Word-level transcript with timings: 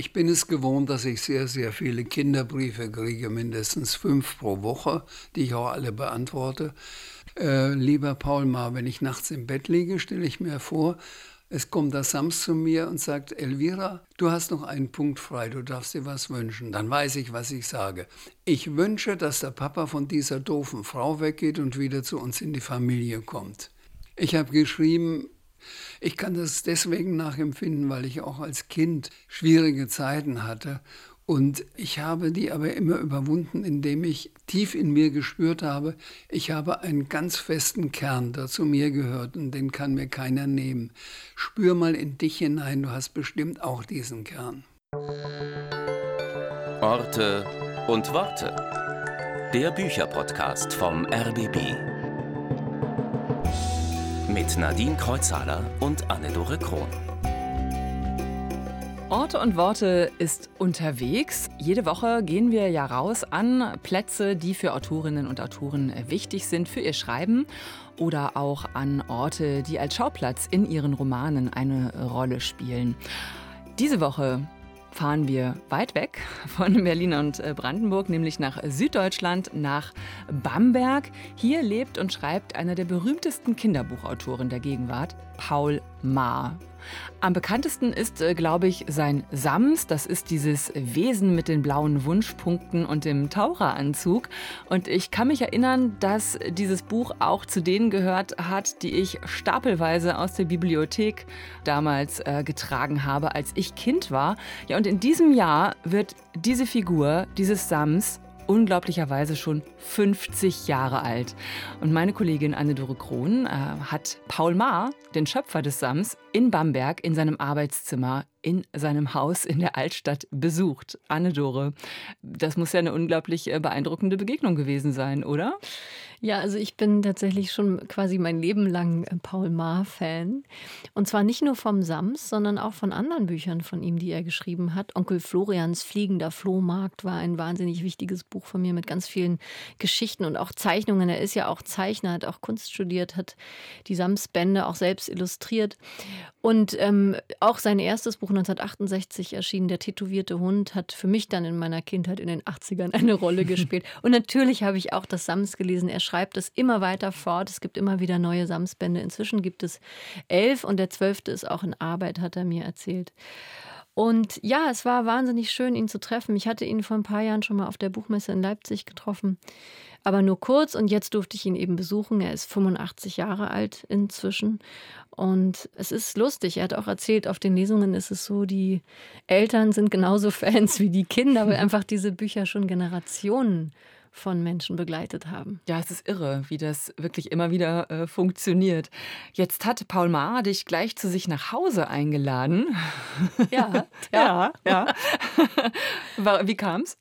Ich 0.00 0.14
bin 0.14 0.30
es 0.30 0.46
gewohnt, 0.46 0.88
dass 0.88 1.04
ich 1.04 1.20
sehr, 1.20 1.46
sehr 1.46 1.74
viele 1.74 2.06
Kinderbriefe 2.06 2.90
kriege, 2.90 3.28
mindestens 3.28 3.94
fünf 3.94 4.38
pro 4.38 4.62
Woche, 4.62 5.04
die 5.36 5.42
ich 5.42 5.52
auch 5.52 5.66
alle 5.66 5.92
beantworte. 5.92 6.72
Äh, 7.38 7.74
lieber 7.74 8.14
Paul 8.14 8.46
Ma, 8.46 8.72
wenn 8.72 8.86
ich 8.86 9.02
nachts 9.02 9.30
im 9.30 9.46
Bett 9.46 9.68
liege, 9.68 9.98
stelle 9.98 10.24
ich 10.24 10.40
mir 10.40 10.58
vor, 10.58 10.96
es 11.50 11.70
kommt 11.70 11.92
der 11.92 12.04
Sams 12.04 12.44
zu 12.44 12.54
mir 12.54 12.88
und 12.88 12.98
sagt, 12.98 13.32
Elvira, 13.32 14.00
du 14.16 14.30
hast 14.30 14.50
noch 14.50 14.62
einen 14.62 14.90
Punkt 14.90 15.20
frei, 15.20 15.50
du 15.50 15.60
darfst 15.60 15.92
dir 15.92 16.06
was 16.06 16.30
wünschen. 16.30 16.72
Dann 16.72 16.88
weiß 16.88 17.16
ich, 17.16 17.34
was 17.34 17.50
ich 17.50 17.68
sage. 17.68 18.06
Ich 18.46 18.78
wünsche, 18.78 19.18
dass 19.18 19.40
der 19.40 19.50
Papa 19.50 19.84
von 19.84 20.08
dieser 20.08 20.40
doofen 20.40 20.82
Frau 20.82 21.20
weggeht 21.20 21.58
und 21.58 21.78
wieder 21.78 22.02
zu 22.02 22.18
uns 22.18 22.40
in 22.40 22.54
die 22.54 22.60
Familie 22.60 23.20
kommt. 23.20 23.70
Ich 24.16 24.34
habe 24.34 24.50
geschrieben, 24.50 25.28
ich 26.00 26.16
kann 26.16 26.34
das 26.34 26.62
deswegen 26.62 27.16
nachempfinden, 27.16 27.88
weil 27.88 28.04
ich 28.04 28.20
auch 28.20 28.40
als 28.40 28.68
Kind 28.68 29.10
schwierige 29.28 29.88
Zeiten 29.88 30.44
hatte. 30.44 30.80
Und 31.30 31.64
ich 31.76 32.00
habe 32.00 32.32
die 32.32 32.50
aber 32.50 32.74
immer 32.74 32.96
überwunden, 32.96 33.62
indem 33.62 34.02
ich 34.02 34.32
tief 34.48 34.74
in 34.74 34.90
mir 34.90 35.10
gespürt 35.10 35.62
habe, 35.62 35.94
ich 36.28 36.50
habe 36.50 36.80
einen 36.80 37.08
ganz 37.08 37.36
festen 37.36 37.92
Kern, 37.92 38.32
der 38.32 38.48
zu 38.48 38.64
mir 38.64 38.90
gehört 38.90 39.36
und 39.36 39.52
den 39.52 39.70
kann 39.70 39.94
mir 39.94 40.08
keiner 40.08 40.48
nehmen. 40.48 40.90
Spür 41.36 41.76
mal 41.76 41.94
in 41.94 42.18
dich 42.18 42.38
hinein, 42.38 42.82
du 42.82 42.90
hast 42.90 43.10
bestimmt 43.10 43.62
auch 43.62 43.84
diesen 43.84 44.24
Kern. 44.24 44.64
Orte 46.80 47.46
und 47.86 48.12
Worte. 48.12 48.56
Der 49.54 49.70
Bücherpodcast 49.70 50.72
vom 50.72 51.04
RBB 51.06 51.99
mit 54.32 54.56
Nadine 54.56 54.96
Kreuzhaler 54.96 55.64
und 55.80 56.08
Anne-Dore 56.08 56.58
Krohn. 56.58 56.86
Orte 59.08 59.40
und 59.40 59.56
Worte 59.56 60.12
ist 60.18 60.50
unterwegs. 60.58 61.48
Jede 61.58 61.84
Woche 61.84 62.22
gehen 62.22 62.52
wir 62.52 62.68
ja 62.70 62.86
raus 62.86 63.24
an 63.24 63.76
Plätze, 63.82 64.36
die 64.36 64.54
für 64.54 64.72
Autorinnen 64.72 65.26
und 65.26 65.40
Autoren 65.40 65.92
wichtig 66.06 66.46
sind 66.46 66.68
für 66.68 66.78
ihr 66.78 66.92
Schreiben 66.92 67.46
oder 67.98 68.36
auch 68.36 68.66
an 68.74 69.02
Orte, 69.08 69.64
die 69.64 69.80
als 69.80 69.96
Schauplatz 69.96 70.46
in 70.48 70.64
ihren 70.64 70.94
Romanen 70.94 71.52
eine 71.52 71.92
Rolle 72.08 72.40
spielen. 72.40 72.94
Diese 73.80 74.00
Woche 74.00 74.46
fahren 74.90 75.28
wir 75.28 75.54
weit 75.68 75.94
weg 75.94 76.18
von 76.46 76.84
Berlin 76.84 77.14
und 77.14 77.40
äh, 77.40 77.54
Brandenburg, 77.56 78.08
nämlich 78.08 78.38
nach 78.38 78.62
Süddeutschland, 78.64 79.50
nach 79.54 79.92
Bamberg. 80.30 81.10
Hier 81.36 81.62
lebt 81.62 81.98
und 81.98 82.12
schreibt 82.12 82.56
einer 82.56 82.74
der 82.74 82.84
berühmtesten 82.84 83.56
Kinderbuchautoren 83.56 84.48
der 84.48 84.60
Gegenwart, 84.60 85.16
Paul 85.40 85.80
Maar. 86.02 86.54
Am 87.20 87.32
bekanntesten 87.32 87.92
ist, 87.92 88.22
äh, 88.22 88.34
glaube 88.34 88.66
ich, 88.66 88.86
sein 88.88 89.24
Sams. 89.30 89.86
Das 89.86 90.06
ist 90.06 90.30
dieses 90.30 90.72
Wesen 90.74 91.34
mit 91.34 91.48
den 91.48 91.62
blauen 91.62 92.04
Wunschpunkten 92.04 92.86
und 92.86 93.04
dem 93.04 93.28
Taucheranzug. 93.28 94.28
Und 94.68 94.88
ich 94.88 95.10
kann 95.10 95.28
mich 95.28 95.42
erinnern, 95.42 95.96
dass 96.00 96.38
dieses 96.50 96.82
Buch 96.82 97.12
auch 97.18 97.44
zu 97.44 97.62
denen 97.62 97.90
gehört 97.90 98.36
hat, 98.38 98.82
die 98.82 98.94
ich 98.94 99.18
stapelweise 99.24 100.18
aus 100.18 100.34
der 100.34 100.44
Bibliothek 100.46 101.26
damals 101.64 102.20
äh, 102.20 102.42
getragen 102.44 103.04
habe, 103.04 103.34
als 103.34 103.52
ich 103.54 103.74
Kind 103.74 104.10
war. 104.10 104.36
Ja, 104.68 104.76
und 104.76 104.86
in 104.86 105.00
diesem 105.00 105.32
Jahr 105.32 105.76
wird 105.84 106.14
diese 106.34 106.66
Figur, 106.66 107.26
dieses 107.36 107.68
Sams, 107.68 108.19
unglaublicherweise 108.50 109.36
schon 109.36 109.62
50 109.78 110.66
Jahre 110.66 111.02
alt. 111.02 111.36
Und 111.80 111.92
meine 111.92 112.12
Kollegin 112.12 112.52
Anne-Dore 112.52 112.96
Krohn 112.96 113.46
äh, 113.46 113.48
hat 113.48 114.18
Paul 114.26 114.56
Maar, 114.56 114.90
den 115.14 115.24
Schöpfer 115.24 115.62
des 115.62 115.78
Sams, 115.78 116.18
in 116.32 116.50
Bamberg 116.50 117.04
in 117.04 117.14
seinem 117.14 117.36
Arbeitszimmer 117.38 118.24
in 118.42 118.64
seinem 118.74 119.14
Haus 119.14 119.44
in 119.44 119.60
der 119.60 119.76
Altstadt 119.76 120.26
besucht. 120.30 120.98
Anne-Dore, 121.08 121.74
das 122.22 122.56
muss 122.56 122.72
ja 122.72 122.80
eine 122.80 122.92
unglaublich 122.92 123.52
äh, 123.52 123.60
beeindruckende 123.60 124.16
Begegnung 124.16 124.56
gewesen 124.56 124.92
sein, 124.92 125.22
oder? 125.22 125.58
Ja, 126.22 126.38
also 126.38 126.58
ich 126.58 126.76
bin 126.76 127.00
tatsächlich 127.00 127.50
schon 127.50 127.88
quasi 127.88 128.18
mein 128.18 128.42
Leben 128.42 128.66
lang 128.66 129.04
äh, 129.04 129.16
Paul 129.22 129.48
Maar-Fan. 129.48 130.42
Und 130.92 131.08
zwar 131.08 131.22
nicht 131.22 131.40
nur 131.40 131.56
vom 131.56 131.82
Sams, 131.82 132.28
sondern 132.28 132.58
auch 132.58 132.74
von 132.74 132.92
anderen 132.92 133.24
Büchern 133.24 133.62
von 133.62 133.82
ihm, 133.82 133.98
die 133.98 134.10
er 134.10 134.22
geschrieben 134.22 134.74
hat. 134.74 134.94
Onkel 134.96 135.18
Florians 135.18 135.82
Fliegender 135.82 136.30
Flohmarkt 136.30 137.04
war 137.04 137.16
ein 137.16 137.38
wahnsinnig 137.38 137.82
wichtiges 137.82 138.22
Buch 138.22 138.44
von 138.44 138.60
mir 138.60 138.74
mit 138.74 138.86
ganz 138.86 139.08
vielen 139.08 139.38
Geschichten 139.78 140.26
und 140.26 140.36
auch 140.36 140.52
Zeichnungen. 140.52 141.08
Er 141.08 141.22
ist 141.22 141.34
ja 141.34 141.48
auch 141.48 141.62
Zeichner, 141.62 142.12
hat 142.12 142.26
auch 142.26 142.42
Kunst 142.42 142.70
studiert, 142.70 143.16
hat 143.16 143.34
die 143.86 143.94
Sams-Bände 143.94 144.66
auch 144.66 144.74
selbst 144.74 145.08
illustriert. 145.08 145.78
Und 146.42 146.76
ähm, 146.78 147.16
auch 147.40 147.58
sein 147.58 147.78
erstes 147.78 148.18
Buch 148.18 148.28
1968 148.28 149.32
erschienen, 149.32 149.68
Der 149.68 149.78
tätowierte 149.78 150.38
Hund, 150.38 150.74
hat 150.74 150.92
für 150.92 151.06
mich 151.06 151.28
dann 151.28 151.46
in 151.46 151.56
meiner 151.56 151.80
Kindheit 151.80 152.20
in 152.20 152.28
den 152.28 152.42
80ern 152.42 152.92
eine 152.92 153.14
Rolle 153.14 153.46
gespielt. 153.46 153.84
Und 154.02 154.10
natürlich 154.10 154.62
habe 154.62 154.76
ich 154.76 154.92
auch 154.92 155.06
das 155.06 155.24
Sams 155.24 155.56
gelesen. 155.56 155.88
Er 155.88 156.00
schreibt 156.10 156.36
es 156.36 156.50
immer 156.54 156.80
weiter 156.80 157.12
fort. 157.12 157.50
Es 157.50 157.60
gibt 157.60 157.76
immer 157.78 158.00
wieder 158.00 158.18
neue 158.18 158.46
Samsbände. 158.46 159.00
Inzwischen 159.00 159.42
gibt 159.42 159.62
es 159.62 159.78
elf 160.26 160.64
und 160.64 160.76
der 160.78 160.90
zwölfte 160.90 161.30
ist 161.30 161.48
auch 161.48 161.62
in 161.62 161.74
Arbeit, 161.78 162.18
hat 162.18 162.36
er 162.36 162.44
mir 162.44 162.64
erzählt. 162.64 163.12
Und 163.94 164.40
ja, 164.42 164.68
es 164.70 164.84
war 164.84 165.06
wahnsinnig 165.06 165.52
schön, 165.52 165.76
ihn 165.76 165.86
zu 165.86 166.00
treffen. 166.00 166.34
Ich 166.34 166.48
hatte 166.48 166.64
ihn 166.64 166.82
vor 166.82 166.96
ein 166.96 167.04
paar 167.04 167.20
Jahren 167.20 167.44
schon 167.44 167.58
mal 167.58 167.68
auf 167.68 167.78
der 167.78 167.90
Buchmesse 167.90 168.32
in 168.32 168.42
Leipzig 168.42 168.86
getroffen, 168.86 169.38
aber 170.02 170.20
nur 170.20 170.40
kurz. 170.40 170.74
Und 170.74 170.90
jetzt 170.90 171.14
durfte 171.14 171.36
ich 171.36 171.46
ihn 171.46 171.54
eben 171.54 171.76
besuchen. 171.76 172.20
Er 172.20 172.32
ist 172.32 172.50
85 172.50 173.16
Jahre 173.16 173.52
alt 173.52 173.84
inzwischen. 173.88 174.58
Und 175.10 175.68
es 175.76 175.92
ist 175.92 176.16
lustig. 176.16 176.56
Er 176.56 176.64
hat 176.64 176.74
auch 176.74 176.88
erzählt, 176.88 177.28
auf 177.28 177.38
den 177.38 177.54
Lesungen 177.54 177.94
ist 177.94 178.10
es 178.10 178.24
so, 178.24 178.46
die 178.46 178.82
Eltern 179.28 179.70
sind 179.70 179.92
genauso 179.92 180.30
Fans 180.32 180.80
wie 180.80 180.90
die 180.90 181.04
Kinder, 181.04 181.46
weil 181.46 181.56
einfach 181.56 181.84
diese 181.84 182.10
Bücher 182.10 182.46
schon 182.46 182.66
Generationen 182.66 183.72
von 184.10 184.42
Menschen 184.42 184.76
begleitet 184.76 185.26
haben. 185.26 185.60
Ja, 185.68 185.78
es 185.78 185.90
ist 185.90 186.08
irre, 186.08 186.42
wie 186.48 186.58
das 186.58 186.92
wirklich 186.96 187.30
immer 187.32 187.50
wieder 187.50 187.90
äh, 187.90 188.06
funktioniert. 188.06 188.90
Jetzt 189.32 189.64
hat 189.64 189.86
Paul 189.88 190.08
Maar 190.08 190.42
dich 190.42 190.64
gleich 190.64 190.96
zu 190.96 191.08
sich 191.08 191.28
nach 191.28 191.52
Hause 191.52 191.88
eingeladen. 191.88 192.66
Ja, 193.50 193.86
ja, 194.12 194.52
ja. 194.64 194.86
ja. 196.24 196.46
wie 196.46 196.56
kam's? 196.56 196.98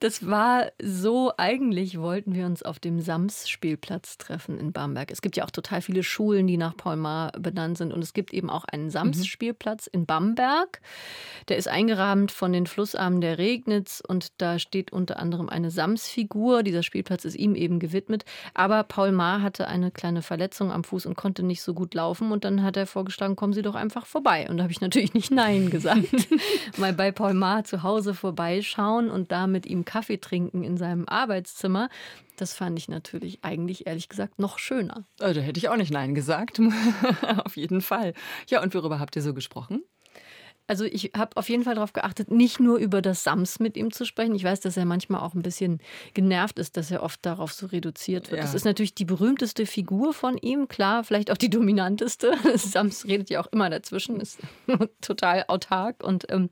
Das 0.00 0.26
war 0.26 0.70
so, 0.82 1.32
eigentlich 1.36 1.98
wollten 2.00 2.34
wir 2.34 2.46
uns 2.46 2.62
auf 2.62 2.78
dem 2.78 3.00
Sams-Spielplatz 3.00 4.18
treffen 4.18 4.58
in 4.58 4.72
Bamberg. 4.72 5.10
Es 5.10 5.22
gibt 5.22 5.36
ja 5.36 5.44
auch 5.44 5.50
total 5.50 5.80
viele 5.80 6.02
Schulen, 6.02 6.46
die 6.46 6.56
nach 6.56 6.76
Paul 6.76 6.96
Maar 6.96 7.32
benannt 7.32 7.78
sind. 7.78 7.92
Und 7.92 8.02
es 8.02 8.12
gibt 8.12 8.32
eben 8.32 8.50
auch 8.50 8.64
einen 8.64 8.90
Sams-Spielplatz 8.90 9.86
in 9.86 10.06
Bamberg. 10.06 10.80
Der 11.48 11.56
ist 11.56 11.68
eingerahmt 11.68 12.32
von 12.32 12.52
den 12.52 12.66
Flussarmen 12.66 13.20
der 13.20 13.38
Regnitz 13.38 14.02
und 14.06 14.40
da 14.40 14.58
steht 14.58 14.92
unter 14.92 15.18
anderem 15.18 15.48
eine 15.48 15.70
Sams 15.70 16.03
Figur. 16.08 16.62
Dieser 16.62 16.82
Spielplatz 16.82 17.24
ist 17.24 17.36
ihm 17.36 17.54
eben 17.54 17.78
gewidmet. 17.78 18.24
Aber 18.54 18.82
Paul 18.84 19.12
Maar 19.12 19.42
hatte 19.42 19.68
eine 19.68 19.90
kleine 19.90 20.22
Verletzung 20.22 20.72
am 20.72 20.84
Fuß 20.84 21.06
und 21.06 21.16
konnte 21.16 21.42
nicht 21.42 21.62
so 21.62 21.74
gut 21.74 21.94
laufen. 21.94 22.32
Und 22.32 22.44
dann 22.44 22.62
hat 22.62 22.76
er 22.76 22.86
vorgeschlagen, 22.86 23.36
kommen 23.36 23.52
Sie 23.52 23.62
doch 23.62 23.74
einfach 23.74 24.06
vorbei. 24.06 24.48
Und 24.48 24.58
da 24.58 24.64
habe 24.64 24.72
ich 24.72 24.80
natürlich 24.80 25.14
nicht 25.14 25.30
Nein 25.30 25.70
gesagt. 25.70 26.08
Mal 26.76 26.92
bei 26.92 27.12
Paul 27.12 27.34
Maar 27.34 27.64
zu 27.64 27.82
Hause 27.82 28.14
vorbeischauen 28.14 29.10
und 29.10 29.32
da 29.32 29.46
mit 29.46 29.66
ihm 29.66 29.84
Kaffee 29.84 30.18
trinken 30.18 30.62
in 30.62 30.76
seinem 30.76 31.06
Arbeitszimmer. 31.08 31.88
Das 32.36 32.54
fand 32.54 32.78
ich 32.78 32.88
natürlich 32.88 33.38
eigentlich, 33.42 33.86
ehrlich 33.86 34.08
gesagt, 34.08 34.38
noch 34.38 34.58
schöner. 34.58 35.04
Da 35.18 35.28
hätte 35.28 35.58
ich 35.58 35.68
auch 35.68 35.76
nicht 35.76 35.92
Nein 35.92 36.14
gesagt. 36.14 36.60
Auf 37.44 37.56
jeden 37.56 37.80
Fall. 37.80 38.12
Ja, 38.48 38.62
und 38.62 38.74
worüber 38.74 38.98
habt 38.98 39.14
ihr 39.16 39.22
so 39.22 39.34
gesprochen? 39.34 39.82
Also 40.66 40.84
ich 40.84 41.12
habe 41.16 41.36
auf 41.36 41.48
jeden 41.48 41.64
Fall 41.64 41.74
darauf 41.74 41.92
geachtet, 41.92 42.30
nicht 42.30 42.58
nur 42.58 42.78
über 42.78 43.02
das 43.02 43.22
Sams 43.22 43.60
mit 43.60 43.76
ihm 43.76 43.92
zu 43.92 44.06
sprechen. 44.06 44.34
Ich 44.34 44.44
weiß, 44.44 44.60
dass 44.60 44.76
er 44.76 44.86
manchmal 44.86 45.20
auch 45.20 45.34
ein 45.34 45.42
bisschen 45.42 45.80
genervt 46.14 46.58
ist, 46.58 46.76
dass 46.76 46.90
er 46.90 47.02
oft 47.02 47.24
darauf 47.26 47.52
so 47.52 47.66
reduziert 47.66 48.30
wird. 48.30 48.38
Ja. 48.38 48.46
Das 48.46 48.54
ist 48.54 48.64
natürlich 48.64 48.94
die 48.94 49.04
berühmteste 49.04 49.66
Figur 49.66 50.14
von 50.14 50.38
ihm, 50.38 50.66
klar, 50.68 51.04
vielleicht 51.04 51.30
auch 51.30 51.36
die 51.36 51.50
dominanteste. 51.50 52.32
Sams 52.56 53.04
redet 53.04 53.28
ja 53.28 53.40
auch 53.40 53.48
immer 53.52 53.68
dazwischen, 53.68 54.20
ist 54.20 54.38
total 55.02 55.44
autark 55.48 56.02
und 56.02 56.24
ähm, 56.30 56.48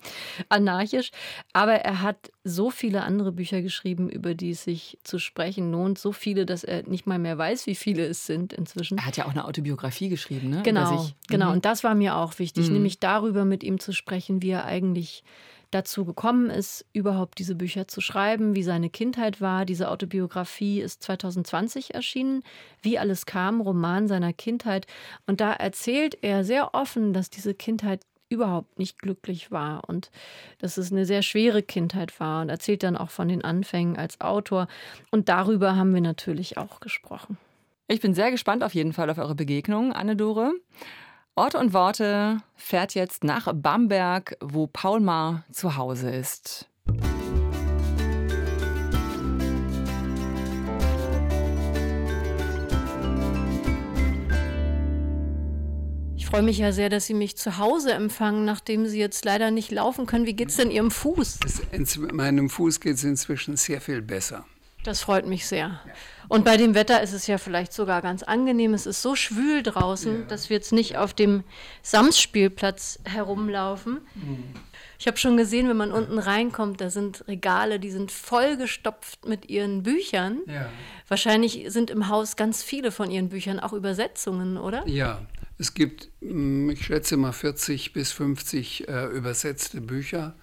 anarchisch. 0.50 1.10
Aber 1.54 1.74
er 1.74 2.02
hat 2.02 2.30
so 2.44 2.70
viele 2.70 3.02
andere 3.04 3.30
Bücher 3.30 3.62
geschrieben, 3.62 4.08
über 4.08 4.34
die 4.34 4.50
es 4.50 4.64
sich 4.64 4.98
zu 5.04 5.18
sprechen 5.18 5.70
lohnt. 5.70 5.98
So 5.98 6.12
viele, 6.12 6.44
dass 6.44 6.64
er 6.64 6.88
nicht 6.88 7.06
mal 7.06 7.18
mehr 7.18 7.38
weiß, 7.38 7.66
wie 7.66 7.74
viele 7.74 8.04
es 8.04 8.26
sind 8.26 8.52
inzwischen. 8.52 8.98
Er 8.98 9.06
hat 9.06 9.16
ja 9.16 9.26
auch 9.26 9.30
eine 9.30 9.44
Autobiografie 9.44 10.08
geschrieben, 10.08 10.50
ne? 10.50 10.62
Genau, 10.64 11.08
genau. 11.28 11.46
Mhm. 11.46 11.52
Und 11.52 11.64
das 11.64 11.84
war 11.84 11.94
mir 11.94 12.16
auch 12.16 12.38
wichtig, 12.38 12.66
mhm. 12.68 12.74
nämlich 12.74 12.98
darüber 12.98 13.44
mit 13.44 13.62
ihm 13.62 13.78
zu 13.78 13.92
sprechen, 13.92 14.42
wie 14.42 14.50
er 14.50 14.64
eigentlich 14.64 15.22
dazu 15.72 16.04
gekommen 16.04 16.50
ist, 16.50 16.84
überhaupt 16.92 17.38
diese 17.38 17.54
Bücher 17.54 17.88
zu 17.88 18.00
schreiben, 18.00 18.54
wie 18.54 18.62
seine 18.62 18.90
Kindheit 18.90 19.40
war. 19.40 19.64
Diese 19.64 19.90
Autobiografie 19.90 20.80
ist 20.80 21.02
2020 21.02 21.94
erschienen, 21.94 22.42
wie 22.82 22.98
alles 22.98 23.26
kam, 23.26 23.60
Roman 23.60 24.06
seiner 24.06 24.32
Kindheit. 24.32 24.86
Und 25.26 25.40
da 25.40 25.52
erzählt 25.52 26.18
er 26.22 26.44
sehr 26.44 26.74
offen, 26.74 27.12
dass 27.12 27.30
diese 27.30 27.54
Kindheit 27.54 28.02
überhaupt 28.32 28.78
nicht 28.78 28.98
glücklich 28.98 29.50
war 29.50 29.88
und 29.88 30.10
dass 30.58 30.76
es 30.76 30.90
eine 30.90 31.06
sehr 31.06 31.22
schwere 31.22 31.62
Kindheit 31.62 32.18
war 32.18 32.42
und 32.42 32.48
erzählt 32.48 32.82
dann 32.82 32.96
auch 32.96 33.10
von 33.10 33.28
den 33.28 33.44
Anfängen 33.44 33.96
als 33.96 34.20
Autor. 34.20 34.66
Und 35.10 35.28
darüber 35.28 35.76
haben 35.76 35.94
wir 35.94 36.00
natürlich 36.00 36.58
auch 36.58 36.80
gesprochen. 36.80 37.38
Ich 37.88 38.00
bin 38.00 38.14
sehr 38.14 38.30
gespannt 38.30 38.64
auf 38.64 38.74
jeden 38.74 38.92
Fall 38.92 39.10
auf 39.10 39.18
eure 39.18 39.34
Begegnung, 39.34 39.92
Anne-Dore. 39.92 40.52
Orte 41.34 41.58
und 41.58 41.72
Worte 41.72 42.42
fährt 42.56 42.94
jetzt 42.94 43.24
nach 43.24 43.52
Bamberg, 43.54 44.36
wo 44.40 44.66
Paul 44.66 45.00
Maar 45.00 45.44
zu 45.50 45.76
Hause 45.76 46.10
ist. 46.10 46.68
Freue 56.32 56.42
mich 56.42 56.56
ja 56.56 56.72
sehr, 56.72 56.88
dass 56.88 57.04
Sie 57.04 57.12
mich 57.12 57.36
zu 57.36 57.58
Hause 57.58 57.92
empfangen, 57.92 58.46
nachdem 58.46 58.86
Sie 58.86 58.98
jetzt 58.98 59.22
leider 59.26 59.50
nicht 59.50 59.70
laufen 59.70 60.06
können. 60.06 60.24
Wie 60.24 60.32
geht 60.32 60.48
es 60.48 60.56
denn 60.56 60.70
Ihrem 60.70 60.90
Fuß? 60.90 61.40
Es, 61.72 61.98
meinem 61.98 62.48
Fuß 62.48 62.80
geht 62.80 62.94
es 62.94 63.04
inzwischen 63.04 63.58
sehr 63.58 63.82
viel 63.82 64.00
besser. 64.00 64.46
Das 64.82 65.02
freut 65.02 65.26
mich 65.26 65.46
sehr. 65.46 65.80
Und 66.28 66.46
bei 66.46 66.56
dem 66.56 66.74
Wetter 66.74 67.02
ist 67.02 67.12
es 67.12 67.26
ja 67.26 67.36
vielleicht 67.36 67.74
sogar 67.74 68.00
ganz 68.00 68.22
angenehm. 68.22 68.72
Es 68.72 68.86
ist 68.86 69.02
so 69.02 69.14
schwül 69.14 69.62
draußen, 69.62 70.20
ja. 70.20 70.26
dass 70.26 70.48
wir 70.48 70.56
jetzt 70.56 70.72
nicht 70.72 70.96
auf 70.96 71.12
dem 71.12 71.44
Samtspielplatz 71.82 73.00
herumlaufen. 73.04 74.00
Mhm. 74.14 74.44
Ich 74.98 75.06
habe 75.06 75.18
schon 75.18 75.36
gesehen, 75.36 75.68
wenn 75.68 75.76
man 75.76 75.92
unten 75.92 76.18
reinkommt, 76.18 76.80
da 76.80 76.88
sind 76.88 77.28
Regale, 77.28 77.78
die 77.78 77.90
sind 77.90 78.10
vollgestopft 78.10 79.26
mit 79.26 79.50
ihren 79.50 79.82
Büchern. 79.82 80.38
Ja. 80.46 80.70
Wahrscheinlich 81.08 81.66
sind 81.66 81.90
im 81.90 82.08
Haus 82.08 82.36
ganz 82.36 82.62
viele 82.62 82.90
von 82.90 83.10
ihren 83.10 83.28
Büchern 83.28 83.60
auch 83.60 83.74
Übersetzungen, 83.74 84.56
oder? 84.56 84.82
Ja, 84.88 85.20
es 85.62 85.74
gibt, 85.74 86.10
mm, 86.20 86.70
ich 86.70 86.84
schätze 86.84 87.16
mal 87.16 87.32
40 87.32 87.92
bis 87.92 88.10
50 88.10 88.88
äh, 88.88 89.06
übersetzte 89.06 89.80
Bücher. 89.80 90.34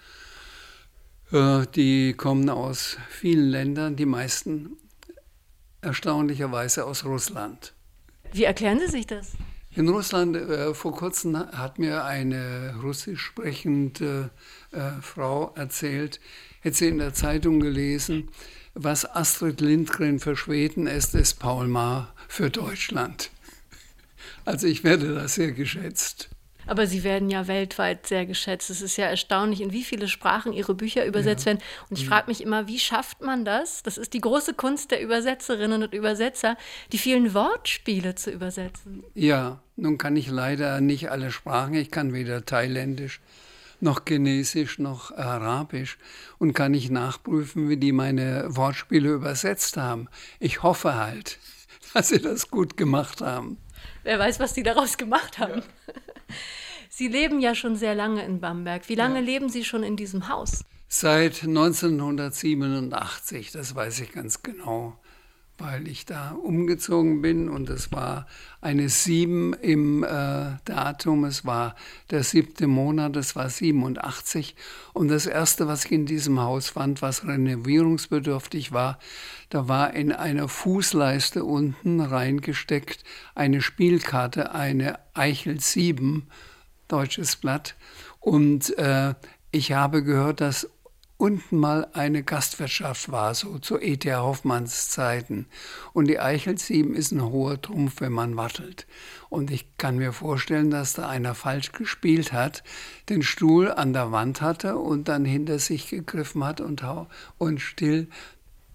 Äh, 1.32 1.66
die 1.76 2.14
kommen 2.14 2.50
aus 2.50 2.98
vielen 3.10 3.50
Ländern, 3.50 3.98
die 3.98 4.06
meisten 4.06 4.78
erstaunlicherweise 5.82 6.86
aus 6.86 7.04
Russland. 7.04 7.74
Wie 8.32 8.46
erklären 8.46 8.80
Sie 8.80 8.88
sich 8.88 9.08
das? 9.08 9.34
In 9.76 9.90
Russland 9.90 10.38
äh, 10.38 10.74
vor 10.74 10.96
kurzem 10.96 11.38
hat 11.38 11.80
mir 11.80 12.06
eine 12.06 12.76
russisch 12.82 13.22
sprechende 13.22 14.30
äh, 14.72 15.02
Frau 15.02 15.54
erzählt, 15.56 16.22
hätte 16.62 16.78
sie 16.78 16.88
in 16.88 16.98
der 16.98 17.14
Zeitung 17.14 17.60
gelesen, 17.60 18.30
was 18.74 19.06
Astrid 19.06 19.60
Lindgren 19.60 20.20
für 20.20 20.38
Schweden 20.38 20.88
ist, 20.88 21.14
ist 21.14 21.40
Paul 21.40 21.68
Maar 21.68 22.14
für 22.30 22.50
Deutschland. 22.50 23.32
Also 24.50 24.66
ich 24.66 24.84
werde 24.84 25.14
da 25.14 25.28
sehr 25.28 25.52
geschätzt. 25.52 26.28
Aber 26.66 26.88
Sie 26.88 27.04
werden 27.04 27.30
ja 27.30 27.48
weltweit 27.48 28.08
sehr 28.08 28.26
geschätzt. 28.26 28.72
Es 28.72 28.82
ist 28.82 28.98
ja 28.98 29.06
erstaunlich, 29.06 29.62
in 29.62 29.74
wie 29.74 29.84
viele 29.84 30.08
Sprachen 30.08 30.54
Ihre 30.54 30.74
Bücher 30.74 31.06
übersetzt 31.06 31.46
ja. 31.46 31.52
werden. 31.54 31.64
Und 31.88 32.00
ich 32.00 32.08
frage 32.08 32.26
mich 32.26 32.42
immer, 32.42 32.68
wie 32.68 32.80
schafft 32.80 33.22
man 33.22 33.46
das? 33.46 33.84
Das 33.84 34.00
ist 34.00 34.14
die 34.14 34.22
große 34.22 34.56
Kunst 34.56 34.90
der 34.90 35.04
Übersetzerinnen 35.04 35.84
und 35.84 35.94
Übersetzer, 35.94 36.58
die 36.92 36.98
vielen 36.98 37.36
Wortspiele 37.36 38.16
zu 38.16 38.32
übersetzen. 38.32 39.04
Ja, 39.14 39.62
nun 39.76 40.00
kann 40.00 40.16
ich 40.16 40.32
leider 40.32 40.82
nicht 40.82 41.12
alle 41.12 41.30
Sprachen. 41.30 41.76
Ich 41.76 41.92
kann 41.92 42.12
weder 42.12 42.44
Thailändisch 42.44 43.22
noch 43.82 44.02
Chinesisch 44.08 44.80
noch 44.80 45.16
Arabisch 45.16 46.00
und 46.40 46.54
kann 46.54 46.72
nicht 46.72 46.90
nachprüfen, 46.90 47.70
wie 47.70 47.78
die 47.78 47.92
meine 47.92 48.46
Wortspiele 48.48 49.10
übersetzt 49.12 49.78
haben. 49.78 50.08
Ich 50.40 50.64
hoffe 50.64 50.96
halt, 50.96 51.38
dass 51.94 52.10
sie 52.10 52.20
das 52.20 52.50
gut 52.50 52.78
gemacht 52.78 53.22
haben. 53.22 53.58
Wer 54.04 54.20
weiß, 54.20 54.40
was 54.40 54.54
die 54.54 54.64
daraus 54.64 54.98
gemacht 54.98 55.40
haben. 55.40 55.62
Ja. 55.62 55.94
Sie 56.90 57.08
leben 57.08 57.40
ja 57.40 57.56
schon 57.56 57.76
sehr 57.76 57.96
lange 57.96 58.26
in 58.26 58.42
Bamberg. 58.42 58.90
Wie 58.90 58.96
lange 58.96 59.20
ja. 59.20 59.26
leben 59.26 59.50
Sie 59.50 59.64
schon 59.64 59.84
in 59.84 59.96
diesem 59.96 60.28
Haus? 60.28 60.66
Seit 60.88 61.44
1987, 61.44 63.52
das 63.52 63.76
weiß 63.76 64.00
ich 64.02 64.12
ganz 64.12 64.42
genau, 64.42 64.98
weil 65.60 65.88
ich 65.88 66.06
da 66.06 66.32
umgezogen 66.32 67.22
bin 67.22 67.50
und 67.50 67.70
es 67.70 67.92
war 67.92 68.26
eine 68.62 68.90
sieben 68.90 69.54
im 69.54 70.04
äh, 70.04 70.58
Datum, 70.66 71.26
es 71.26 71.46
war 71.46 71.76
der 72.12 72.24
siebte 72.24 72.68
Monat, 72.68 73.16
es 73.16 73.36
war 73.36 73.50
87 73.50 74.56
und 74.94 75.10
das 75.10 75.26
erste, 75.26 75.68
was 75.68 75.86
ich 75.86 75.92
in 75.92 76.06
diesem 76.06 76.40
Haus 76.40 76.70
fand, 76.70 77.02
was 77.02 77.28
renovierungsbedürftig 77.28 78.72
war, 78.72 79.00
da 79.50 79.68
war 79.68 79.94
in 79.94 80.12
einer 80.12 80.48
Fußleiste 80.48 81.44
unten 81.44 82.02
reingesteckt 82.02 83.04
eine 83.36 83.62
Spielkarte, 83.62 84.54
eine 84.54 85.00
Eichel 85.14 85.60
7 85.60 86.28
deutsches 86.88 87.36
Blatt. 87.36 87.76
Und 88.20 88.78
äh, 88.78 89.14
ich 89.52 89.72
habe 89.72 90.04
gehört, 90.04 90.42
dass 90.42 90.70
unten 91.20 91.58
mal 91.58 91.86
eine 91.92 92.24
Gastwirtschaft 92.24 93.12
war, 93.12 93.36
so 93.36 93.60
zu 93.60 93.78
E.T.A. 93.78 94.22
Hoffmanns 94.22 94.90
Zeiten. 94.90 95.48
Und 95.92 96.08
die 96.08 96.18
Eichel 96.18 96.58
7 96.58 96.96
ist 96.96 97.12
ein 97.12 97.22
hoher 97.22 97.62
Trumpf, 97.62 98.00
wenn 98.00 98.14
man 98.14 98.38
wattelt. 98.38 98.88
Und 99.28 99.52
ich 99.52 99.68
kann 99.78 99.98
mir 99.98 100.14
vorstellen, 100.14 100.72
dass 100.72 100.94
da 100.94 101.10
einer 101.10 101.36
falsch 101.36 101.74
gespielt 101.74 102.32
hat, 102.32 102.64
den 103.10 103.22
Stuhl 103.22 103.70
an 103.70 103.92
der 103.92 104.14
Wand 104.14 104.42
hatte 104.42 104.78
und 104.78 105.10
dann 105.10 105.26
hinter 105.26 105.60
sich 105.60 105.90
gegriffen 105.90 106.46
hat 106.46 106.62
und, 106.62 106.86
und 107.38 107.60
still 107.60 108.08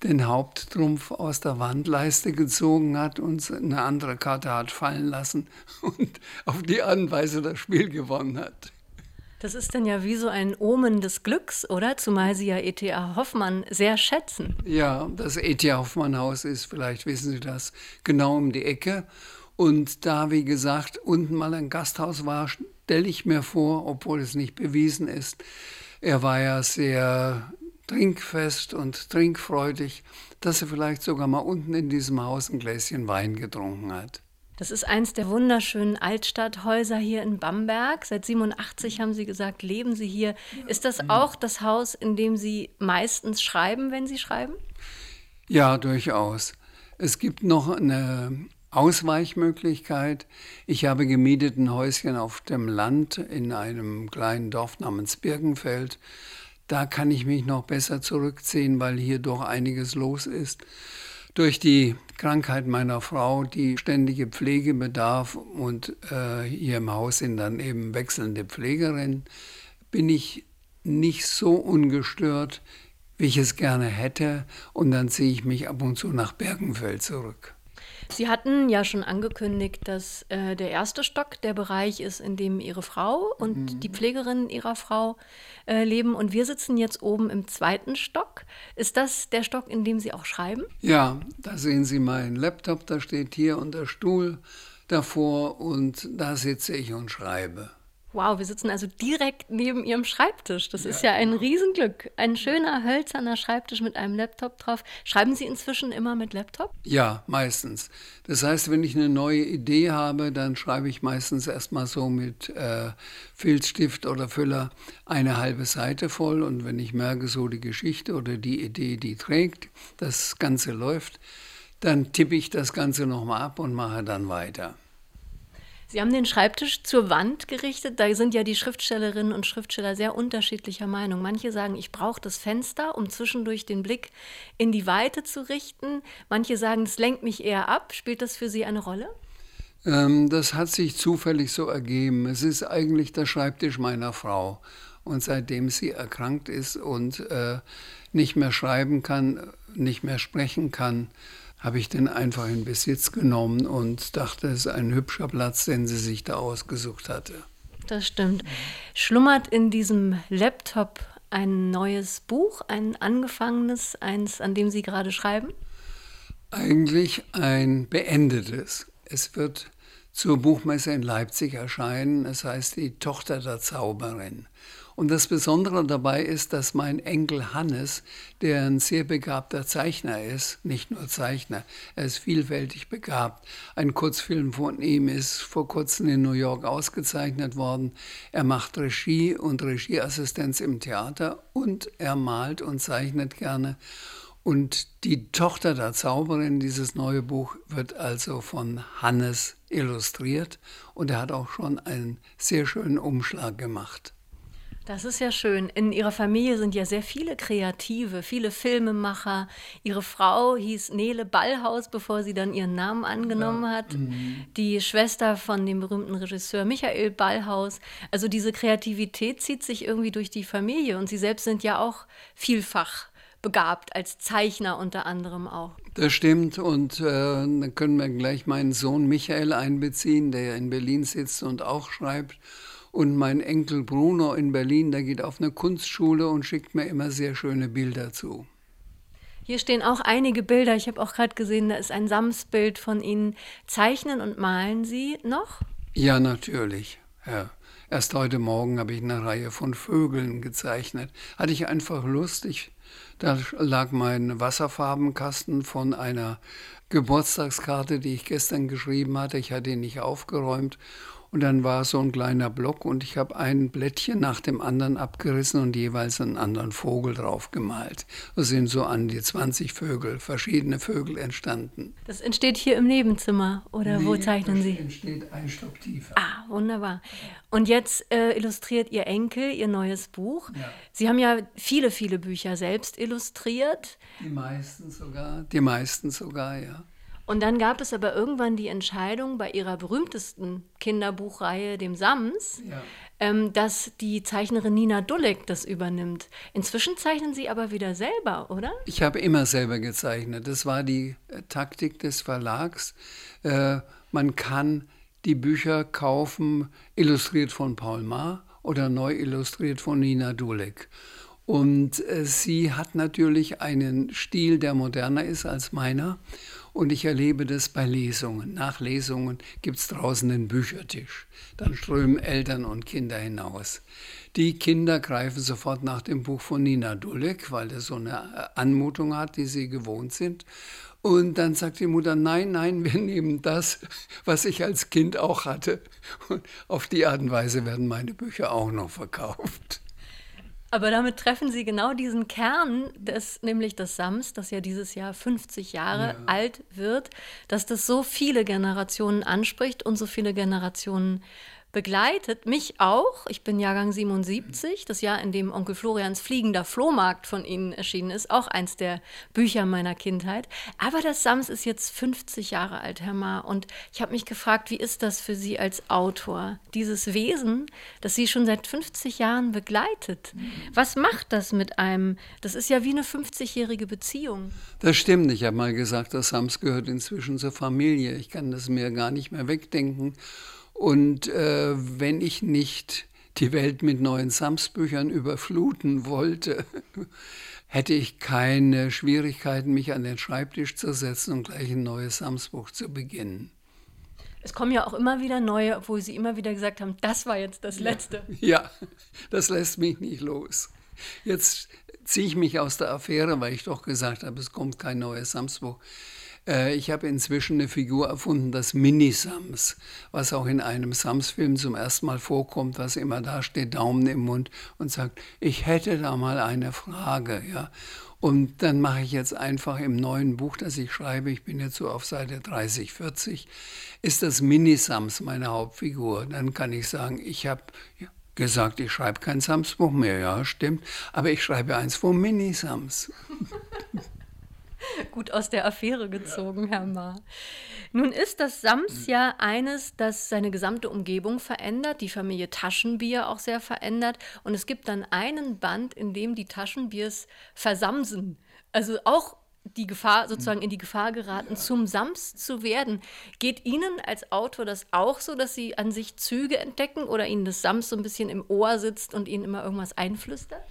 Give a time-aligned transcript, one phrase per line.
[0.03, 5.47] den Haupttrumpf aus der Wandleiste gezogen hat und eine andere Karte hat fallen lassen
[5.81, 8.71] und auf die Anweise das Spiel gewonnen hat.
[9.45, 11.99] Das ist dann ja wie so ein Omen des Glücks, oder?
[11.99, 13.15] Zumal Sie ja E.T.A.
[13.15, 14.57] Hoffmann sehr schätzen.
[14.65, 15.77] Ja, das E.T.A.
[15.77, 17.75] Hoffmann Haus ist, vielleicht wissen Sie das,
[18.05, 19.05] genau um die Ecke.
[19.57, 24.35] Und da, wie gesagt, unten mal ein Gasthaus war, stelle ich mir vor, obwohl es
[24.35, 25.37] nicht bewiesen ist,
[26.01, 27.53] er war ja sehr
[27.87, 30.05] trinkfest und trinkfreudig,
[30.41, 34.24] dass er vielleicht sogar mal unten in diesem Haus ein Gläschen Wein getrunken hat.
[34.57, 38.05] Das ist eins der wunderschönen Altstadthäuser hier in Bamberg.
[38.05, 40.37] Seit 87 haben Sie gesagt, leben Sie hier.
[40.69, 44.55] Ist das auch das Haus, in dem Sie meistens schreiben, wenn Sie schreiben?
[45.49, 46.53] Ja, durchaus.
[46.99, 50.27] Es gibt noch eine Ausweichmöglichkeit.
[50.67, 55.99] Ich habe gemietet ein Häuschen auf dem Land in einem kleinen Dorf namens Birkenfeld.
[56.69, 60.65] Da kann ich mich noch besser zurückziehen, weil hier doch einiges los ist.
[61.35, 67.39] Durch die Krankheit meiner Frau, die ständige Pflege bedarf und äh, hier im Haus sind
[67.39, 69.25] dann eben wechselnde Pflegerinnen,
[69.91, 70.45] bin ich
[70.85, 72.63] nicht so ungestört,
[73.19, 74.45] wie ich es gerne hätte.
[74.73, 77.54] Und dann ziehe ich mich ab und zu nach Bergenfeld zurück.
[78.09, 82.61] Sie hatten ja schon angekündigt, dass äh, der erste Stock der Bereich ist, in dem
[82.61, 83.81] Ihre Frau und mhm.
[83.81, 85.17] die Pflegerin Ihrer Frau
[85.67, 86.15] äh, leben.
[86.15, 88.45] Und wir sitzen jetzt oben im zweiten Stock.
[88.77, 90.65] Ist das der Stock, in dem Sie auch schreiben?
[90.81, 94.39] Ja, da sehen Sie meinen Laptop, da steht hier und der Stuhl
[94.89, 97.71] davor und da sitze ich und schreibe.
[98.15, 100.69] Wow, wir sitzen also direkt neben Ihrem Schreibtisch.
[100.69, 100.91] Das ja.
[100.91, 102.13] ist ja ein Riesenglück.
[102.17, 104.85] Ein schöner hölzerner Schreibtisch mit einem Laptop drauf.
[105.03, 106.71] Schreiben Sie inzwischen immer mit Laptop?
[106.85, 107.91] Ja, meistens.
[108.29, 112.51] Das heißt, wenn ich eine neue Idee habe, dann schreibe ich meistens erstmal so mit
[112.51, 112.93] äh,
[113.35, 114.71] Filzstift oder Füller
[115.07, 116.43] eine halbe Seite voll.
[116.45, 121.19] Und wenn ich merke, so die Geschichte oder die Idee, die trägt, das Ganze läuft,
[121.81, 124.77] dann tippe ich das Ganze nochmal ab und mache dann weiter.
[125.89, 128.01] Sie haben den Schreibtisch zur Wand gerichtet.
[128.01, 131.23] Da sind ja die Schriftstellerinnen und Schriftsteller sehr unterschiedlicher Meinung.
[131.23, 134.11] Manche sagen, ich brauche das Fenster, um zwischendurch den Blick
[134.59, 136.03] in die Weite zu richten.
[136.29, 137.93] Manche sagen, es lenkt mich eher ab.
[137.95, 139.09] Spielt das für Sie eine Rolle?
[139.85, 142.27] Ähm, das hat sich zufällig so ergeben.
[142.27, 144.61] Es ist eigentlich der Schreibtisch meiner Frau.
[145.05, 147.59] Und seitdem sie erkrankt ist und äh,
[148.13, 151.09] nicht mehr schreiben kann, nicht mehr sprechen kann,
[151.65, 155.87] habe ich den einfach in Besitz genommen und dachte, es ist ein hübscher Platz, den
[155.87, 157.33] sie sich da ausgesucht hatte.
[157.87, 158.45] Das stimmt.
[158.93, 165.55] Schlummert in diesem Laptop ein neues Buch, ein angefangenes, eins, an dem Sie gerade schreiben?
[166.51, 168.87] Eigentlich ein beendetes.
[169.07, 169.71] Es wird
[170.13, 172.27] zur Buchmesse in Leipzig erscheinen.
[172.27, 174.47] Es heißt Die Tochter der Zauberin.
[174.97, 178.05] Und das Besondere dabei ist, dass mein Enkel Hannes,
[178.41, 181.65] der ein sehr begabter Zeichner ist, nicht nur Zeichner,
[181.97, 183.47] er ist vielfältig begabt.
[183.75, 187.93] Ein Kurzfilm von ihm ist vor kurzem in New York ausgezeichnet worden.
[188.31, 193.77] Er macht Regie und Regieassistenz im Theater und er malt und zeichnet gerne.
[194.45, 200.59] Und die Tochter der Zauberin, dieses neue Buch, wird also von Hannes illustriert
[200.93, 204.13] und er hat auch schon einen sehr schönen Umschlag gemacht.
[204.87, 205.71] Das ist ja schön.
[205.75, 209.49] In Ihrer Familie sind ja sehr viele Kreative, viele Filmemacher.
[209.83, 213.95] Ihre Frau hieß Nele Ballhaus, bevor sie dann ihren Namen angenommen hat.
[213.95, 214.45] Mhm.
[214.59, 217.81] Die Schwester von dem berühmten Regisseur Michael Ballhaus.
[218.11, 222.05] Also diese Kreativität zieht sich irgendwie durch die Familie und Sie selbst sind ja auch
[222.35, 223.07] vielfach
[223.41, 225.73] begabt, als Zeichner unter anderem auch.
[225.95, 231.05] Das stimmt und äh, dann können wir gleich meinen Sohn Michael einbeziehen, der in Berlin
[231.05, 232.37] sitzt und auch schreibt.
[232.95, 237.11] Und mein Enkel Bruno in Berlin, der geht auf eine Kunstschule und schickt mir immer
[237.11, 238.47] sehr schöne Bilder zu.
[239.43, 240.77] Hier stehen auch einige Bilder.
[240.77, 243.35] Ich habe auch gerade gesehen, da ist ein Samsbild von Ihnen.
[243.67, 245.61] Zeichnen und malen Sie noch?
[245.93, 247.01] Ja, natürlich.
[247.27, 247.51] Ja.
[247.91, 251.11] Erst heute Morgen habe ich eine Reihe von Vögeln gezeichnet.
[251.37, 252.45] Hatte ich einfach Lust.
[252.45, 252.71] Ich,
[253.19, 256.39] da lag mein Wasserfarbenkasten von einer
[256.91, 259.37] Geburtstagskarte, die ich gestern geschrieben hatte.
[259.37, 260.79] Ich hatte ihn nicht aufgeräumt
[261.35, 264.97] und dann war so ein kleiner Block und ich habe ein Blättchen nach dem anderen
[264.97, 268.07] abgerissen und jeweils einen anderen Vogel drauf gemalt.
[268.37, 271.93] Es sind so an die 20 Vögel, verschiedene Vögel entstanden.
[272.07, 274.75] Das entsteht hier im Nebenzimmer oder nee, wo zeichnen Sie?
[274.75, 276.15] Das entsteht ein Stock tiefer.
[276.17, 277.03] Ah, wunderbar.
[277.51, 280.51] Und jetzt äh, illustriert Ihr Enkel Ihr neues Buch.
[280.55, 280.71] Ja.
[280.93, 283.99] Sie haben ja viele, viele Bücher selbst illustriert.
[284.21, 286.85] Die meisten sogar, die meisten sogar, ja.
[287.27, 292.83] Und dann gab es aber irgendwann die Entscheidung bei ihrer berühmtesten Kinderbuchreihe, dem Sams, ja.
[293.19, 296.29] ähm, dass die Zeichnerin Nina Dulek das übernimmt.
[296.53, 298.73] Inzwischen zeichnen Sie aber wieder selber, oder?
[298.85, 300.47] Ich habe immer selber gezeichnet.
[300.47, 302.95] Das war die äh, Taktik des Verlags.
[303.43, 303.79] Äh,
[304.13, 304.89] man kann
[305.25, 310.89] die Bücher kaufen, illustriert von Paul Maar oder neu illustriert von Nina Dulek.
[311.47, 316.19] Und äh, sie hat natürlich einen Stil, der moderner ist als meiner.
[316.75, 318.53] Und ich erlebe das bei Lesungen.
[318.53, 321.29] Nach Lesungen gibt es draußen einen Büchertisch.
[321.57, 323.81] Dann strömen Eltern und Kinder hinaus.
[324.35, 329.17] Die Kinder greifen sofort nach dem Buch von Nina Dulek, weil das so eine Anmutung
[329.17, 330.45] hat, die sie gewohnt sind.
[331.01, 333.79] Und dann sagt die Mutter, nein, nein, wir nehmen das,
[334.25, 335.81] was ich als Kind auch hatte.
[336.29, 339.84] Und auf die Art und Weise werden meine Bücher auch noch verkauft.
[340.75, 345.15] Aber damit treffen Sie genau diesen Kern des, nämlich des Sams, das ja dieses Jahr
[345.15, 346.17] 50 Jahre ja.
[346.27, 347.11] alt wird,
[347.47, 351.23] dass das so viele Generationen anspricht und so viele Generationen
[351.75, 353.27] begleitet mich auch.
[353.29, 358.11] Ich bin Jahrgang 77, das Jahr, in dem Onkel Florians Fliegender Flohmarkt von Ihnen erschienen
[358.11, 359.03] ist, auch eins der
[359.35, 360.49] Bücher meiner Kindheit.
[360.79, 363.41] Aber das Sams ist jetzt 50 Jahre alt, Herr Ma.
[363.41, 366.61] Und ich habe mich gefragt, wie ist das für Sie als Autor?
[366.75, 367.67] Dieses Wesen,
[368.01, 370.33] das Sie schon seit 50 Jahren begleitet.
[370.73, 372.17] Was macht das mit einem?
[372.41, 374.53] Das ist ja wie eine 50-jährige Beziehung.
[374.79, 375.33] Das stimmt.
[375.33, 378.15] Ich habe mal gesagt, das Sams gehört inzwischen zur Familie.
[378.15, 380.15] Ich kann das mir gar nicht mehr wegdenken.
[380.75, 383.07] Und äh, wenn ich nicht
[383.39, 386.67] die Welt mit neuen Sams-Büchern überfluten wollte,
[387.67, 392.71] hätte ich keine Schwierigkeiten, mich an den Schreibtisch zu setzen und gleich ein neues Sams-Buch
[392.71, 393.51] zu beginnen.
[394.43, 397.39] Es kommen ja auch immer wieder neue, obwohl Sie immer wieder gesagt haben, das war
[397.39, 398.23] jetzt das Letzte.
[398.41, 398.71] Ja,
[399.31, 400.69] das lässt mich nicht los.
[401.25, 401.69] Jetzt
[402.05, 405.31] ziehe ich mich aus der Affäre, weil ich doch gesagt habe, es kommt kein neues
[405.31, 405.79] Sams-Buch.
[406.47, 409.77] Äh, ich habe inzwischen eine Figur erfunden, das Mini-Sams,
[410.11, 414.21] was auch in einem Sams-Film zum ersten Mal vorkommt, was immer da steht, Daumen im
[414.21, 417.43] Mund und sagt, ich hätte da mal eine Frage.
[417.53, 417.71] Ja.
[418.21, 421.77] Und dann mache ich jetzt einfach im neuen Buch, das ich schreibe, ich bin jetzt
[421.77, 423.47] so auf Seite 30, 40,
[424.01, 426.27] ist das Mini-Sams meine Hauptfigur.
[426.27, 427.63] Dann kann ich sagen, ich habe
[428.35, 430.19] gesagt, ich schreibe kein Sams-Buch mehr.
[430.19, 430.83] Ja, stimmt.
[431.13, 433.13] Aber ich schreibe eins vom Mini-Sams.
[435.11, 437.17] gut aus der Affäre gezogen, Herr Ma.
[437.93, 443.39] Nun ist das Sams ja eines, das seine gesamte Umgebung verändert, die Familie Taschenbier auch
[443.39, 444.19] sehr verändert.
[444.43, 448.39] Und es gibt dann einen Band, in dem die Taschenbiers versamsen.
[448.73, 453.01] Also auch die Gefahr, sozusagen in die Gefahr geraten, zum Sams zu werden.
[453.39, 457.45] Geht Ihnen als Autor das auch so, dass Sie an sich Züge entdecken oder Ihnen
[457.45, 460.63] das Sams so ein bisschen im Ohr sitzt und Ihnen immer irgendwas einflüstert?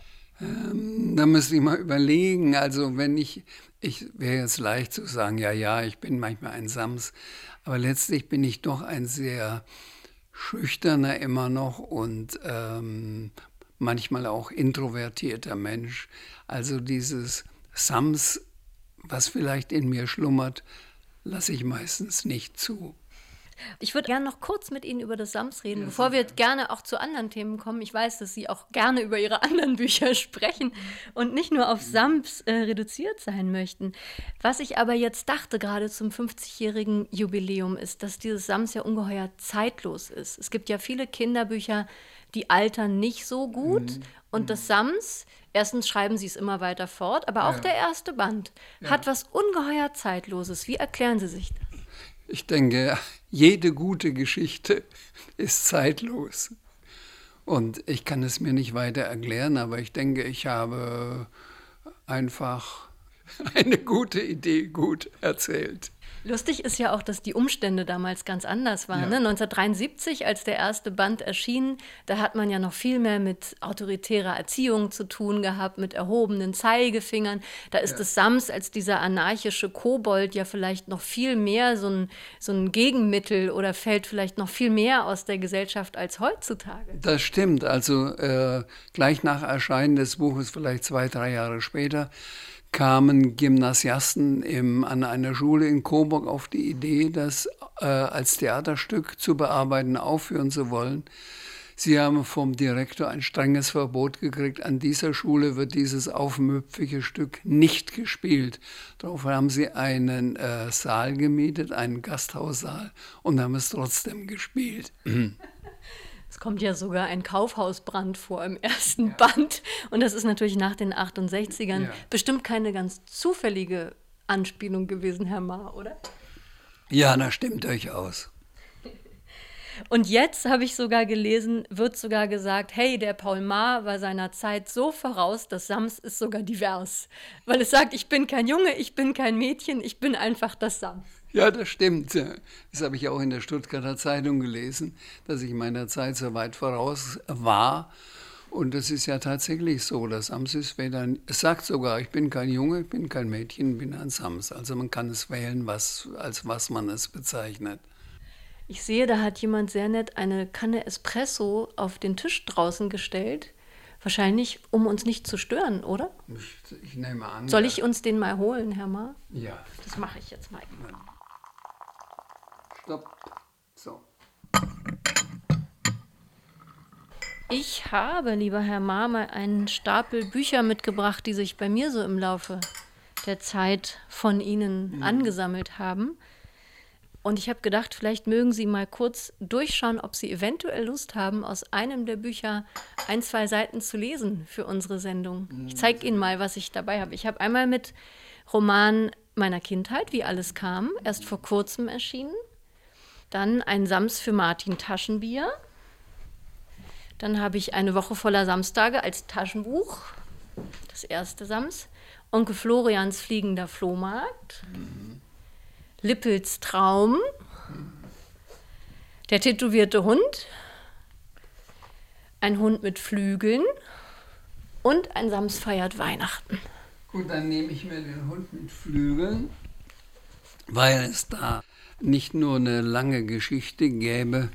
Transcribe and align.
Ähm, 0.44 1.16
da 1.16 1.26
müsste 1.26 1.56
ich 1.56 1.62
mal 1.62 1.78
überlegen. 1.78 2.56
Also 2.56 2.98
wenn 2.98 3.18
ich, 3.18 3.44
ich 3.80 4.08
wäre 4.14 4.42
jetzt 4.42 4.60
leicht 4.60 4.94
zu 4.94 5.06
sagen, 5.06 5.38
ja, 5.38 5.52
ja, 5.52 5.84
ich 5.84 6.00
bin 6.00 6.20
manchmal 6.20 6.52
ein 6.52 6.68
Sams, 6.68 7.14
aber 7.64 7.78
letztlich 7.78 8.30
bin 8.30 8.44
ich 8.44 8.62
doch 8.62 8.82
ein 8.82 9.06
sehr 9.06 9.64
schüchterner 10.32 11.20
immer 11.20 11.50
noch 11.50 11.80
und 11.80 12.40
ähm, 12.44 13.32
manchmal 13.80 14.26
auch 14.26 14.52
introvertierter 14.52 15.56
Mensch. 15.56 16.10
Also 16.48 16.80
dieses 16.80 17.44
Sams 17.74 18.42
was 19.04 19.28
vielleicht 19.28 19.72
in 19.72 19.90
mir 19.90 20.08
schlummert, 20.08 20.64
lasse 21.24 21.54
ich 21.54 21.64
meistens 21.64 22.26
nicht 22.26 22.58
zu. 22.58 22.96
Ich 23.80 23.94
würde 23.94 24.08
gerne 24.08 24.26
noch 24.26 24.40
kurz 24.40 24.72
mit 24.72 24.86
Ihnen 24.86 25.00
über 25.00 25.16
das 25.16 25.32
Sams 25.32 25.64
reden, 25.64 25.82
ja, 25.82 25.86
bevor 25.88 26.12
wir 26.12 26.24
gerne 26.24 26.70
auch 26.70 26.82
zu 26.82 27.00
anderen 27.00 27.30
Themen 27.30 27.58
kommen. 27.58 27.82
Ich 27.82 27.94
weiß, 27.94 28.20
dass 28.20 28.34
Sie 28.34 28.50
auch 28.50 28.68
gerne 28.72 29.02
über 29.02 29.18
Ihre 29.20 29.44
anderen 29.44 29.76
Bücher 29.76 30.16
sprechen 30.16 30.74
und 31.14 31.34
nicht 31.34 31.52
nur 31.52 31.70
auf 31.70 31.82
Sams 31.82 32.42
äh, 32.42 32.54
reduziert 32.54 33.20
sein 33.20 33.52
möchten. 33.52 33.94
Was 34.42 34.60
ich 34.60 34.78
aber 34.78 34.94
jetzt 34.94 35.30
dachte, 35.30 35.60
gerade 35.60 35.90
zum 35.90 36.10
50-jährigen 36.10 37.08
Jubiläum, 37.12 37.78
ist, 37.78 38.04
dass 38.04 38.20
dieses 38.20 38.46
Sams 38.46 38.74
ja 38.74 38.82
ungeheuer 38.82 39.30
zeitlos 39.38 40.10
ist. 40.10 40.40
Es 40.40 40.52
gibt 40.52 40.70
ja 40.70 40.78
viele 40.78 41.08
Kinderbücher, 41.08 41.88
die 42.36 42.50
altern 42.50 43.00
nicht 43.00 43.26
so 43.26 43.48
gut. 43.48 43.98
Mhm. 43.98 44.02
Und 44.32 44.50
das 44.50 44.66
Sams 44.66 45.26
Erstens 45.54 45.88
schreiben 45.88 46.18
sie 46.18 46.26
es 46.26 46.36
immer 46.36 46.60
weiter 46.60 46.88
fort, 46.88 47.28
aber 47.28 47.46
auch 47.46 47.56
ja. 47.56 47.60
der 47.62 47.76
erste 47.76 48.12
Band 48.12 48.52
ja. 48.82 48.90
hat 48.90 49.06
was 49.06 49.24
ungeheuer 49.32 49.94
Zeitloses. 49.94 50.68
Wie 50.68 50.76
erklären 50.76 51.20
Sie 51.20 51.28
sich 51.28 51.50
das? 51.54 51.73
Ich 52.34 52.48
denke, 52.48 52.98
jede 53.30 53.74
gute 53.74 54.12
Geschichte 54.12 54.82
ist 55.38 55.68
zeitlos. 55.68 56.50
Und 57.46 57.84
ich 57.88 58.06
kann 58.06 58.24
es 58.24 58.40
mir 58.40 58.54
nicht 58.54 58.74
weiter 58.74 59.04
erklären, 59.04 59.56
aber 59.56 59.78
ich 59.78 59.92
denke, 59.92 60.24
ich 60.24 60.48
habe 60.48 61.28
einfach 62.08 62.90
eine 63.54 63.78
gute 63.78 64.20
Idee 64.20 64.66
gut 64.66 65.12
erzählt. 65.22 65.92
Lustig 66.26 66.64
ist 66.64 66.80
ja 66.80 66.94
auch, 66.94 67.04
dass 67.04 67.22
die 67.22 67.34
Umstände 67.34 67.84
damals 67.84 68.24
ganz 68.24 68.46
anders 68.46 68.88
waren. 68.88 69.02
Ja. 69.02 69.08
Ne? 69.08 69.18
1973, 69.18 70.26
als 70.26 70.44
der 70.44 70.56
erste 70.56 70.90
Band 70.90 71.22
erschien, 71.22 71.78
da 72.06 72.18
hat 72.18 72.36
man 72.36 72.50
ja 72.50 72.60
noch 72.60 72.72
viel 72.72 73.00
mehr 73.00 73.20
mit 73.20 73.56
autoritärer 73.60 74.38
Erziehung 74.38 74.92
zu 74.92 75.04
tun 75.04 75.42
gehabt, 75.42 75.78
mit 75.78 75.94
erhobenen 75.94 76.54
Zeigefingern. 76.54 77.42
Da 77.72 77.80
ist 77.80 77.92
ja. 77.92 77.98
das 77.98 78.14
Sams 78.14 78.50
als 78.50 78.72
dieser 78.72 79.02
anarchische 79.02 79.70
Kobold 79.70 80.34
ja 80.34 80.46
vielleicht 80.46 80.88
noch 80.88 81.02
viel 81.02 81.36
mehr 81.36 81.76
so 81.78 81.90
ein, 81.90 82.10
so 82.40 82.54
ein 82.54 82.72
Gegenmittel 82.72 83.52
oder 83.52 83.74
fällt 83.74 84.08
vielleicht 84.08 84.38
noch 84.38 84.50
viel 84.50 84.70
mehr 84.70 85.06
aus 85.06 85.26
der 85.26 85.38
Gesellschaft 85.38 85.98
als 85.98 86.20
heutzutage. 86.20 86.94
Das 87.02 87.22
stimmt. 87.22 87.64
Also 87.66 88.16
äh, 88.16 88.64
gleich 88.94 89.24
nach 89.24 89.44
Erscheinen 89.44 89.98
des 89.98 90.18
Buches, 90.18 90.50
vielleicht 90.52 90.86
zwei, 90.86 91.10
drei 91.10 91.32
Jahre 91.32 91.60
später, 91.62 92.10
kamen 92.74 93.38
Gymnasiasten 93.38 94.44
im, 94.44 94.84
an 94.84 95.06
einer 95.06 95.34
Schule 95.34 95.68
in 95.68 95.84
Coburg 95.84 96.28
auf 96.28 96.50
die 96.50 96.70
Idee, 96.70 97.10
das 97.10 97.48
äh, 97.80 97.86
als 97.86 98.36
Theaterstück 98.38 99.20
zu 99.20 99.38
bearbeiten, 99.38 99.96
aufführen 99.96 100.52
zu 100.52 100.70
wollen. 100.70 101.06
Sie 101.76 102.00
haben 102.00 102.24
vom 102.26 102.56
Direktor 102.56 103.08
ein 103.08 103.22
strenges 103.22 103.72
Verbot 103.72 104.20
gekriegt. 104.20 104.64
An 104.64 104.80
dieser 104.80 105.14
Schule 105.14 105.56
wird 105.56 105.74
dieses 105.74 106.08
aufmüpfige 106.08 107.02
Stück 107.02 107.40
nicht 107.44 107.94
gespielt. 107.94 108.60
Darauf 108.98 109.24
haben 109.24 109.50
sie 109.50 109.70
einen 109.70 110.36
äh, 110.36 110.72
Saal 110.72 111.14
gemietet, 111.14 111.72
einen 111.72 112.02
Gasthaussaal, 112.02 112.92
und 113.22 113.40
haben 113.40 113.56
es 113.56 113.70
trotzdem 113.70 114.28
gespielt. 114.28 114.94
Es 116.34 116.40
kommt 116.40 116.64
ja 116.64 116.74
sogar 116.74 117.06
ein 117.06 117.22
Kaufhausbrand 117.22 118.18
vor 118.18 118.44
im 118.44 118.58
ersten 118.58 119.10
ja. 119.10 119.14
Band. 119.18 119.62
Und 119.92 120.00
das 120.00 120.16
ist 120.16 120.24
natürlich 120.24 120.56
nach 120.56 120.76
den 120.76 120.92
68ern 120.92 121.84
ja. 121.84 121.90
bestimmt 122.10 122.44
keine 122.44 122.74
ganz 122.74 123.06
zufällige 123.06 123.96
Anspielung 124.26 124.88
gewesen, 124.88 125.28
Herr 125.28 125.42
Ma, 125.42 125.70
oder? 125.70 125.96
Ja, 126.90 127.16
das 127.18 127.36
stimmt 127.36 127.64
durchaus. 127.66 128.32
Und 129.90 130.10
jetzt 130.10 130.46
habe 130.46 130.64
ich 130.64 130.76
sogar 130.76 131.06
gelesen, 131.06 131.68
wird 131.70 131.98
sogar 131.98 132.28
gesagt, 132.28 132.76
hey, 132.76 132.98
der 132.98 133.14
Paul 133.14 133.42
Maar 133.42 133.86
war 133.86 134.00
seiner 134.00 134.32
Zeit 134.32 134.68
so 134.68 134.92
voraus, 134.92 135.48
dass 135.48 135.68
Sams 135.68 136.00
ist 136.00 136.18
sogar 136.18 136.42
divers. 136.42 137.10
Weil 137.46 137.62
es 137.62 137.70
sagt, 137.70 137.94
ich 137.94 138.10
bin 138.10 138.26
kein 138.26 138.48
Junge, 138.48 138.74
ich 138.74 138.96
bin 138.96 139.14
kein 139.14 139.38
Mädchen, 139.38 139.82
ich 139.82 140.00
bin 140.00 140.16
einfach 140.16 140.56
das 140.56 140.80
Sams. 140.80 141.23
Ja, 141.34 141.50
das 141.50 141.68
stimmt. 141.68 142.14
Das 142.14 142.82
habe 142.82 142.96
ich 142.96 143.10
auch 143.10 143.20
in 143.20 143.32
der 143.32 143.42
Stuttgarter 143.42 143.98
Zeitung 143.98 144.40
gelesen, 144.40 144.96
dass 145.26 145.42
ich 145.42 145.52
meiner 145.52 145.88
Zeit 145.88 146.16
so 146.16 146.34
weit 146.36 146.56
voraus 146.56 147.20
war. 147.28 147.92
Und 148.52 148.76
das 148.76 148.92
ist 148.92 149.08
ja 149.08 149.18
tatsächlich 149.18 149.84
so. 149.84 150.06
Das 150.06 150.28
Sams 150.28 150.54
ist 150.54 150.78
weder, 150.78 151.08
es 151.26 151.40
sagt 151.40 151.66
sogar, 151.66 152.00
ich 152.00 152.10
bin 152.10 152.30
kein 152.30 152.50
Junge, 152.50 152.82
ich 152.82 152.88
bin 152.90 153.10
kein 153.10 153.30
Mädchen, 153.30 153.72
ich 153.72 153.78
bin 153.80 153.96
ein 153.96 154.12
Sams. 154.12 154.52
Also 154.52 154.76
man 154.76 154.92
kann 154.92 155.10
es 155.10 155.32
wählen, 155.32 155.66
was, 155.66 156.08
als 156.20 156.48
was 156.48 156.70
man 156.70 156.88
es 156.90 157.08
bezeichnet. 157.08 157.80
Ich 158.68 158.84
sehe, 158.84 159.08
da 159.08 159.20
hat 159.20 159.40
jemand 159.40 159.72
sehr 159.72 159.90
nett 159.90 160.18
eine 160.18 160.46
Kanne 160.46 160.86
Espresso 160.86 161.70
auf 161.78 161.98
den 161.98 162.16
Tisch 162.16 162.46
draußen 162.46 162.90
gestellt. 162.92 163.50
Wahrscheinlich, 164.04 164.60
um 164.70 164.86
uns 164.86 165.04
nicht 165.06 165.26
zu 165.26 165.38
stören, 165.38 165.84
oder? 165.84 166.12
Ich, 166.28 166.78
ich 166.84 166.96
nehme 166.96 167.26
an. 167.26 167.50
Soll 167.50 167.66
ich 167.66 167.82
uns 167.82 168.04
den 168.04 168.20
mal 168.20 168.38
holen, 168.38 168.72
Herr 168.72 168.88
Ma? 168.88 169.16
Ja. 169.32 169.66
Das 169.84 169.98
mache 169.98 170.20
ich 170.20 170.30
jetzt 170.30 170.52
mal. 170.52 170.62
Ja. 170.88 171.13
Stopp. 172.84 173.16
So. 173.76 174.02
Ich 177.50 177.92
habe, 177.92 178.36
lieber 178.36 178.60
Herr 178.60 178.82
Marmer, 178.82 179.32
einen 179.32 179.70
Stapel 179.70 180.26
Bücher 180.26 180.64
mitgebracht, 180.64 181.26
die 181.26 181.34
sich 181.34 181.56
bei 181.56 181.70
mir 181.70 181.92
so 181.92 182.04
im 182.04 182.20
Laufe 182.20 182.60
der 183.26 183.40
Zeit 183.40 184.00
von 184.10 184.42
Ihnen 184.42 184.98
mhm. 184.98 185.04
angesammelt 185.04 185.80
haben. 185.80 186.18
Und 187.22 187.40
ich 187.40 187.48
habe 187.48 187.62
gedacht, 187.62 187.96
vielleicht 187.96 188.28
mögen 188.28 188.52
Sie 188.52 188.66
mal 188.66 188.86
kurz 188.86 189.32
durchschauen, 189.40 189.98
ob 190.02 190.14
Sie 190.14 190.30
eventuell 190.30 190.84
Lust 190.84 191.16
haben, 191.16 191.46
aus 191.46 191.64
einem 191.72 192.06
der 192.06 192.18
Bücher 192.18 192.66
ein, 193.08 193.22
zwei 193.22 193.48
Seiten 193.48 193.80
zu 193.80 193.96
lesen 193.96 194.46
für 194.46 194.66
unsere 194.66 195.00
Sendung. 195.00 195.48
Ich 195.68 195.78
zeige 195.78 196.06
Ihnen 196.06 196.18
mal, 196.18 196.40
was 196.40 196.58
ich 196.58 196.74
dabei 196.74 197.00
habe. 197.00 197.16
Ich 197.16 197.26
habe 197.26 197.40
einmal 197.40 197.66
mit 197.66 197.94
Roman 198.52 199.12
meiner 199.36 199.62
Kindheit, 199.62 200.12
wie 200.12 200.26
alles 200.26 200.54
kam, 200.54 200.92
erst 201.06 201.24
vor 201.24 201.42
kurzem 201.42 201.88
erschienen. 201.88 202.34
Dann 203.34 203.64
ein 203.64 203.88
Sams 203.88 204.20
für 204.20 204.32
Martin 204.32 204.78
Taschenbier. 204.78 205.52
Dann 207.18 207.42
habe 207.42 207.58
ich 207.58 207.74
eine 207.74 207.96
Woche 207.96 208.14
voller 208.14 208.46
Samstage 208.46 209.04
als 209.04 209.26
Taschenbuch. 209.26 210.02
Das 210.90 211.04
erste 211.04 211.48
Sams. 211.48 211.88
Onkel 212.32 212.54
Florians 212.54 213.22
fliegender 213.22 213.68
Flohmarkt. 213.68 214.62
Mhm. 214.72 215.20
Lippels 216.02 216.60
Traum. 216.60 217.18
Der 219.32 219.40
tätowierte 219.40 220.04
Hund. 220.04 220.48
Ein 222.40 222.60
Hund 222.60 222.84
mit 222.84 223.00
Flügeln. 223.00 223.64
Und 224.84 225.16
ein 225.16 225.32
Sams 225.32 225.58
feiert 225.58 225.98
Weihnachten. 225.98 226.60
Gut, 227.08 227.32
dann 227.32 227.50
nehme 227.50 227.72
ich 227.72 227.84
mir 227.84 228.00
den 228.00 228.30
Hund 228.30 228.54
mit 228.54 228.70
Flügeln, 228.70 229.50
weil 230.68 231.06
es 231.06 231.28
da 231.30 231.64
nicht 232.04 232.34
nur 232.34 232.58
eine 232.58 232.82
lange 232.82 233.24
Geschichte 233.26 233.90
gäbe, 233.90 234.50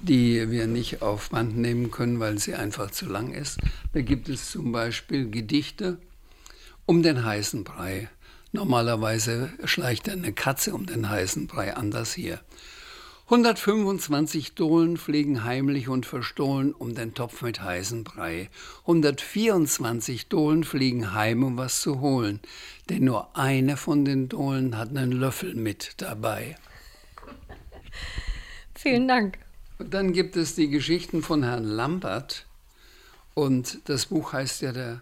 die 0.00 0.50
wir 0.50 0.66
nicht 0.66 1.02
auf 1.02 1.30
Band 1.30 1.56
nehmen 1.56 1.90
können, 1.90 2.20
weil 2.20 2.38
sie 2.38 2.54
einfach 2.54 2.90
zu 2.90 3.06
lang 3.06 3.32
ist. 3.32 3.58
Da 3.92 4.00
gibt 4.00 4.28
es 4.28 4.50
zum 4.50 4.72
Beispiel 4.72 5.30
Gedichte 5.30 5.98
um 6.86 7.02
den 7.02 7.24
heißen 7.24 7.64
Brei. 7.64 8.08
Normalerweise 8.52 9.52
schleicht 9.64 10.08
eine 10.08 10.32
Katze 10.32 10.74
um 10.74 10.86
den 10.86 11.08
heißen 11.08 11.46
Brei, 11.46 11.74
anders 11.74 12.12
hier. 12.14 12.40
125 13.24 14.54
Dohlen 14.54 14.98
fliegen 14.98 15.44
heimlich 15.44 15.88
und 15.88 16.04
verstohlen 16.04 16.74
um 16.74 16.94
den 16.94 17.14
Topf 17.14 17.40
mit 17.40 17.62
heißen 17.62 18.04
Brei. 18.04 18.50
124 18.82 20.28
Dohlen 20.28 20.62
fliegen 20.62 21.14
heim, 21.14 21.42
um 21.42 21.56
was 21.56 21.80
zu 21.80 22.00
holen, 22.00 22.40
denn 22.90 23.04
nur 23.04 23.34
eine 23.34 23.78
von 23.78 24.04
den 24.04 24.28
Dohlen 24.28 24.76
hat 24.76 24.90
einen 24.90 25.10
Löffel 25.10 25.54
mit 25.54 25.94
dabei. 25.96 26.56
Vielen 28.84 29.08
Dank. 29.08 29.38
Und 29.78 29.94
dann 29.94 30.12
gibt 30.12 30.36
es 30.36 30.54
die 30.56 30.68
Geschichten 30.68 31.22
von 31.22 31.42
Herrn 31.42 31.64
Lambert. 31.64 32.44
Und 33.32 33.78
das 33.86 34.04
Buch 34.04 34.34
heißt 34.34 34.60
ja 34.60 34.72
der 34.72 35.00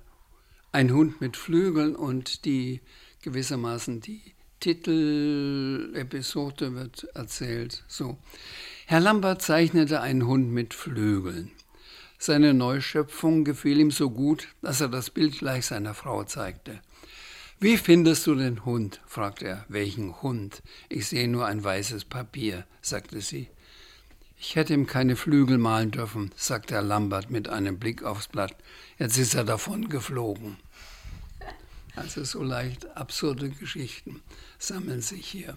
Ein 0.70 0.92
Hund 0.92 1.20
mit 1.20 1.36
Flügeln 1.36 1.96
und 1.96 2.44
die 2.44 2.80
gewissermaßen 3.22 4.00
die 4.00 4.22
Titelepisode 4.60 6.76
wird 6.76 7.08
erzählt. 7.14 7.82
So. 7.88 8.18
Herr 8.86 9.00
Lambert 9.00 9.42
zeichnete 9.42 10.00
einen 10.00 10.28
Hund 10.28 10.52
mit 10.52 10.74
Flügeln. 10.74 11.50
Seine 12.18 12.54
Neuschöpfung 12.54 13.42
gefiel 13.42 13.80
ihm 13.80 13.90
so 13.90 14.10
gut, 14.10 14.46
dass 14.62 14.80
er 14.80 14.90
das 14.90 15.10
Bild 15.10 15.40
gleich 15.40 15.66
seiner 15.66 15.94
Frau 15.94 16.22
zeigte. 16.22 16.80
Wie 17.58 17.76
findest 17.76 18.28
du 18.28 18.36
den 18.36 18.64
Hund? 18.64 19.00
fragte 19.06 19.46
er. 19.46 19.64
Welchen 19.66 20.22
Hund? 20.22 20.62
Ich 20.88 21.08
sehe 21.08 21.26
nur 21.26 21.46
ein 21.46 21.64
weißes 21.64 22.04
Papier, 22.04 22.64
sagte 22.80 23.20
sie. 23.20 23.48
Ich 24.44 24.56
hätte 24.56 24.74
ihm 24.74 24.88
keine 24.88 25.14
Flügel 25.14 25.56
malen 25.56 25.92
dürfen, 25.92 26.32
sagte 26.34 26.74
Herr 26.74 26.82
Lambert 26.82 27.30
mit 27.30 27.48
einem 27.48 27.78
Blick 27.78 28.02
aufs 28.02 28.26
Blatt. 28.26 28.56
Jetzt 28.98 29.16
ist 29.16 29.34
er 29.34 29.44
davon 29.44 29.88
geflogen. 29.88 30.56
Also 31.94 32.24
so 32.24 32.42
leicht 32.42 32.96
absurde 32.96 33.50
Geschichten 33.50 34.20
sammeln 34.58 35.00
sich 35.00 35.28
hier. 35.28 35.56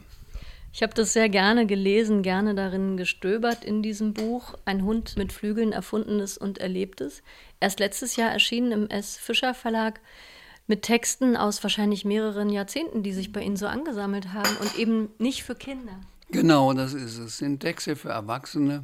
Ich 0.71 0.83
habe 0.83 0.93
das 0.93 1.13
sehr 1.13 1.29
gerne 1.29 1.65
gelesen, 1.65 2.21
gerne 2.21 2.53
darin 2.53 2.95
gestöbert 2.95 3.65
in 3.65 3.81
diesem 3.81 4.13
Buch. 4.13 4.53
Ein 4.65 4.83
Hund 4.83 5.17
mit 5.17 5.33
Flügeln, 5.33 5.71
Erfundenes 5.71 6.37
und 6.37 6.59
Erlebtes. 6.59 7.23
Erst 7.59 7.79
letztes 7.79 8.17
Jahr 8.17 8.29
erschienen 8.29 8.71
im 8.71 8.89
S. 8.91 9.17
Fischer 9.17 9.55
Verlag 9.55 9.99
mit 10.67 10.83
Texten 10.83 11.35
aus 11.35 11.63
wahrscheinlich 11.63 12.05
mehreren 12.05 12.49
Jahrzehnten, 12.49 13.01
die 13.01 13.13
sich 13.13 13.33
bei 13.33 13.41
Ihnen 13.41 13.57
so 13.57 13.65
angesammelt 13.65 14.31
haben 14.31 14.55
und 14.57 14.77
eben 14.77 15.09
nicht 15.17 15.43
für 15.43 15.55
Kinder. 15.55 15.99
Genau, 16.35 16.73
das 16.73 16.93
ist 16.93 17.17
es. 17.17 17.37
Sind 17.37 17.61
Texte 17.61 17.95
für 17.95 18.09
Erwachsene 18.09 18.83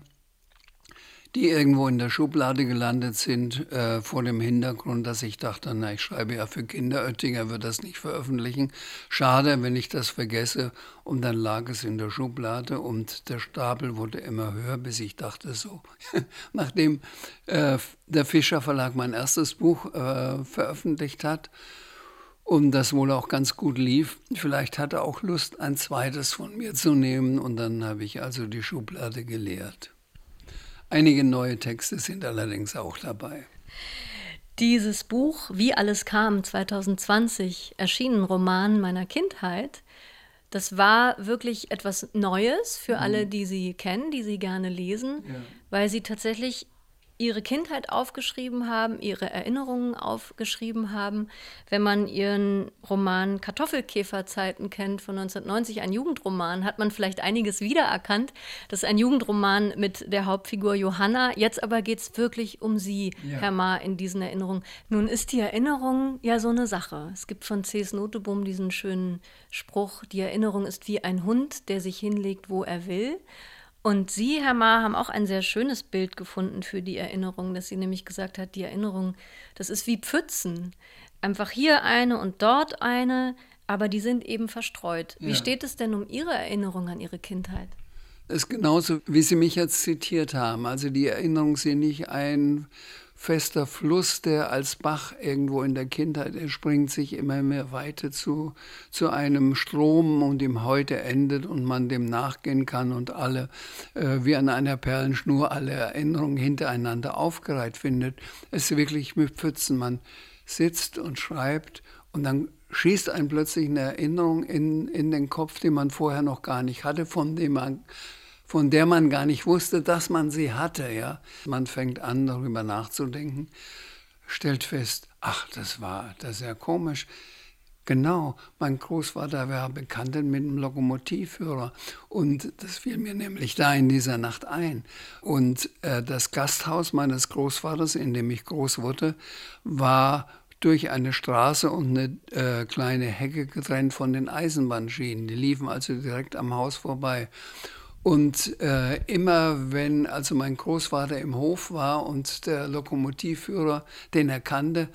die 1.36 1.48
irgendwo 1.48 1.88
in 1.88 1.98
der 1.98 2.10
Schublade 2.10 2.66
gelandet 2.66 3.16
sind, 3.16 3.72
äh, 3.72 4.02
vor 4.02 4.24
dem 4.24 4.42
Hintergrund, 4.42 5.08
dass 5.08 5.24
ich 5.24 5.38
dachte, 5.38 5.74
na, 5.74 5.94
ich 5.94 6.02
schreibe 6.02 6.36
ja 6.36 6.46
für 6.46 6.64
Kinder, 6.64 7.06
Oettinger 7.06 7.50
wird 7.50 7.64
das 7.64 7.82
nicht 7.82 8.00
veröffentlichen. 8.00 8.72
Schade, 9.08 9.62
wenn 9.64 9.76
ich 9.78 9.88
das 9.88 10.10
vergesse. 10.10 10.74
Und 11.06 11.22
dann 11.22 11.38
lag 11.38 11.70
es 11.70 11.86
in 11.86 11.98
der 11.98 12.10
Schublade 12.10 12.82
und 12.82 13.30
der 13.30 13.40
Stapel 13.40 13.96
wurde 13.96 14.18
immer 14.18 14.54
höher, 14.54 14.78
bis 14.78 15.00
ich 15.00 15.16
dachte, 15.16 15.54
so, 15.54 15.82
nachdem 16.54 17.00
äh, 17.46 17.78
der 18.08 18.26
Fischer 18.26 18.62
Verlag 18.62 18.96
mein 18.96 19.14
erstes 19.14 19.56
Buch 19.56 19.94
äh, 19.94 20.44
veröffentlicht 20.44 21.24
hat, 21.24 21.50
und 22.44 22.72
das 22.72 22.94
wohl 22.94 23.12
auch 23.12 23.28
ganz 23.28 23.56
gut 23.56 23.78
lief. 23.78 24.18
Vielleicht 24.34 24.78
hatte 24.78 24.98
er 24.98 25.04
auch 25.04 25.22
Lust, 25.22 25.60
ein 25.60 25.78
zweites 25.78 26.34
von 26.34 26.58
mir 26.58 26.74
zu 26.74 26.96
nehmen 26.96 27.40
und 27.40 27.56
dann 27.56 27.84
habe 27.84 28.04
ich 28.04 28.22
also 28.22 28.48
die 28.48 28.64
Schublade 28.64 29.24
geleert. 29.24 29.92
Einige 30.90 31.24
neue 31.24 31.58
Texte 31.58 32.00
sind 32.00 32.26
allerdings 32.26 32.76
auch 32.76 32.98
dabei. 32.98 33.46
Dieses 34.60 35.06
Buch 35.06 35.50
Wie 35.54 35.74
alles 35.74 36.06
kam 36.06 36.44
2020 36.44 37.76
erschienen 37.78 38.24
Roman 38.24 38.80
meiner 38.82 39.06
Kindheit. 39.06 39.82
Das 40.50 40.78
war 40.78 41.16
wirklich 41.18 41.72
etwas 41.72 42.10
Neues 42.14 42.78
für 42.78 42.98
alle, 42.98 43.26
mhm. 43.26 43.30
die 43.30 43.46
Sie 43.46 43.74
kennen, 43.74 44.12
die 44.12 44.24
Sie 44.24 44.38
gerne 44.38 44.68
lesen, 44.68 45.24
ja. 45.26 45.36
weil 45.70 45.88
Sie 45.88 46.02
tatsächlich 46.02 46.68
ihre 47.22 47.42
Kindheit 47.44 47.90
aufgeschrieben 47.90 48.68
haben, 48.68 49.00
ihre 49.00 49.30
Erinnerungen 49.30 49.94
aufgeschrieben 49.94 50.92
haben. 50.92 51.28
Wenn 51.70 51.84
man 51.84 52.08
ihren 52.08 52.72
Roman 52.90 53.40
Kartoffelkäferzeiten 53.40 54.72
kennt 54.72 55.02
von 55.02 55.18
1990, 55.18 55.82
ein 55.82 55.94
Jugendroman, 55.94 56.66
hat 56.66 56.80
man 56.80 56.90
vielleicht 56.90 57.22
einiges 57.22 57.62
wiedererkannt. 57.62 58.34
Das 58.70 58.82
ist 58.82 58.90
ein 58.90 58.98
Jugendroman 58.98 59.74
mit 59.78 60.12
der 60.12 60.26
Hauptfigur 60.26 60.74
Johanna. 60.74 61.32
Jetzt 61.38 61.64
aber 61.64 61.84
geht 61.84 62.00
es 62.00 62.18
wirklich 62.18 62.62
um 62.62 62.80
Sie, 62.80 63.14
ja. 63.24 63.38
Herr 63.38 63.52
Ma, 63.52 63.78
in 63.78 63.98
diesen 63.98 64.24
Erinnerungen. 64.24 64.64
Nun 64.90 65.08
ist 65.08 65.32
die 65.32 65.40
Erinnerung 65.40 66.20
ja 66.24 66.40
so 66.40 66.50
eine 66.50 66.66
Sache. 66.66 67.12
Es 67.14 67.28
gibt 67.28 67.46
von 67.46 67.64
C.S. 67.64 67.94
Noteboom 67.94 68.44
diesen 68.44 68.72
schönen 68.72 69.22
Spruch, 69.52 70.04
die 70.06 70.22
Erinnerung 70.22 70.66
ist 70.66 70.88
wie 70.88 71.04
ein 71.04 71.24
Hund, 71.24 71.70
der 71.70 71.82
sich 71.82 72.00
hinlegt, 72.00 72.50
wo 72.50 72.64
er 72.64 72.88
will. 72.88 73.20
Und 73.84 74.12
Sie, 74.12 74.39
Herr 74.41 74.54
Ma, 74.54 74.82
haben 74.84 74.96
auch 74.96 75.10
ein 75.10 75.26
sehr 75.26 75.41
schönes 75.41 75.82
Bild 75.82 76.15
gefunden 76.15 76.62
für 76.62 76.82
die 76.82 76.98
Erinnerung, 76.98 77.54
dass 77.54 77.67
sie 77.67 77.78
nämlich 77.78 78.06
gesagt 78.06 78.38
hat, 78.38 78.54
die 78.56 78.63
Erinnerung, 78.63 79.15
das 79.56 79.70
ist 79.70 79.88
wie 79.88 79.98
Pfützen. 79.98 80.76
Einfach 81.22 81.50
hier 81.50 81.84
eine 81.84 82.20
und 82.20 82.41
dort 82.41 82.82
eine, 82.82 83.36
aber 83.65 83.88
die 83.88 84.00
sind 84.00 84.24
eben 84.24 84.50
verstreut. 84.50 85.15
Ja. 85.20 85.30
Wie 85.30 85.36
steht 85.36 85.63
es 85.63 85.76
denn 85.78 85.96
um 85.96 86.08
Ihre 86.08 86.34
Erinnerung 86.34 86.89
an 86.89 87.00
Ihre 87.00 87.17
Kindheit? 87.17 87.70
Es 88.28 88.44
ist 88.44 88.50
genauso, 88.50 89.02
wie 89.08 89.24
Sie 89.24 89.36
mich 89.36 89.56
jetzt 89.56 89.82
zitiert 89.82 90.34
haben. 90.34 90.65
Also 90.65 90.89
die 90.89 91.08
Erinnerungen 91.08 91.56
sind 91.56 91.80
nicht 91.80 92.10
ein 92.10 92.67
fester 93.22 93.68
Fluss, 93.68 94.24
der 94.24 94.52
als 94.52 94.76
Bach 94.78 95.14
irgendwo 95.22 95.62
in 95.62 95.76
der 95.76 95.86
Kindheit 95.86 96.36
entspringt, 96.36 96.90
sich 96.90 97.14
immer 97.14 97.44
mehr 97.44 97.72
weiter 97.72 98.10
zu, 98.10 98.56
zu 98.90 99.12
einem 99.12 99.54
Strom 99.54 100.24
und 100.24 100.42
im 100.42 100.64
Heute 100.64 101.00
endet 101.00 101.46
und 101.46 101.64
man 101.64 101.88
dem 101.88 102.06
nachgehen 102.06 102.66
kann 102.66 102.92
und 102.92 103.12
alle 103.12 103.50
äh, 103.94 104.22
wie 104.22 104.36
an 104.36 104.50
einer 104.50 104.76
Perlenschnur 104.76 105.52
alle 105.52 105.72
Erinnerungen 105.72 106.38
hintereinander 106.38 107.16
aufgereiht 107.16 107.78
findet. 107.78 108.16
Es 108.50 108.72
ist 108.72 108.78
wirklich 108.78 109.16
mit 109.16 109.36
Pfützen. 109.36 109.78
Man 109.78 110.00
sitzt 110.48 110.98
und 110.98 111.20
schreibt 111.20 111.84
und 112.14 112.24
dann 112.24 112.50
schießt 112.72 113.12
einem 113.12 113.28
plötzlich 113.28 113.70
eine 113.70 113.82
Erinnerung 113.82 114.44
in, 114.44 114.88
in 114.88 115.12
den 115.12 115.30
Kopf, 115.30 115.60
die 115.60 115.70
man 115.70 115.92
vorher 115.92 116.24
noch 116.24 116.42
gar 116.42 116.64
nicht 116.64 116.86
hatte, 116.86 117.06
von 117.06 117.36
dem 117.36 117.52
man 117.52 117.84
von 118.52 118.70
der 118.70 118.86
man 118.86 119.10
gar 119.10 119.26
nicht 119.26 119.46
wusste, 119.46 119.82
dass 119.82 120.10
man 120.10 120.30
sie 120.30 120.52
hatte. 120.52 120.92
Ja? 120.92 121.22
Man 121.46 121.68
fängt 121.68 122.00
an, 122.00 122.28
darüber 122.28 122.64
nachzudenken, 122.64 123.48
stellt 124.28 124.66
fest, 124.66 125.08
ach, 125.22 125.48
das 125.54 125.80
war, 125.80 126.16
das 126.20 126.32
ist 126.32 126.42
ja 126.42 126.54
komisch. 126.54 127.08
Genau, 127.86 128.36
mein 128.60 128.78
Großvater 128.78 129.48
war 129.48 129.70
bekannt 129.70 130.16
mit 130.16 130.44
einem 130.44 130.58
Lokomotivführer 130.58 131.72
und 132.10 132.52
das 132.58 132.78
fiel 132.78 132.98
mir 132.98 133.14
nämlich 133.14 133.56
da 133.56 133.74
in 133.74 133.88
dieser 133.88 134.18
Nacht 134.18 134.46
ein. 134.46 134.84
Und 135.22 135.70
äh, 135.82 136.04
das 136.04 136.32
Gasthaus 136.32 136.92
meines 136.92 137.30
Großvaters, 137.30 137.96
in 137.96 138.14
dem 138.14 138.30
ich 138.32 138.44
groß 138.44 138.80
wurde, 138.80 139.16
war 139.64 140.28
durch 140.60 140.90
eine 140.90 141.14
Straße 141.14 141.72
und 141.72 141.98
eine 141.98 142.18
äh, 142.32 142.66
kleine 142.66 143.06
Hecke 143.06 143.46
getrennt 143.46 143.94
von 143.94 144.12
den 144.12 144.28
Eisenbahnschienen. 144.28 145.30
Die 145.30 145.36
liefen 145.36 145.70
also 145.70 145.94
direkt 145.94 146.36
am 146.36 146.54
Haus 146.54 146.76
vorbei. 146.76 147.30
Und 148.04 148.60
äh, 148.62 148.98
immer 149.06 149.72
wenn 149.72 150.08
also 150.08 150.34
mein 150.34 150.58
Großvater 150.58 151.20
im 151.20 151.36
Hof 151.36 151.72
war 151.72 152.06
und 152.06 152.48
der 152.48 152.68
Lokomotivführer, 152.68 153.86
den 154.14 154.30
er 154.30 154.40
kannte, 154.40 154.90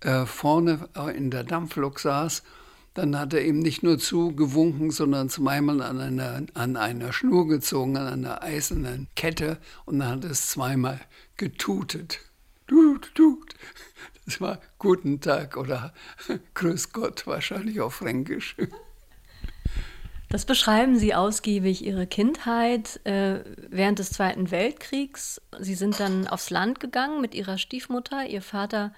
äh, 0.00 0.26
vorne 0.26 0.88
in 1.14 1.30
der 1.30 1.44
Dampflok 1.44 1.98
saß, 1.98 2.42
dann 2.94 3.18
hat 3.18 3.32
er 3.32 3.44
ihm 3.44 3.60
nicht 3.60 3.82
nur 3.82 3.98
zugewunken, 3.98 4.90
sondern 4.90 5.30
zweimal 5.30 5.80
an 5.80 5.98
einer, 5.98 6.42
an 6.52 6.76
einer 6.76 7.12
Schnur 7.12 7.48
gezogen, 7.48 7.96
an 7.96 8.06
einer 8.06 8.42
eisernen 8.42 9.08
Kette 9.16 9.58
und 9.86 10.00
dann 10.00 10.08
hat 10.08 10.24
es 10.24 10.50
zweimal 10.50 11.00
getutet. 11.36 12.20
Tut, 12.66 13.14
tut. 13.14 13.54
Das 14.26 14.40
war 14.40 14.60
Guten 14.78 15.20
Tag 15.20 15.56
oder 15.56 15.94
Grüß 16.54 16.92
Gott, 16.92 17.26
wahrscheinlich 17.26 17.80
auf 17.80 17.94
Fränkisch. 17.94 18.56
Das 20.32 20.46
beschreiben 20.46 20.98
Sie 20.98 21.14
ausgiebig, 21.14 21.84
Ihre 21.84 22.06
Kindheit 22.06 23.04
äh, 23.04 23.40
während 23.68 23.98
des 23.98 24.12
Zweiten 24.12 24.50
Weltkriegs. 24.50 25.42
Sie 25.60 25.74
sind 25.74 26.00
dann 26.00 26.26
aufs 26.26 26.48
Land 26.48 26.80
gegangen 26.80 27.20
mit 27.20 27.34
Ihrer 27.34 27.58
Stiefmutter. 27.58 28.24
Ihr 28.24 28.40
Vater 28.40 28.94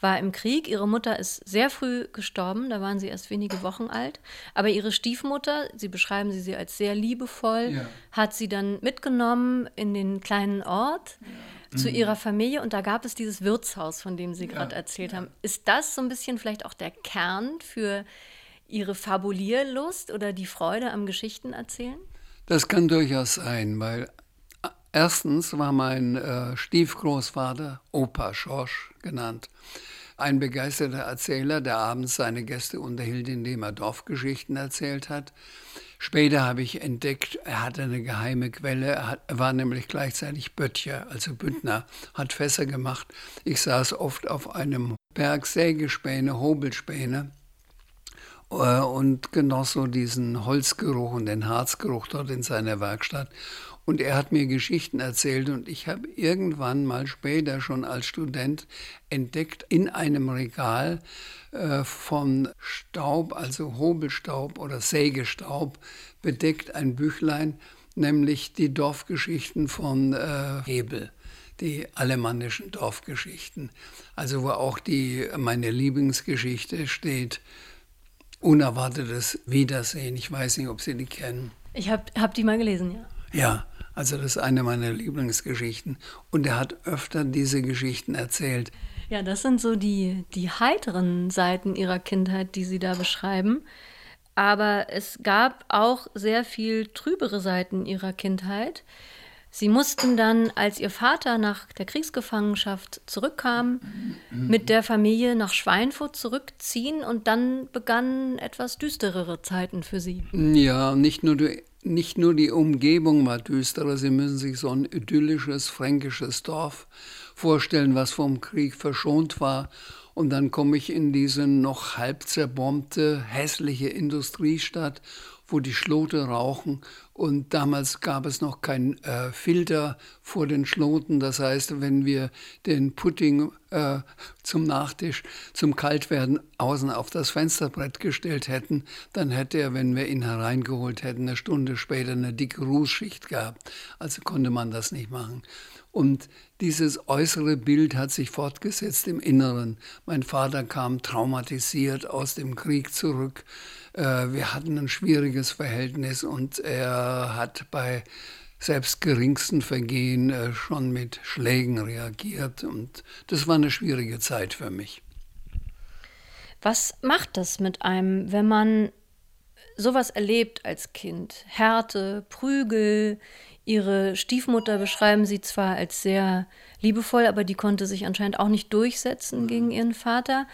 war 0.00 0.18
im 0.18 0.32
Krieg. 0.32 0.66
Ihre 0.66 0.88
Mutter 0.88 1.18
ist 1.18 1.46
sehr 1.46 1.68
früh 1.68 2.08
gestorben, 2.10 2.70
da 2.70 2.80
waren 2.80 2.98
Sie 3.00 3.08
erst 3.08 3.28
wenige 3.28 3.62
Wochen 3.62 3.88
alt. 3.88 4.18
Aber 4.54 4.68
Ihre 4.68 4.90
Stiefmutter, 4.90 5.68
Sie 5.76 5.88
beschreiben 5.88 6.32
sie, 6.32 6.40
sie 6.40 6.56
als 6.56 6.78
sehr 6.78 6.94
liebevoll, 6.94 7.72
ja. 7.74 7.86
hat 8.10 8.32
Sie 8.32 8.48
dann 8.48 8.78
mitgenommen 8.80 9.68
in 9.76 9.92
den 9.92 10.20
kleinen 10.20 10.62
Ort. 10.62 11.18
Ja. 11.20 11.76
zu 11.76 11.90
mhm. 11.90 11.96
ihrer 11.96 12.16
Familie 12.16 12.62
und 12.62 12.72
da 12.72 12.80
gab 12.80 13.04
es 13.04 13.14
dieses 13.14 13.42
Wirtshaus, 13.42 14.00
von 14.00 14.16
dem 14.16 14.32
Sie 14.32 14.46
ja. 14.46 14.52
gerade 14.52 14.74
erzählt 14.74 15.12
haben. 15.12 15.28
Ist 15.42 15.68
das 15.68 15.94
so 15.94 16.00
ein 16.00 16.08
bisschen 16.08 16.38
vielleicht 16.38 16.64
auch 16.64 16.72
der 16.72 16.90
Kern 16.90 17.60
für 17.60 18.06
Ihre 18.68 18.94
Fabulierlust 18.94 20.12
oder 20.12 20.34
die 20.34 20.44
Freude 20.44 20.92
am 20.92 21.06
Geschichtenerzählen? 21.06 21.98
Das 22.44 22.68
kann 22.68 22.86
durchaus 22.86 23.34
sein, 23.34 23.80
weil 23.80 24.10
äh, 24.62 24.68
erstens 24.92 25.56
war 25.56 25.72
mein 25.72 26.16
äh, 26.16 26.54
Stiefgroßvater 26.54 27.80
Opa 27.92 28.34
Schorsch 28.34 28.92
genannt. 29.00 29.48
Ein 30.18 30.38
begeisterter 30.38 30.98
Erzähler, 30.98 31.62
der 31.62 31.78
abends 31.78 32.16
seine 32.16 32.42
Gäste 32.44 32.80
unterhielt, 32.80 33.28
indem 33.28 33.62
er 33.62 33.72
Dorfgeschichten 33.72 34.56
erzählt 34.56 35.08
hat. 35.08 35.32
Später 35.98 36.42
habe 36.42 36.60
ich 36.60 36.82
entdeckt, 36.82 37.38
er 37.44 37.62
hatte 37.62 37.84
eine 37.84 38.02
geheime 38.02 38.50
Quelle. 38.50 38.86
Er, 38.86 39.08
hat, 39.08 39.20
er 39.28 39.38
war 39.38 39.52
nämlich 39.52 39.88
gleichzeitig 39.88 40.54
Böttcher, 40.54 41.06
also 41.10 41.34
Bündner, 41.34 41.86
hat 42.14 42.32
Fässer 42.34 42.66
gemacht. 42.66 43.06
Ich 43.44 43.62
saß 43.62 43.94
oft 43.94 44.28
auf 44.28 44.54
einem 44.54 44.96
Berg 45.14 45.46
Sägespäne, 45.46 46.38
Hobelspäne 46.38 47.30
und 48.48 49.32
genoss 49.32 49.72
so 49.72 49.86
diesen 49.86 50.46
Holzgeruch 50.46 51.12
und 51.12 51.26
den 51.26 51.48
Harzgeruch 51.48 52.06
dort 52.06 52.30
in 52.30 52.42
seiner 52.42 52.80
Werkstatt. 52.80 53.28
Und 53.84 54.02
er 54.02 54.16
hat 54.16 54.32
mir 54.32 54.46
Geschichten 54.46 55.00
erzählt 55.00 55.48
und 55.48 55.66
ich 55.66 55.88
habe 55.88 56.08
irgendwann 56.14 56.84
mal 56.84 57.06
später 57.06 57.62
schon 57.62 57.84
als 57.84 58.04
Student 58.04 58.66
entdeckt 59.08 59.64
in 59.70 59.88
einem 59.88 60.28
Regal 60.28 61.00
äh, 61.52 61.84
von 61.84 62.50
Staub, 62.58 63.34
also 63.34 63.78
Hobelstaub 63.78 64.58
oder 64.58 64.82
Sägestaub, 64.82 65.78
bedeckt 66.20 66.74
ein 66.74 66.96
Büchlein, 66.96 67.58
nämlich 67.94 68.52
die 68.52 68.74
Dorfgeschichten 68.74 69.68
von 69.68 70.12
äh, 70.12 70.62
Hebel 70.66 71.10
die 71.60 71.86
alemannischen 71.94 72.70
Dorfgeschichten. 72.70 73.70
Also 74.14 74.42
wo 74.42 74.50
auch 74.50 74.78
die, 74.78 75.26
meine 75.36 75.70
Lieblingsgeschichte 75.70 76.86
steht, 76.86 77.40
Unerwartetes 78.40 79.40
Wiedersehen. 79.46 80.16
Ich 80.16 80.30
weiß 80.30 80.58
nicht, 80.58 80.68
ob 80.68 80.80
Sie 80.80 80.94
die 80.94 81.06
kennen. 81.06 81.50
Ich 81.74 81.90
habe 81.90 82.04
hab 82.18 82.34
die 82.34 82.44
mal 82.44 82.58
gelesen, 82.58 82.92
ja. 82.92 83.06
Ja, 83.32 83.66
also 83.94 84.16
das 84.16 84.36
ist 84.36 84.38
eine 84.38 84.62
meiner 84.62 84.92
Lieblingsgeschichten. 84.92 85.98
Und 86.30 86.46
er 86.46 86.58
hat 86.58 86.76
öfter 86.84 87.24
diese 87.24 87.62
Geschichten 87.62 88.14
erzählt. 88.14 88.70
Ja, 89.08 89.22
das 89.22 89.42
sind 89.42 89.60
so 89.60 89.74
die, 89.74 90.24
die 90.34 90.50
heiteren 90.50 91.30
Seiten 91.30 91.74
ihrer 91.74 91.98
Kindheit, 91.98 92.54
die 92.54 92.64
Sie 92.64 92.78
da 92.78 92.94
beschreiben. 92.94 93.62
Aber 94.34 94.86
es 94.90 95.18
gab 95.22 95.64
auch 95.68 96.06
sehr 96.14 96.44
viel 96.44 96.86
trübere 96.86 97.40
Seiten 97.40 97.86
ihrer 97.86 98.12
Kindheit. 98.12 98.84
Sie 99.50 99.68
mussten 99.68 100.16
dann, 100.16 100.50
als 100.54 100.78
ihr 100.78 100.90
Vater 100.90 101.38
nach 101.38 101.66
der 101.72 101.86
Kriegsgefangenschaft 101.86 103.00
zurückkam, 103.06 103.80
mit 104.30 104.68
der 104.68 104.82
Familie 104.82 105.36
nach 105.36 105.52
Schweinfurt 105.52 106.16
zurückziehen 106.16 107.02
und 107.02 107.26
dann 107.26 107.68
begannen 107.72 108.38
etwas 108.38 108.78
düsterere 108.78 109.42
Zeiten 109.42 109.82
für 109.82 110.00
sie. 110.00 110.22
Ja, 110.32 110.94
nicht 110.94 111.22
nur 111.22 111.36
die, 111.36 111.62
nicht 111.82 112.18
nur 112.18 112.34
die 112.34 112.50
Umgebung 112.50 113.24
war 113.26 113.38
düsterer, 113.38 113.96
Sie 113.96 114.10
müssen 114.10 114.38
sich 114.38 114.58
so 114.58 114.70
ein 114.70 114.84
idyllisches 114.84 115.68
fränkisches 115.68 116.42
Dorf 116.42 116.86
vorstellen, 117.34 117.94
was 117.94 118.10
vom 118.10 118.40
Krieg 118.40 118.74
verschont 118.74 119.40
war. 119.40 119.70
Und 120.14 120.30
dann 120.30 120.50
komme 120.50 120.76
ich 120.76 120.92
in 120.92 121.12
diese 121.12 121.46
noch 121.46 121.96
halb 121.96 122.24
zerbombte, 122.24 123.22
hässliche 123.22 123.88
Industriestadt 123.88 125.00
wo 125.48 125.60
die 125.60 125.72
Schlote 125.72 126.26
rauchen. 126.26 126.82
Und 127.14 127.52
damals 127.52 128.00
gab 128.00 128.26
es 128.26 128.40
noch 128.40 128.60
kein 128.60 129.02
äh, 129.02 129.32
Filter 129.32 129.98
vor 130.22 130.46
den 130.46 130.66
Schloten. 130.66 131.18
Das 131.18 131.40
heißt, 131.40 131.80
wenn 131.80 132.04
wir 132.04 132.30
den 132.66 132.94
Pudding 132.94 133.50
äh, 133.70 134.00
zum 134.42 134.64
Nachtisch, 134.64 135.22
zum 135.54 135.74
Kaltwerden 135.74 136.38
außen 136.58 136.90
auf 136.90 137.10
das 137.10 137.30
Fensterbrett 137.30 137.98
gestellt 137.98 138.46
hätten, 138.46 138.84
dann 139.14 139.30
hätte 139.30 139.58
er, 139.58 139.74
wenn 139.74 139.96
wir 139.96 140.06
ihn 140.06 140.22
hereingeholt 140.22 141.02
hätten, 141.02 141.22
eine 141.22 141.36
Stunde 141.36 141.76
später 141.76 142.12
eine 142.12 142.32
dicke 142.34 142.62
Rußschicht 142.62 143.28
gehabt. 143.28 143.72
Also 143.98 144.20
konnte 144.22 144.50
man 144.50 144.70
das 144.70 144.92
nicht 144.92 145.10
machen. 145.10 145.42
Und 145.98 146.28
dieses 146.60 147.08
äußere 147.08 147.56
Bild 147.56 147.96
hat 147.96 148.12
sich 148.12 148.30
fortgesetzt 148.30 149.08
im 149.08 149.18
Inneren. 149.18 149.78
Mein 150.06 150.22
Vater 150.22 150.62
kam 150.62 151.02
traumatisiert 151.02 152.08
aus 152.08 152.36
dem 152.36 152.54
Krieg 152.54 152.94
zurück. 152.94 153.44
Äh, 153.94 154.02
wir 154.30 154.54
hatten 154.54 154.78
ein 154.78 154.86
schwieriges 154.86 155.50
Verhältnis 155.50 156.22
und 156.22 156.60
er 156.60 157.34
hat 157.34 157.66
bei 157.72 158.04
selbst 158.60 159.00
geringsten 159.00 159.60
Vergehen 159.60 160.30
äh, 160.30 160.52
schon 160.52 160.92
mit 160.92 161.18
Schlägen 161.24 161.78
reagiert. 161.78 162.62
Und 162.62 163.02
das 163.26 163.48
war 163.48 163.56
eine 163.56 163.72
schwierige 163.72 164.20
Zeit 164.20 164.54
für 164.54 164.70
mich. 164.70 165.02
Was 166.62 166.94
macht 167.02 167.36
das 167.36 167.58
mit 167.58 167.82
einem, 167.82 168.30
wenn 168.30 168.46
man 168.46 168.92
sowas 169.76 170.10
erlebt 170.10 170.64
als 170.64 170.92
Kind? 170.92 171.44
Härte, 171.48 172.24
Prügel. 172.28 173.18
Ihre 173.68 174.16
Stiefmutter 174.16 174.78
beschreiben 174.78 175.26
sie 175.26 175.42
zwar 175.42 175.76
als 175.76 176.00
sehr 176.00 176.46
liebevoll, 176.80 177.26
aber 177.26 177.44
die 177.44 177.54
konnte 177.54 177.86
sich 177.86 178.06
anscheinend 178.06 178.40
auch 178.40 178.48
nicht 178.48 178.72
durchsetzen 178.72 179.46
gegen 179.46 179.70
ihren 179.70 179.92
Vater. 179.92 180.46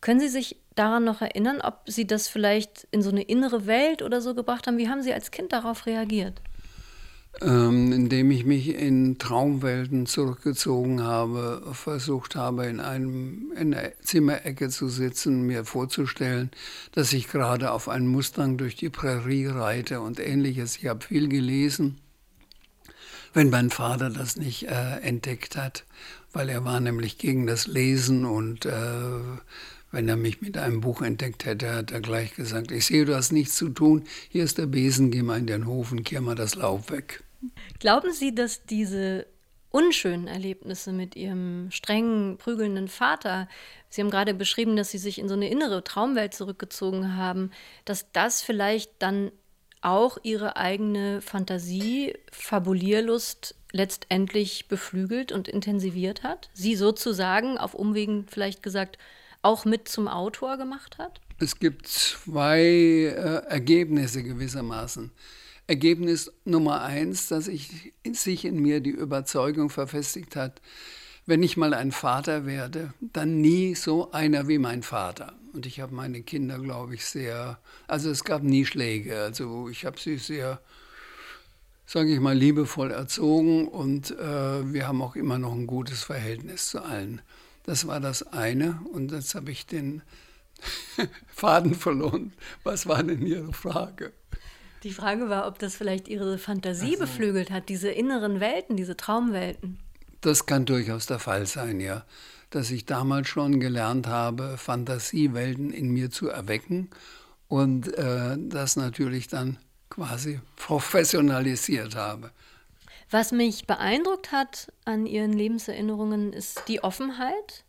Können 0.00 0.20
Sie 0.20 0.28
sich 0.28 0.56
daran 0.76 1.02
noch 1.02 1.20
erinnern, 1.20 1.60
ob 1.60 1.80
Sie 1.86 2.06
das 2.06 2.28
vielleicht 2.28 2.86
in 2.92 3.02
so 3.02 3.10
eine 3.10 3.22
innere 3.22 3.66
Welt 3.66 4.02
oder 4.02 4.20
so 4.20 4.36
gebracht 4.36 4.68
haben? 4.68 4.78
Wie 4.78 4.88
haben 4.88 5.02
Sie 5.02 5.12
als 5.12 5.32
Kind 5.32 5.52
darauf 5.52 5.86
reagiert? 5.86 6.40
Ähm, 7.42 7.90
indem 7.90 8.30
ich 8.30 8.44
mich 8.44 8.68
in 8.68 9.18
Traumwelten 9.18 10.06
zurückgezogen 10.06 11.02
habe, 11.02 11.60
versucht 11.72 12.36
habe, 12.36 12.66
in 12.66 12.78
einem 12.78 13.52
in 13.58 13.72
der 13.72 13.98
Zimmerecke 14.00 14.68
zu 14.68 14.86
sitzen, 14.86 15.42
mir 15.42 15.64
vorzustellen, 15.64 16.52
dass 16.92 17.12
ich 17.12 17.26
gerade 17.26 17.72
auf 17.72 17.88
einen 17.88 18.06
Mustang 18.06 18.58
durch 18.58 18.76
die 18.76 18.90
Prärie 18.90 19.46
reite 19.46 20.00
und 20.00 20.20
ähnliches. 20.20 20.76
Ich 20.76 20.86
habe 20.86 21.04
viel 21.04 21.28
gelesen, 21.28 21.98
wenn 23.34 23.50
mein 23.50 23.70
Vater 23.70 24.10
das 24.10 24.36
nicht 24.36 24.68
äh, 24.68 25.00
entdeckt 25.00 25.56
hat, 25.56 25.84
weil 26.32 26.48
er 26.48 26.64
war 26.64 26.80
nämlich 26.80 27.18
gegen 27.18 27.46
das 27.46 27.66
Lesen 27.66 28.24
und 28.24 28.64
äh, 28.64 28.70
wenn 29.90 30.08
er 30.08 30.16
mich 30.16 30.40
mit 30.40 30.56
einem 30.56 30.80
Buch 30.80 31.02
entdeckt 31.02 31.44
hätte, 31.44 31.72
hat 31.72 31.92
er 31.92 32.00
gleich 32.00 32.34
gesagt, 32.34 32.70
ich 32.70 32.86
sehe, 32.86 33.04
du 33.04 33.14
hast 33.14 33.32
nichts 33.32 33.56
zu 33.56 33.68
tun, 33.68 34.04
hier 34.28 34.44
ist 34.44 34.58
der 34.58 34.66
Besen, 34.66 35.10
geh 35.10 35.22
mal 35.22 35.38
in 35.38 35.46
den 35.46 35.66
Hof 35.66 35.92
und 35.92 36.04
kehr 36.04 36.20
mal 36.20 36.34
das 36.34 36.54
Laub 36.54 36.90
weg. 36.90 37.22
Glauben 37.78 38.12
Sie, 38.12 38.34
dass 38.34 38.64
diese 38.64 39.26
unschönen 39.70 40.28
Erlebnisse 40.28 40.92
mit 40.92 41.16
Ihrem 41.16 41.70
strengen, 41.70 42.38
prügelnden 42.38 42.88
Vater, 42.88 43.48
Sie 43.88 44.00
haben 44.00 44.10
gerade 44.10 44.34
beschrieben, 44.34 44.76
dass 44.76 44.90
Sie 44.90 44.98
sich 44.98 45.20
in 45.20 45.28
so 45.28 45.34
eine 45.34 45.48
innere 45.48 45.84
Traumwelt 45.84 46.34
zurückgezogen 46.34 47.16
haben, 47.16 47.52
dass 47.84 48.10
das 48.10 48.42
vielleicht 48.42 48.90
dann 48.98 49.30
auch 49.84 50.18
Ihre 50.22 50.56
eigene 50.56 51.20
Fantasie, 51.20 52.14
Fabulierlust 52.30 53.54
letztendlich 53.72 54.68
beflügelt 54.68 55.32
und 55.32 55.48
intensiviert 55.48 56.22
hat? 56.22 56.50
Sie 56.54 56.76
sozusagen 56.76 57.58
auf 57.58 57.74
Umwegen 57.74 58.26
vielleicht 58.28 58.62
gesagt, 58.62 58.98
auch 59.42 59.64
mit 59.64 59.88
zum 59.88 60.08
Autor 60.08 60.56
gemacht 60.56 60.98
hat? 60.98 61.20
Es 61.38 61.58
gibt 61.58 61.86
zwei 61.86 62.60
äh, 62.60 63.46
Ergebnisse 63.48 64.22
gewissermaßen. 64.22 65.10
Ergebnis 65.66 66.32
Nummer 66.44 66.82
eins, 66.82 67.28
dass 67.28 67.48
ich 67.48 67.92
sich 68.12 68.44
in 68.44 68.60
mir 68.60 68.80
die 68.80 68.90
Überzeugung 68.90 69.70
verfestigt 69.70 70.36
hat, 70.36 70.60
wenn 71.26 71.42
ich 71.42 71.56
mal 71.56 71.72
ein 71.72 71.90
Vater 71.90 72.44
werde, 72.44 72.92
dann 73.00 73.40
nie 73.40 73.74
so 73.74 74.12
einer 74.12 74.46
wie 74.46 74.58
mein 74.58 74.82
Vater. 74.82 75.34
Und 75.54 75.66
ich 75.66 75.80
habe 75.80 75.94
meine 75.94 76.22
Kinder, 76.22 76.58
glaube 76.58 76.94
ich, 76.96 77.06
sehr, 77.06 77.58
also 77.86 78.10
es 78.10 78.24
gab 78.24 78.42
nie 78.42 78.66
Schläge. 78.66 79.20
Also 79.20 79.68
ich 79.68 79.84
habe 79.84 80.00
sie 80.00 80.16
sehr, 80.16 80.60
sage 81.86 82.12
ich 82.12 82.18
mal, 82.18 82.36
liebevoll 82.36 82.90
erzogen 82.90 83.68
und 83.68 84.10
äh, 84.10 84.72
wir 84.72 84.88
haben 84.88 85.00
auch 85.00 85.14
immer 85.14 85.38
noch 85.38 85.52
ein 85.52 85.68
gutes 85.68 86.02
Verhältnis 86.02 86.70
zu 86.70 86.82
allen. 86.82 87.22
Das 87.62 87.86
war 87.86 88.00
das 88.00 88.24
eine. 88.24 88.80
Und 88.92 89.12
jetzt 89.12 89.36
habe 89.36 89.52
ich 89.52 89.64
den 89.64 90.02
Faden 91.28 91.74
verloren. 91.74 92.32
Was 92.64 92.88
war 92.88 93.04
denn 93.04 93.24
Ihre 93.24 93.52
Frage? 93.52 94.12
Die 94.82 94.92
Frage 94.92 95.28
war, 95.28 95.46
ob 95.46 95.60
das 95.60 95.76
vielleicht 95.76 96.08
Ihre 96.08 96.36
Fantasie 96.36 96.94
also, 96.94 97.00
beflügelt 97.00 97.52
hat, 97.52 97.68
diese 97.68 97.90
inneren 97.90 98.40
Welten, 98.40 98.76
diese 98.76 98.96
Traumwelten. 98.96 99.78
Das 100.20 100.46
kann 100.46 100.66
durchaus 100.66 101.06
der 101.06 101.20
Fall 101.20 101.46
sein, 101.46 101.80
ja. 101.80 102.04
Dass 102.54 102.70
ich 102.70 102.86
damals 102.86 103.26
schon 103.26 103.58
gelernt 103.58 104.06
habe, 104.06 104.56
Fantasiewelten 104.58 105.72
in 105.72 105.88
mir 105.88 106.12
zu 106.12 106.28
erwecken 106.28 106.88
und 107.48 107.92
äh, 107.98 108.36
das 108.38 108.76
natürlich 108.76 109.26
dann 109.26 109.58
quasi 109.90 110.40
professionalisiert 110.54 111.96
habe. 111.96 112.30
Was 113.10 113.32
mich 113.32 113.66
beeindruckt 113.66 114.30
hat 114.30 114.72
an 114.84 115.04
ihren 115.04 115.32
Lebenserinnerungen 115.32 116.32
ist 116.32 116.62
die 116.68 116.84
Offenheit. 116.84 117.64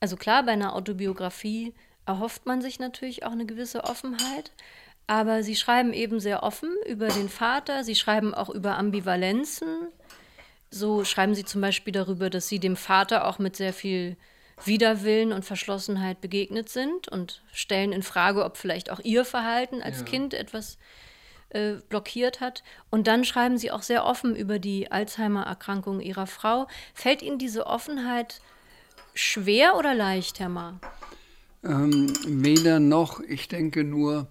Also 0.00 0.16
klar, 0.16 0.44
bei 0.44 0.52
einer 0.52 0.74
Autobiografie 0.74 1.74
erhofft 2.06 2.46
man 2.46 2.62
sich 2.62 2.78
natürlich 2.78 3.26
auch 3.26 3.32
eine 3.32 3.44
gewisse 3.44 3.84
Offenheit, 3.84 4.50
aber 5.06 5.42
sie 5.42 5.56
schreiben 5.56 5.92
eben 5.92 6.20
sehr 6.20 6.42
offen 6.42 6.70
über 6.86 7.08
den 7.08 7.28
Vater, 7.28 7.84
sie 7.84 7.96
schreiben 7.96 8.32
auch 8.32 8.48
über 8.48 8.78
Ambivalenzen. 8.78 9.88
So 10.74 11.04
schreiben 11.04 11.34
sie 11.34 11.44
zum 11.44 11.60
Beispiel 11.60 11.92
darüber, 11.92 12.30
dass 12.30 12.48
sie 12.48 12.58
dem 12.58 12.76
Vater 12.76 13.26
auch 13.26 13.38
mit 13.38 13.56
sehr 13.56 13.74
viel 13.74 14.16
Widerwillen 14.64 15.32
und 15.32 15.44
Verschlossenheit 15.44 16.22
begegnet 16.22 16.70
sind 16.70 17.08
und 17.08 17.42
stellen 17.52 17.92
in 17.92 18.02
Frage, 18.02 18.42
ob 18.42 18.56
vielleicht 18.56 18.90
auch 18.90 19.00
ihr 19.00 19.26
Verhalten 19.26 19.82
als 19.82 19.98
ja. 19.98 20.04
Kind 20.04 20.32
etwas 20.32 20.78
äh, 21.50 21.74
blockiert 21.90 22.40
hat. 22.40 22.62
Und 22.88 23.06
dann 23.06 23.24
schreiben 23.24 23.58
Sie 23.58 23.70
auch 23.70 23.82
sehr 23.82 24.06
offen 24.06 24.34
über 24.34 24.58
die 24.58 24.90
Alzheimer-Erkrankung 24.90 26.00
Ihrer 26.00 26.26
Frau. 26.26 26.68
Fällt 26.94 27.20
Ihnen 27.20 27.38
diese 27.38 27.66
Offenheit 27.66 28.40
schwer 29.12 29.76
oder 29.76 29.94
leicht, 29.94 30.40
Herr 30.40 30.48
Ma? 30.48 30.80
Ähm, 31.62 32.14
weder 32.26 32.80
noch. 32.80 33.20
Ich 33.20 33.48
denke 33.48 33.84
nur, 33.84 34.26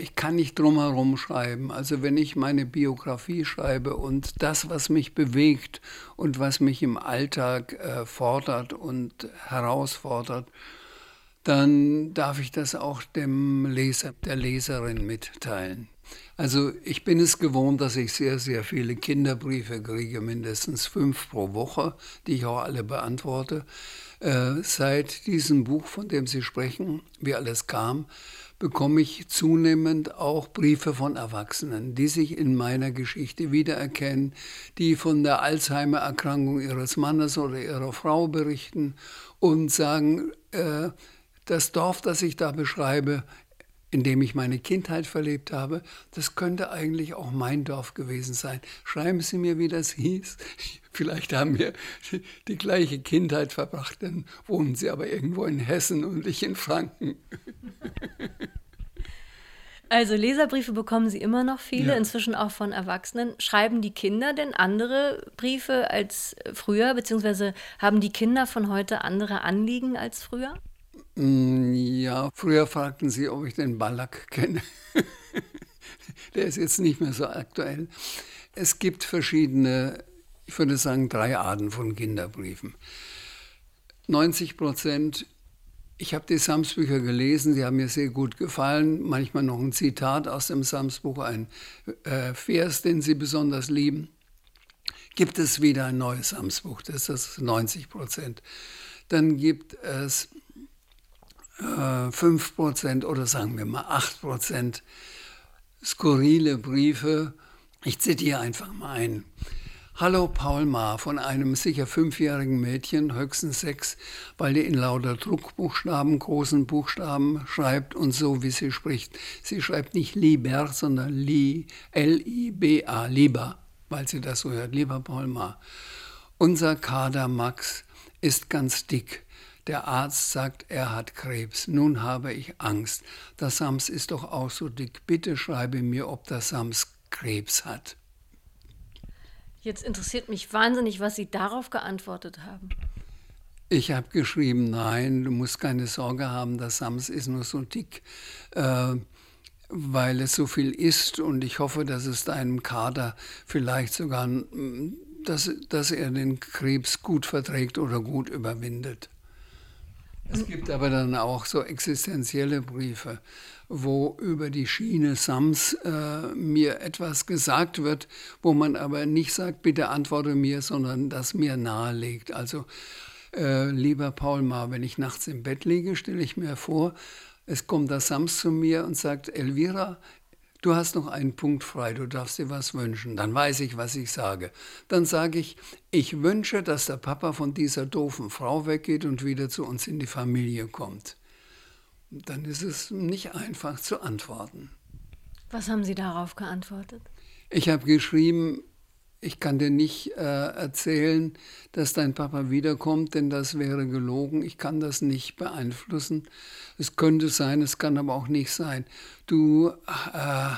ich 0.00 0.14
kann 0.14 0.36
nicht 0.36 0.58
drumherum 0.58 1.16
schreiben. 1.16 1.72
Also 1.72 2.02
wenn 2.02 2.16
ich 2.16 2.36
meine 2.36 2.64
Biografie 2.64 3.44
schreibe 3.44 3.96
und 3.96 4.42
das, 4.42 4.68
was 4.70 4.88
mich 4.88 5.14
bewegt 5.14 5.80
und 6.16 6.38
was 6.38 6.60
mich 6.60 6.82
im 6.82 6.96
Alltag 6.96 7.72
äh, 7.72 8.06
fordert 8.06 8.72
und 8.72 9.28
herausfordert, 9.46 10.48
dann 11.44 12.14
darf 12.14 12.40
ich 12.40 12.52
das 12.52 12.74
auch 12.74 13.02
dem 13.02 13.66
Leser, 13.66 14.14
der 14.24 14.36
Leserin 14.36 15.06
mitteilen. 15.06 15.88
Also 16.36 16.72
ich 16.84 17.04
bin 17.04 17.20
es 17.20 17.38
gewohnt, 17.38 17.80
dass 17.80 17.96
ich 17.96 18.12
sehr, 18.12 18.38
sehr 18.38 18.64
viele 18.64 18.96
Kinderbriefe 18.96 19.82
kriege, 19.82 20.20
mindestens 20.20 20.86
fünf 20.86 21.30
pro 21.30 21.52
Woche, 21.52 21.94
die 22.26 22.34
ich 22.34 22.46
auch 22.46 22.58
alle 22.58 22.84
beantworte. 22.84 23.64
Äh, 24.20 24.62
seit 24.62 25.26
diesem 25.26 25.64
Buch, 25.64 25.86
von 25.86 26.08
dem 26.08 26.26
Sie 26.26 26.42
sprechen, 26.42 27.02
wie 27.20 27.34
alles 27.34 27.66
kam, 27.66 28.06
bekomme 28.58 29.00
ich 29.00 29.28
zunehmend 29.28 30.16
auch 30.16 30.48
Briefe 30.48 30.94
von 30.94 31.16
Erwachsenen, 31.16 31.94
die 31.94 32.08
sich 32.08 32.36
in 32.36 32.56
meiner 32.56 32.90
Geschichte 32.90 33.52
wiedererkennen, 33.52 34.34
die 34.78 34.96
von 34.96 35.22
der 35.22 35.42
Alzheimer-Erkrankung 35.42 36.60
ihres 36.60 36.96
Mannes 36.96 37.38
oder 37.38 37.60
ihrer 37.60 37.92
Frau 37.92 38.26
berichten 38.26 38.94
und 39.38 39.70
sagen, 39.70 40.32
äh, 40.50 40.90
das 41.44 41.72
Dorf, 41.72 42.02
das 42.02 42.22
ich 42.22 42.36
da 42.36 42.50
beschreibe, 42.50 43.22
in 43.90 44.02
dem 44.02 44.20
ich 44.22 44.34
meine 44.34 44.58
Kindheit 44.58 45.06
verlebt 45.06 45.52
habe, 45.52 45.82
das 46.10 46.34
könnte 46.34 46.70
eigentlich 46.70 47.14
auch 47.14 47.30
mein 47.30 47.64
Dorf 47.64 47.94
gewesen 47.94 48.34
sein. 48.34 48.60
Schreiben 48.84 49.20
Sie 49.20 49.38
mir, 49.38 49.58
wie 49.58 49.68
das 49.68 49.92
hieß. 49.92 50.36
Vielleicht 50.92 51.32
haben 51.32 51.58
wir 51.58 51.72
die 52.48 52.58
gleiche 52.58 52.98
Kindheit 52.98 53.52
verbracht, 53.52 54.02
dann 54.02 54.24
wohnen 54.46 54.74
Sie 54.74 54.90
aber 54.90 55.08
irgendwo 55.08 55.44
in 55.44 55.58
Hessen 55.58 56.04
und 56.04 56.26
ich 56.26 56.42
in 56.42 56.56
Franken. 56.56 57.16
Also 59.90 60.16
Leserbriefe 60.16 60.72
bekommen 60.72 61.08
Sie 61.08 61.18
immer 61.18 61.44
noch 61.44 61.60
viele, 61.60 61.92
ja. 61.92 61.96
inzwischen 61.96 62.34
auch 62.34 62.50
von 62.50 62.72
Erwachsenen. 62.72 63.34
Schreiben 63.38 63.80
die 63.80 63.92
Kinder 63.92 64.34
denn 64.34 64.52
andere 64.52 65.26
Briefe 65.38 65.90
als 65.90 66.36
früher, 66.52 66.92
beziehungsweise 66.92 67.54
haben 67.78 68.00
die 68.00 68.12
Kinder 68.12 68.46
von 68.46 68.68
heute 68.68 69.02
andere 69.02 69.42
Anliegen 69.42 69.96
als 69.96 70.22
früher? 70.22 70.54
Mm, 71.18 71.74
ja, 71.74 72.30
früher 72.32 72.68
fragten 72.68 73.10
sie, 73.10 73.28
ob 73.28 73.44
ich 73.44 73.54
den 73.54 73.76
Ballack 73.76 74.30
kenne. 74.30 74.62
Der 76.34 76.46
ist 76.46 76.56
jetzt 76.56 76.78
nicht 76.78 77.00
mehr 77.00 77.12
so 77.12 77.26
aktuell. 77.26 77.88
Es 78.54 78.78
gibt 78.78 79.02
verschiedene, 79.02 80.04
ich 80.46 80.56
würde 80.56 80.76
sagen, 80.76 81.08
drei 81.08 81.36
Arten 81.36 81.72
von 81.72 81.96
Kinderbriefen. 81.96 82.74
90 84.06 84.56
Prozent, 84.56 85.26
ich 85.96 86.14
habe 86.14 86.24
die 86.28 86.38
Sams-Bücher 86.38 87.00
gelesen, 87.00 87.52
sie 87.52 87.64
haben 87.64 87.76
mir 87.76 87.88
sehr 87.88 88.10
gut 88.10 88.36
gefallen. 88.36 89.02
Manchmal 89.02 89.42
noch 89.42 89.58
ein 89.58 89.72
Zitat 89.72 90.28
aus 90.28 90.46
dem 90.46 90.62
Sams-Buch, 90.62 91.18
ein 91.18 91.48
äh, 92.04 92.32
Vers, 92.32 92.82
den 92.82 93.02
sie 93.02 93.14
besonders 93.14 93.70
lieben. 93.70 94.08
Gibt 95.16 95.40
es 95.40 95.60
wieder 95.60 95.86
ein 95.86 95.98
neues 95.98 96.28
Sams-Buch, 96.28 96.82
das 96.82 97.08
ist 97.08 97.40
90 97.40 97.88
Prozent. 97.88 98.40
Dann 99.08 99.36
gibt 99.36 99.74
es 99.82 100.28
5 101.58 102.54
Prozent 102.54 103.04
oder 103.04 103.26
sagen 103.26 103.58
wir 103.58 103.64
mal 103.64 103.84
8 103.88 104.20
Prozent 104.20 104.84
skurrile 105.84 106.56
Briefe. 106.56 107.34
Ich 107.84 107.98
zitiere 107.98 108.38
einfach 108.38 108.72
mal 108.72 108.92
ein. 108.92 109.24
Hallo 109.96 110.28
Paul 110.28 110.66
Ma 110.66 110.96
von 110.98 111.18
einem 111.18 111.56
sicher 111.56 111.88
fünfjährigen 111.88 112.60
Mädchen, 112.60 113.12
höchstens 113.12 113.58
sechs, 113.58 113.96
weil 114.36 114.54
die 114.54 114.60
in 114.60 114.74
lauter 114.74 115.16
Druckbuchstaben, 115.16 116.20
großen 116.20 116.66
Buchstaben 116.66 117.44
schreibt 117.48 117.96
und 117.96 118.12
so 118.12 118.40
wie 118.44 118.52
sie 118.52 118.70
spricht. 118.70 119.18
Sie 119.42 119.60
schreibt 119.60 119.94
nicht 119.94 120.14
lieber, 120.14 120.68
sondern 120.68 121.12
li, 121.12 121.66
L-I-B-A, 121.90 123.06
lieber, 123.06 123.58
weil 123.88 124.06
sie 124.06 124.20
das 124.20 124.40
so 124.40 124.52
hört, 124.52 124.72
lieber 124.72 125.00
Paul 125.00 125.26
Ma. 125.26 125.58
Unser 126.38 126.76
Kader 126.76 127.26
Max 127.26 127.82
ist 128.20 128.48
ganz 128.48 128.86
dick. 128.86 129.24
Der 129.68 129.86
Arzt 129.86 130.32
sagt, 130.32 130.64
er 130.68 130.94
hat 130.94 131.14
Krebs. 131.14 131.68
Nun 131.68 132.02
habe 132.02 132.32
ich 132.32 132.54
Angst. 132.58 133.02
Der 133.38 133.50
Sams 133.50 133.90
ist 133.90 134.10
doch 134.10 134.24
auch 134.24 134.50
so 134.50 134.70
dick. 134.70 135.06
Bitte 135.06 135.36
schreibe 135.36 135.82
mir, 135.82 136.08
ob 136.08 136.26
der 136.26 136.40
Sams 136.40 136.88
Krebs 137.10 137.66
hat. 137.66 137.96
Jetzt 139.60 139.84
interessiert 139.84 140.30
mich 140.30 140.50
wahnsinnig, 140.54 141.00
was 141.00 141.16
Sie 141.16 141.30
darauf 141.30 141.68
geantwortet 141.68 142.40
haben. 142.46 142.70
Ich 143.68 143.90
habe 143.90 144.08
geschrieben, 144.08 144.70
nein, 144.70 145.24
du 145.24 145.30
musst 145.30 145.60
keine 145.60 145.86
Sorge 145.86 146.30
haben, 146.30 146.56
der 146.56 146.70
Sams 146.70 147.10
ist 147.10 147.26
nur 147.26 147.44
so 147.44 147.60
dick, 147.60 148.02
äh, 148.52 148.94
weil 149.68 150.20
es 150.22 150.34
so 150.34 150.46
viel 150.46 150.70
ist 150.70 151.20
und 151.20 151.44
ich 151.44 151.58
hoffe, 151.58 151.84
dass 151.84 152.06
es 152.06 152.24
deinem 152.24 152.62
Kader 152.62 153.14
vielleicht 153.44 153.92
sogar, 153.92 154.26
dass, 155.26 155.50
dass 155.68 155.90
er 155.90 156.10
den 156.10 156.40
Krebs 156.40 157.02
gut 157.02 157.26
verträgt 157.26 157.76
oder 157.76 158.00
gut 158.00 158.30
überwindet. 158.30 159.10
Es 160.30 160.46
gibt 160.46 160.70
aber 160.70 160.90
dann 160.90 161.14
auch 161.14 161.46
so 161.46 161.62
existenzielle 161.62 162.60
Briefe, 162.60 163.20
wo 163.68 164.16
über 164.20 164.50
die 164.50 164.66
Schiene 164.66 165.16
Sams 165.16 165.74
äh, 165.84 166.34
mir 166.34 166.80
etwas 166.80 167.26
gesagt 167.26 167.82
wird, 167.82 168.08
wo 168.42 168.52
man 168.52 168.76
aber 168.76 169.06
nicht 169.06 169.32
sagt, 169.32 169.62
bitte 169.62 169.88
antworte 169.88 170.34
mir, 170.34 170.60
sondern 170.60 171.08
das 171.08 171.34
mir 171.34 171.56
nahelegt. 171.56 172.32
Also, 172.32 172.66
äh, 173.34 173.70
lieber 173.70 174.10
Paul 174.10 174.42
Ma, 174.42 174.70
wenn 174.70 174.82
ich 174.82 174.98
nachts 174.98 175.26
im 175.26 175.42
Bett 175.42 175.64
liege, 175.64 175.96
stelle 175.96 176.22
ich 176.22 176.36
mir 176.36 176.56
vor, 176.56 176.94
es 177.46 177.66
kommt 177.66 177.90
der 177.90 178.00
Sams 178.00 178.40
zu 178.40 178.50
mir 178.50 178.84
und 178.84 178.96
sagt, 178.96 179.30
Elvira, 179.30 179.98
du 180.62 180.74
hast 180.74 180.94
noch 180.94 181.06
einen 181.06 181.36
Punkt 181.36 181.64
frei, 181.64 181.92
du 181.92 182.06
darfst 182.06 182.38
dir 182.38 182.50
was 182.50 182.74
wünschen. 182.74 183.16
Dann 183.16 183.34
weiß 183.34 183.60
ich, 183.60 183.76
was 183.76 183.94
ich 183.96 184.10
sage. 184.12 184.50
Dann 184.88 185.04
sage 185.04 185.38
ich, 185.38 185.56
ich 185.90 186.22
wünsche, 186.22 186.62
dass 186.62 186.86
der 186.86 186.96
Papa 186.96 187.32
von 187.32 187.54
dieser 187.54 187.86
doofen 187.86 188.30
Frau 188.30 188.66
weggeht 188.66 189.04
und 189.04 189.24
wieder 189.24 189.48
zu 189.48 189.64
uns 189.64 189.86
in 189.86 189.98
die 189.98 190.06
Familie 190.06 190.68
kommt. 190.68 191.16
Dann 192.10 192.44
ist 192.44 192.62
es 192.62 192.90
nicht 192.90 193.34
einfach 193.34 193.78
zu 193.80 194.00
antworten. 194.00 194.70
Was 195.50 195.68
haben 195.68 195.84
Sie 195.84 195.94
darauf 195.94 196.36
geantwortet? 196.36 197.02
Ich 197.50 197.68
habe 197.68 197.84
geschrieben, 197.86 198.62
ich 199.20 199.40
kann 199.40 199.58
dir 199.58 199.70
nicht 199.70 200.12
äh, 200.16 200.20
erzählen, 200.20 201.32
dass 201.72 201.92
dein 201.92 202.14
Papa 202.14 202.50
wiederkommt, 202.50 203.14
denn 203.14 203.30
das 203.30 203.58
wäre 203.58 203.86
gelogen. 203.86 204.42
Ich 204.42 204.58
kann 204.58 204.80
das 204.80 205.02
nicht 205.02 205.36
beeinflussen. 205.36 206.28
Es 206.78 206.96
könnte 206.96 207.28
sein, 207.28 207.62
es 207.62 207.78
kann 207.78 207.98
aber 207.98 208.14
auch 208.14 208.28
nicht 208.28 208.52
sein. 208.52 208.84
Du 209.26 209.70
äh, 210.12 210.54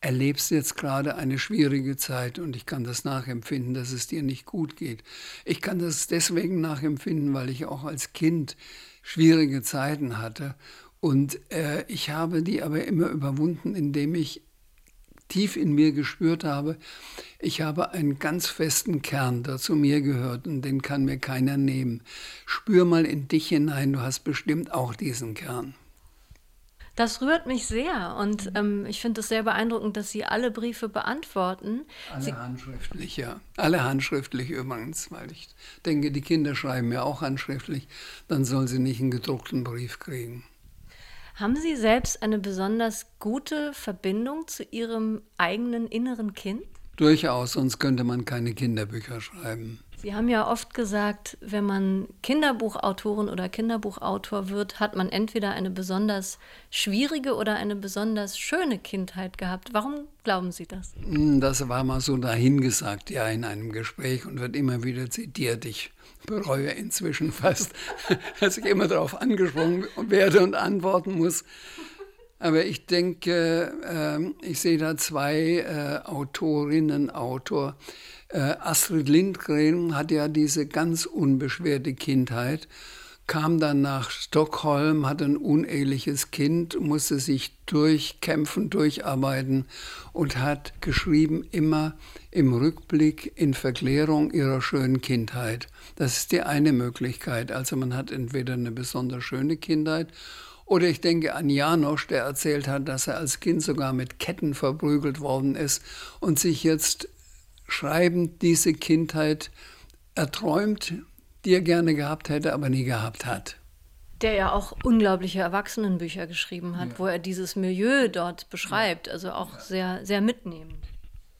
erlebst 0.00 0.50
jetzt 0.50 0.76
gerade 0.76 1.14
eine 1.16 1.38
schwierige 1.38 1.96
Zeit 1.96 2.38
und 2.38 2.56
ich 2.56 2.66
kann 2.66 2.84
das 2.84 3.04
nachempfinden, 3.04 3.74
dass 3.74 3.92
es 3.92 4.06
dir 4.06 4.22
nicht 4.22 4.46
gut 4.46 4.76
geht. 4.76 5.04
Ich 5.44 5.60
kann 5.60 5.78
das 5.78 6.06
deswegen 6.06 6.60
nachempfinden, 6.60 7.32
weil 7.32 7.50
ich 7.50 7.66
auch 7.66 7.84
als 7.84 8.12
Kind 8.12 8.56
schwierige 9.02 9.62
Zeiten 9.62 10.18
hatte 10.18 10.56
und 11.00 11.40
äh, 11.50 11.84
ich 11.88 12.10
habe 12.10 12.42
die 12.42 12.62
aber 12.62 12.84
immer 12.84 13.08
überwunden, 13.08 13.74
indem 13.74 14.14
ich 14.14 14.42
tief 15.30 15.56
in 15.56 15.72
mir 15.72 15.92
gespürt 15.92 16.44
habe, 16.44 16.76
ich 17.38 17.62
habe 17.62 17.92
einen 17.92 18.18
ganz 18.18 18.46
festen 18.46 19.00
Kern, 19.00 19.42
der 19.42 19.56
zu 19.56 19.74
mir 19.74 20.02
gehört 20.02 20.46
und 20.46 20.62
den 20.62 20.82
kann 20.82 21.06
mir 21.06 21.18
keiner 21.18 21.56
nehmen. 21.56 22.02
Spür 22.44 22.84
mal 22.84 23.06
in 23.06 23.28
dich 23.28 23.48
hinein, 23.48 23.94
du 23.94 24.00
hast 24.00 24.20
bestimmt 24.20 24.74
auch 24.74 24.94
diesen 24.94 25.32
Kern. 25.32 25.74
Das 26.96 27.22
rührt 27.22 27.46
mich 27.46 27.66
sehr 27.66 28.16
und 28.20 28.52
ähm, 28.56 28.84
ich 28.84 29.00
finde 29.00 29.20
es 29.20 29.28
sehr 29.28 29.44
beeindruckend, 29.44 29.96
dass 29.96 30.10
Sie 30.10 30.26
alle 30.26 30.50
Briefe 30.50 30.88
beantworten. 30.88 31.86
Alle 32.12 32.22
Sie 32.22 32.32
handschriftlich, 32.34 33.16
ja. 33.16 33.40
Alle 33.56 33.84
handschriftlich 33.84 34.50
übrigens, 34.50 35.10
weil 35.10 35.30
ich 35.32 35.48
denke, 35.86 36.10
die 36.10 36.20
Kinder 36.20 36.54
schreiben 36.54 36.92
ja 36.92 37.02
auch 37.02 37.22
handschriftlich, 37.22 37.88
dann 38.28 38.44
sollen 38.44 38.66
sie 38.66 38.80
nicht 38.80 39.00
einen 39.00 39.10
gedruckten 39.10 39.64
Brief 39.64 39.98
kriegen. 39.98 40.44
Haben 41.40 41.56
Sie 41.56 41.74
selbst 41.74 42.22
eine 42.22 42.38
besonders 42.38 43.06
gute 43.18 43.72
Verbindung 43.72 44.46
zu 44.46 44.62
Ihrem 44.62 45.22
eigenen 45.38 45.86
inneren 45.86 46.34
Kind? 46.34 46.60
Durchaus, 46.96 47.52
sonst 47.52 47.78
könnte 47.78 48.04
man 48.04 48.26
keine 48.26 48.52
Kinderbücher 48.52 49.22
schreiben. 49.22 49.80
Sie 50.00 50.14
haben 50.14 50.30
ja 50.30 50.50
oft 50.50 50.72
gesagt, 50.72 51.36
wenn 51.42 51.64
man 51.64 52.08
Kinderbuchautorin 52.22 53.28
oder 53.28 53.50
Kinderbuchautor 53.50 54.48
wird, 54.48 54.80
hat 54.80 54.96
man 54.96 55.10
entweder 55.10 55.50
eine 55.50 55.68
besonders 55.68 56.38
schwierige 56.70 57.34
oder 57.34 57.56
eine 57.56 57.76
besonders 57.76 58.38
schöne 58.38 58.78
Kindheit 58.78 59.36
gehabt. 59.36 59.74
Warum 59.74 60.06
glauben 60.24 60.52
Sie 60.52 60.66
das? 60.66 60.94
Hm, 61.04 61.42
das 61.42 61.68
war 61.68 61.84
mal 61.84 62.00
so 62.00 62.16
dahingesagt, 62.16 63.10
ja, 63.10 63.28
in 63.28 63.44
einem 63.44 63.72
Gespräch 63.72 64.24
und 64.24 64.40
wird 64.40 64.56
immer 64.56 64.82
wieder 64.82 65.10
zitiert. 65.10 65.66
Ich 65.66 65.90
bereue 66.26 66.70
inzwischen 66.70 67.30
fast, 67.30 67.74
dass 68.40 68.56
ich 68.56 68.64
immer 68.64 68.88
darauf 68.88 69.20
angesprochen 69.20 69.84
werde 70.08 70.40
und 70.40 70.54
antworten 70.54 71.18
muss. 71.18 71.44
Aber 72.40 72.64
ich 72.64 72.86
denke, 72.86 73.74
ähm, 73.86 74.34
ich 74.40 74.60
sehe 74.60 74.78
da 74.78 74.96
zwei 74.96 75.58
äh, 75.58 76.08
Autorinnen, 76.08 77.10
Autor. 77.10 77.76
Äh, 78.28 78.38
Astrid 78.38 79.10
Lindgren 79.10 79.94
hat 79.94 80.10
ja 80.10 80.26
diese 80.26 80.66
ganz 80.66 81.04
unbeschwerte 81.04 81.92
Kindheit, 81.92 82.66
kam 83.26 83.60
dann 83.60 83.82
nach 83.82 84.10
Stockholm, 84.10 85.06
hatte 85.06 85.26
ein 85.26 85.36
uneheliches 85.36 86.30
Kind, 86.30 86.80
musste 86.80 87.18
sich 87.18 87.58
durchkämpfen, 87.66 88.70
durcharbeiten 88.70 89.66
und 90.14 90.38
hat 90.38 90.80
geschrieben 90.80 91.44
immer 91.50 91.94
im 92.30 92.54
Rückblick 92.54 93.32
in 93.36 93.52
Verklärung 93.52 94.32
ihrer 94.32 94.62
schönen 94.62 95.02
Kindheit. 95.02 95.68
Das 95.96 96.16
ist 96.16 96.32
die 96.32 96.40
eine 96.40 96.72
Möglichkeit. 96.72 97.52
Also 97.52 97.76
man 97.76 97.94
hat 97.94 98.10
entweder 98.10 98.54
eine 98.54 98.70
besonders 98.70 99.24
schöne 99.24 99.58
Kindheit 99.58 100.08
oder 100.70 100.86
ich 100.86 101.00
denke 101.00 101.34
an 101.34 101.50
Janosch, 101.50 102.06
der 102.06 102.22
erzählt 102.22 102.68
hat, 102.68 102.88
dass 102.88 103.06
er 103.06 103.16
als 103.16 103.40
Kind 103.40 103.62
sogar 103.62 103.92
mit 103.92 104.18
Ketten 104.18 104.54
verprügelt 104.54 105.20
worden 105.20 105.54
ist 105.56 105.82
und 106.20 106.38
sich 106.38 106.64
jetzt 106.64 107.08
schreibend 107.66 108.40
diese 108.42 108.72
Kindheit 108.72 109.50
erträumt 110.14 110.94
die 111.44 111.54
er 111.54 111.60
gerne 111.60 111.94
gehabt 111.94 112.28
hätte, 112.28 112.52
aber 112.52 112.68
nie 112.68 112.84
gehabt 112.84 113.26
hat. 113.26 113.56
Der 114.22 114.34
ja 114.34 114.52
auch 114.52 114.74
unglaubliche 114.84 115.40
Erwachsenenbücher 115.40 116.26
geschrieben 116.26 116.76
hat, 116.76 116.90
ja. 116.90 116.98
wo 116.98 117.06
er 117.06 117.18
dieses 117.18 117.56
Milieu 117.56 118.08
dort 118.08 118.50
beschreibt, 118.50 119.08
also 119.08 119.32
auch 119.32 119.58
sehr, 119.58 120.04
sehr 120.04 120.20
mitnehmend. 120.20 120.84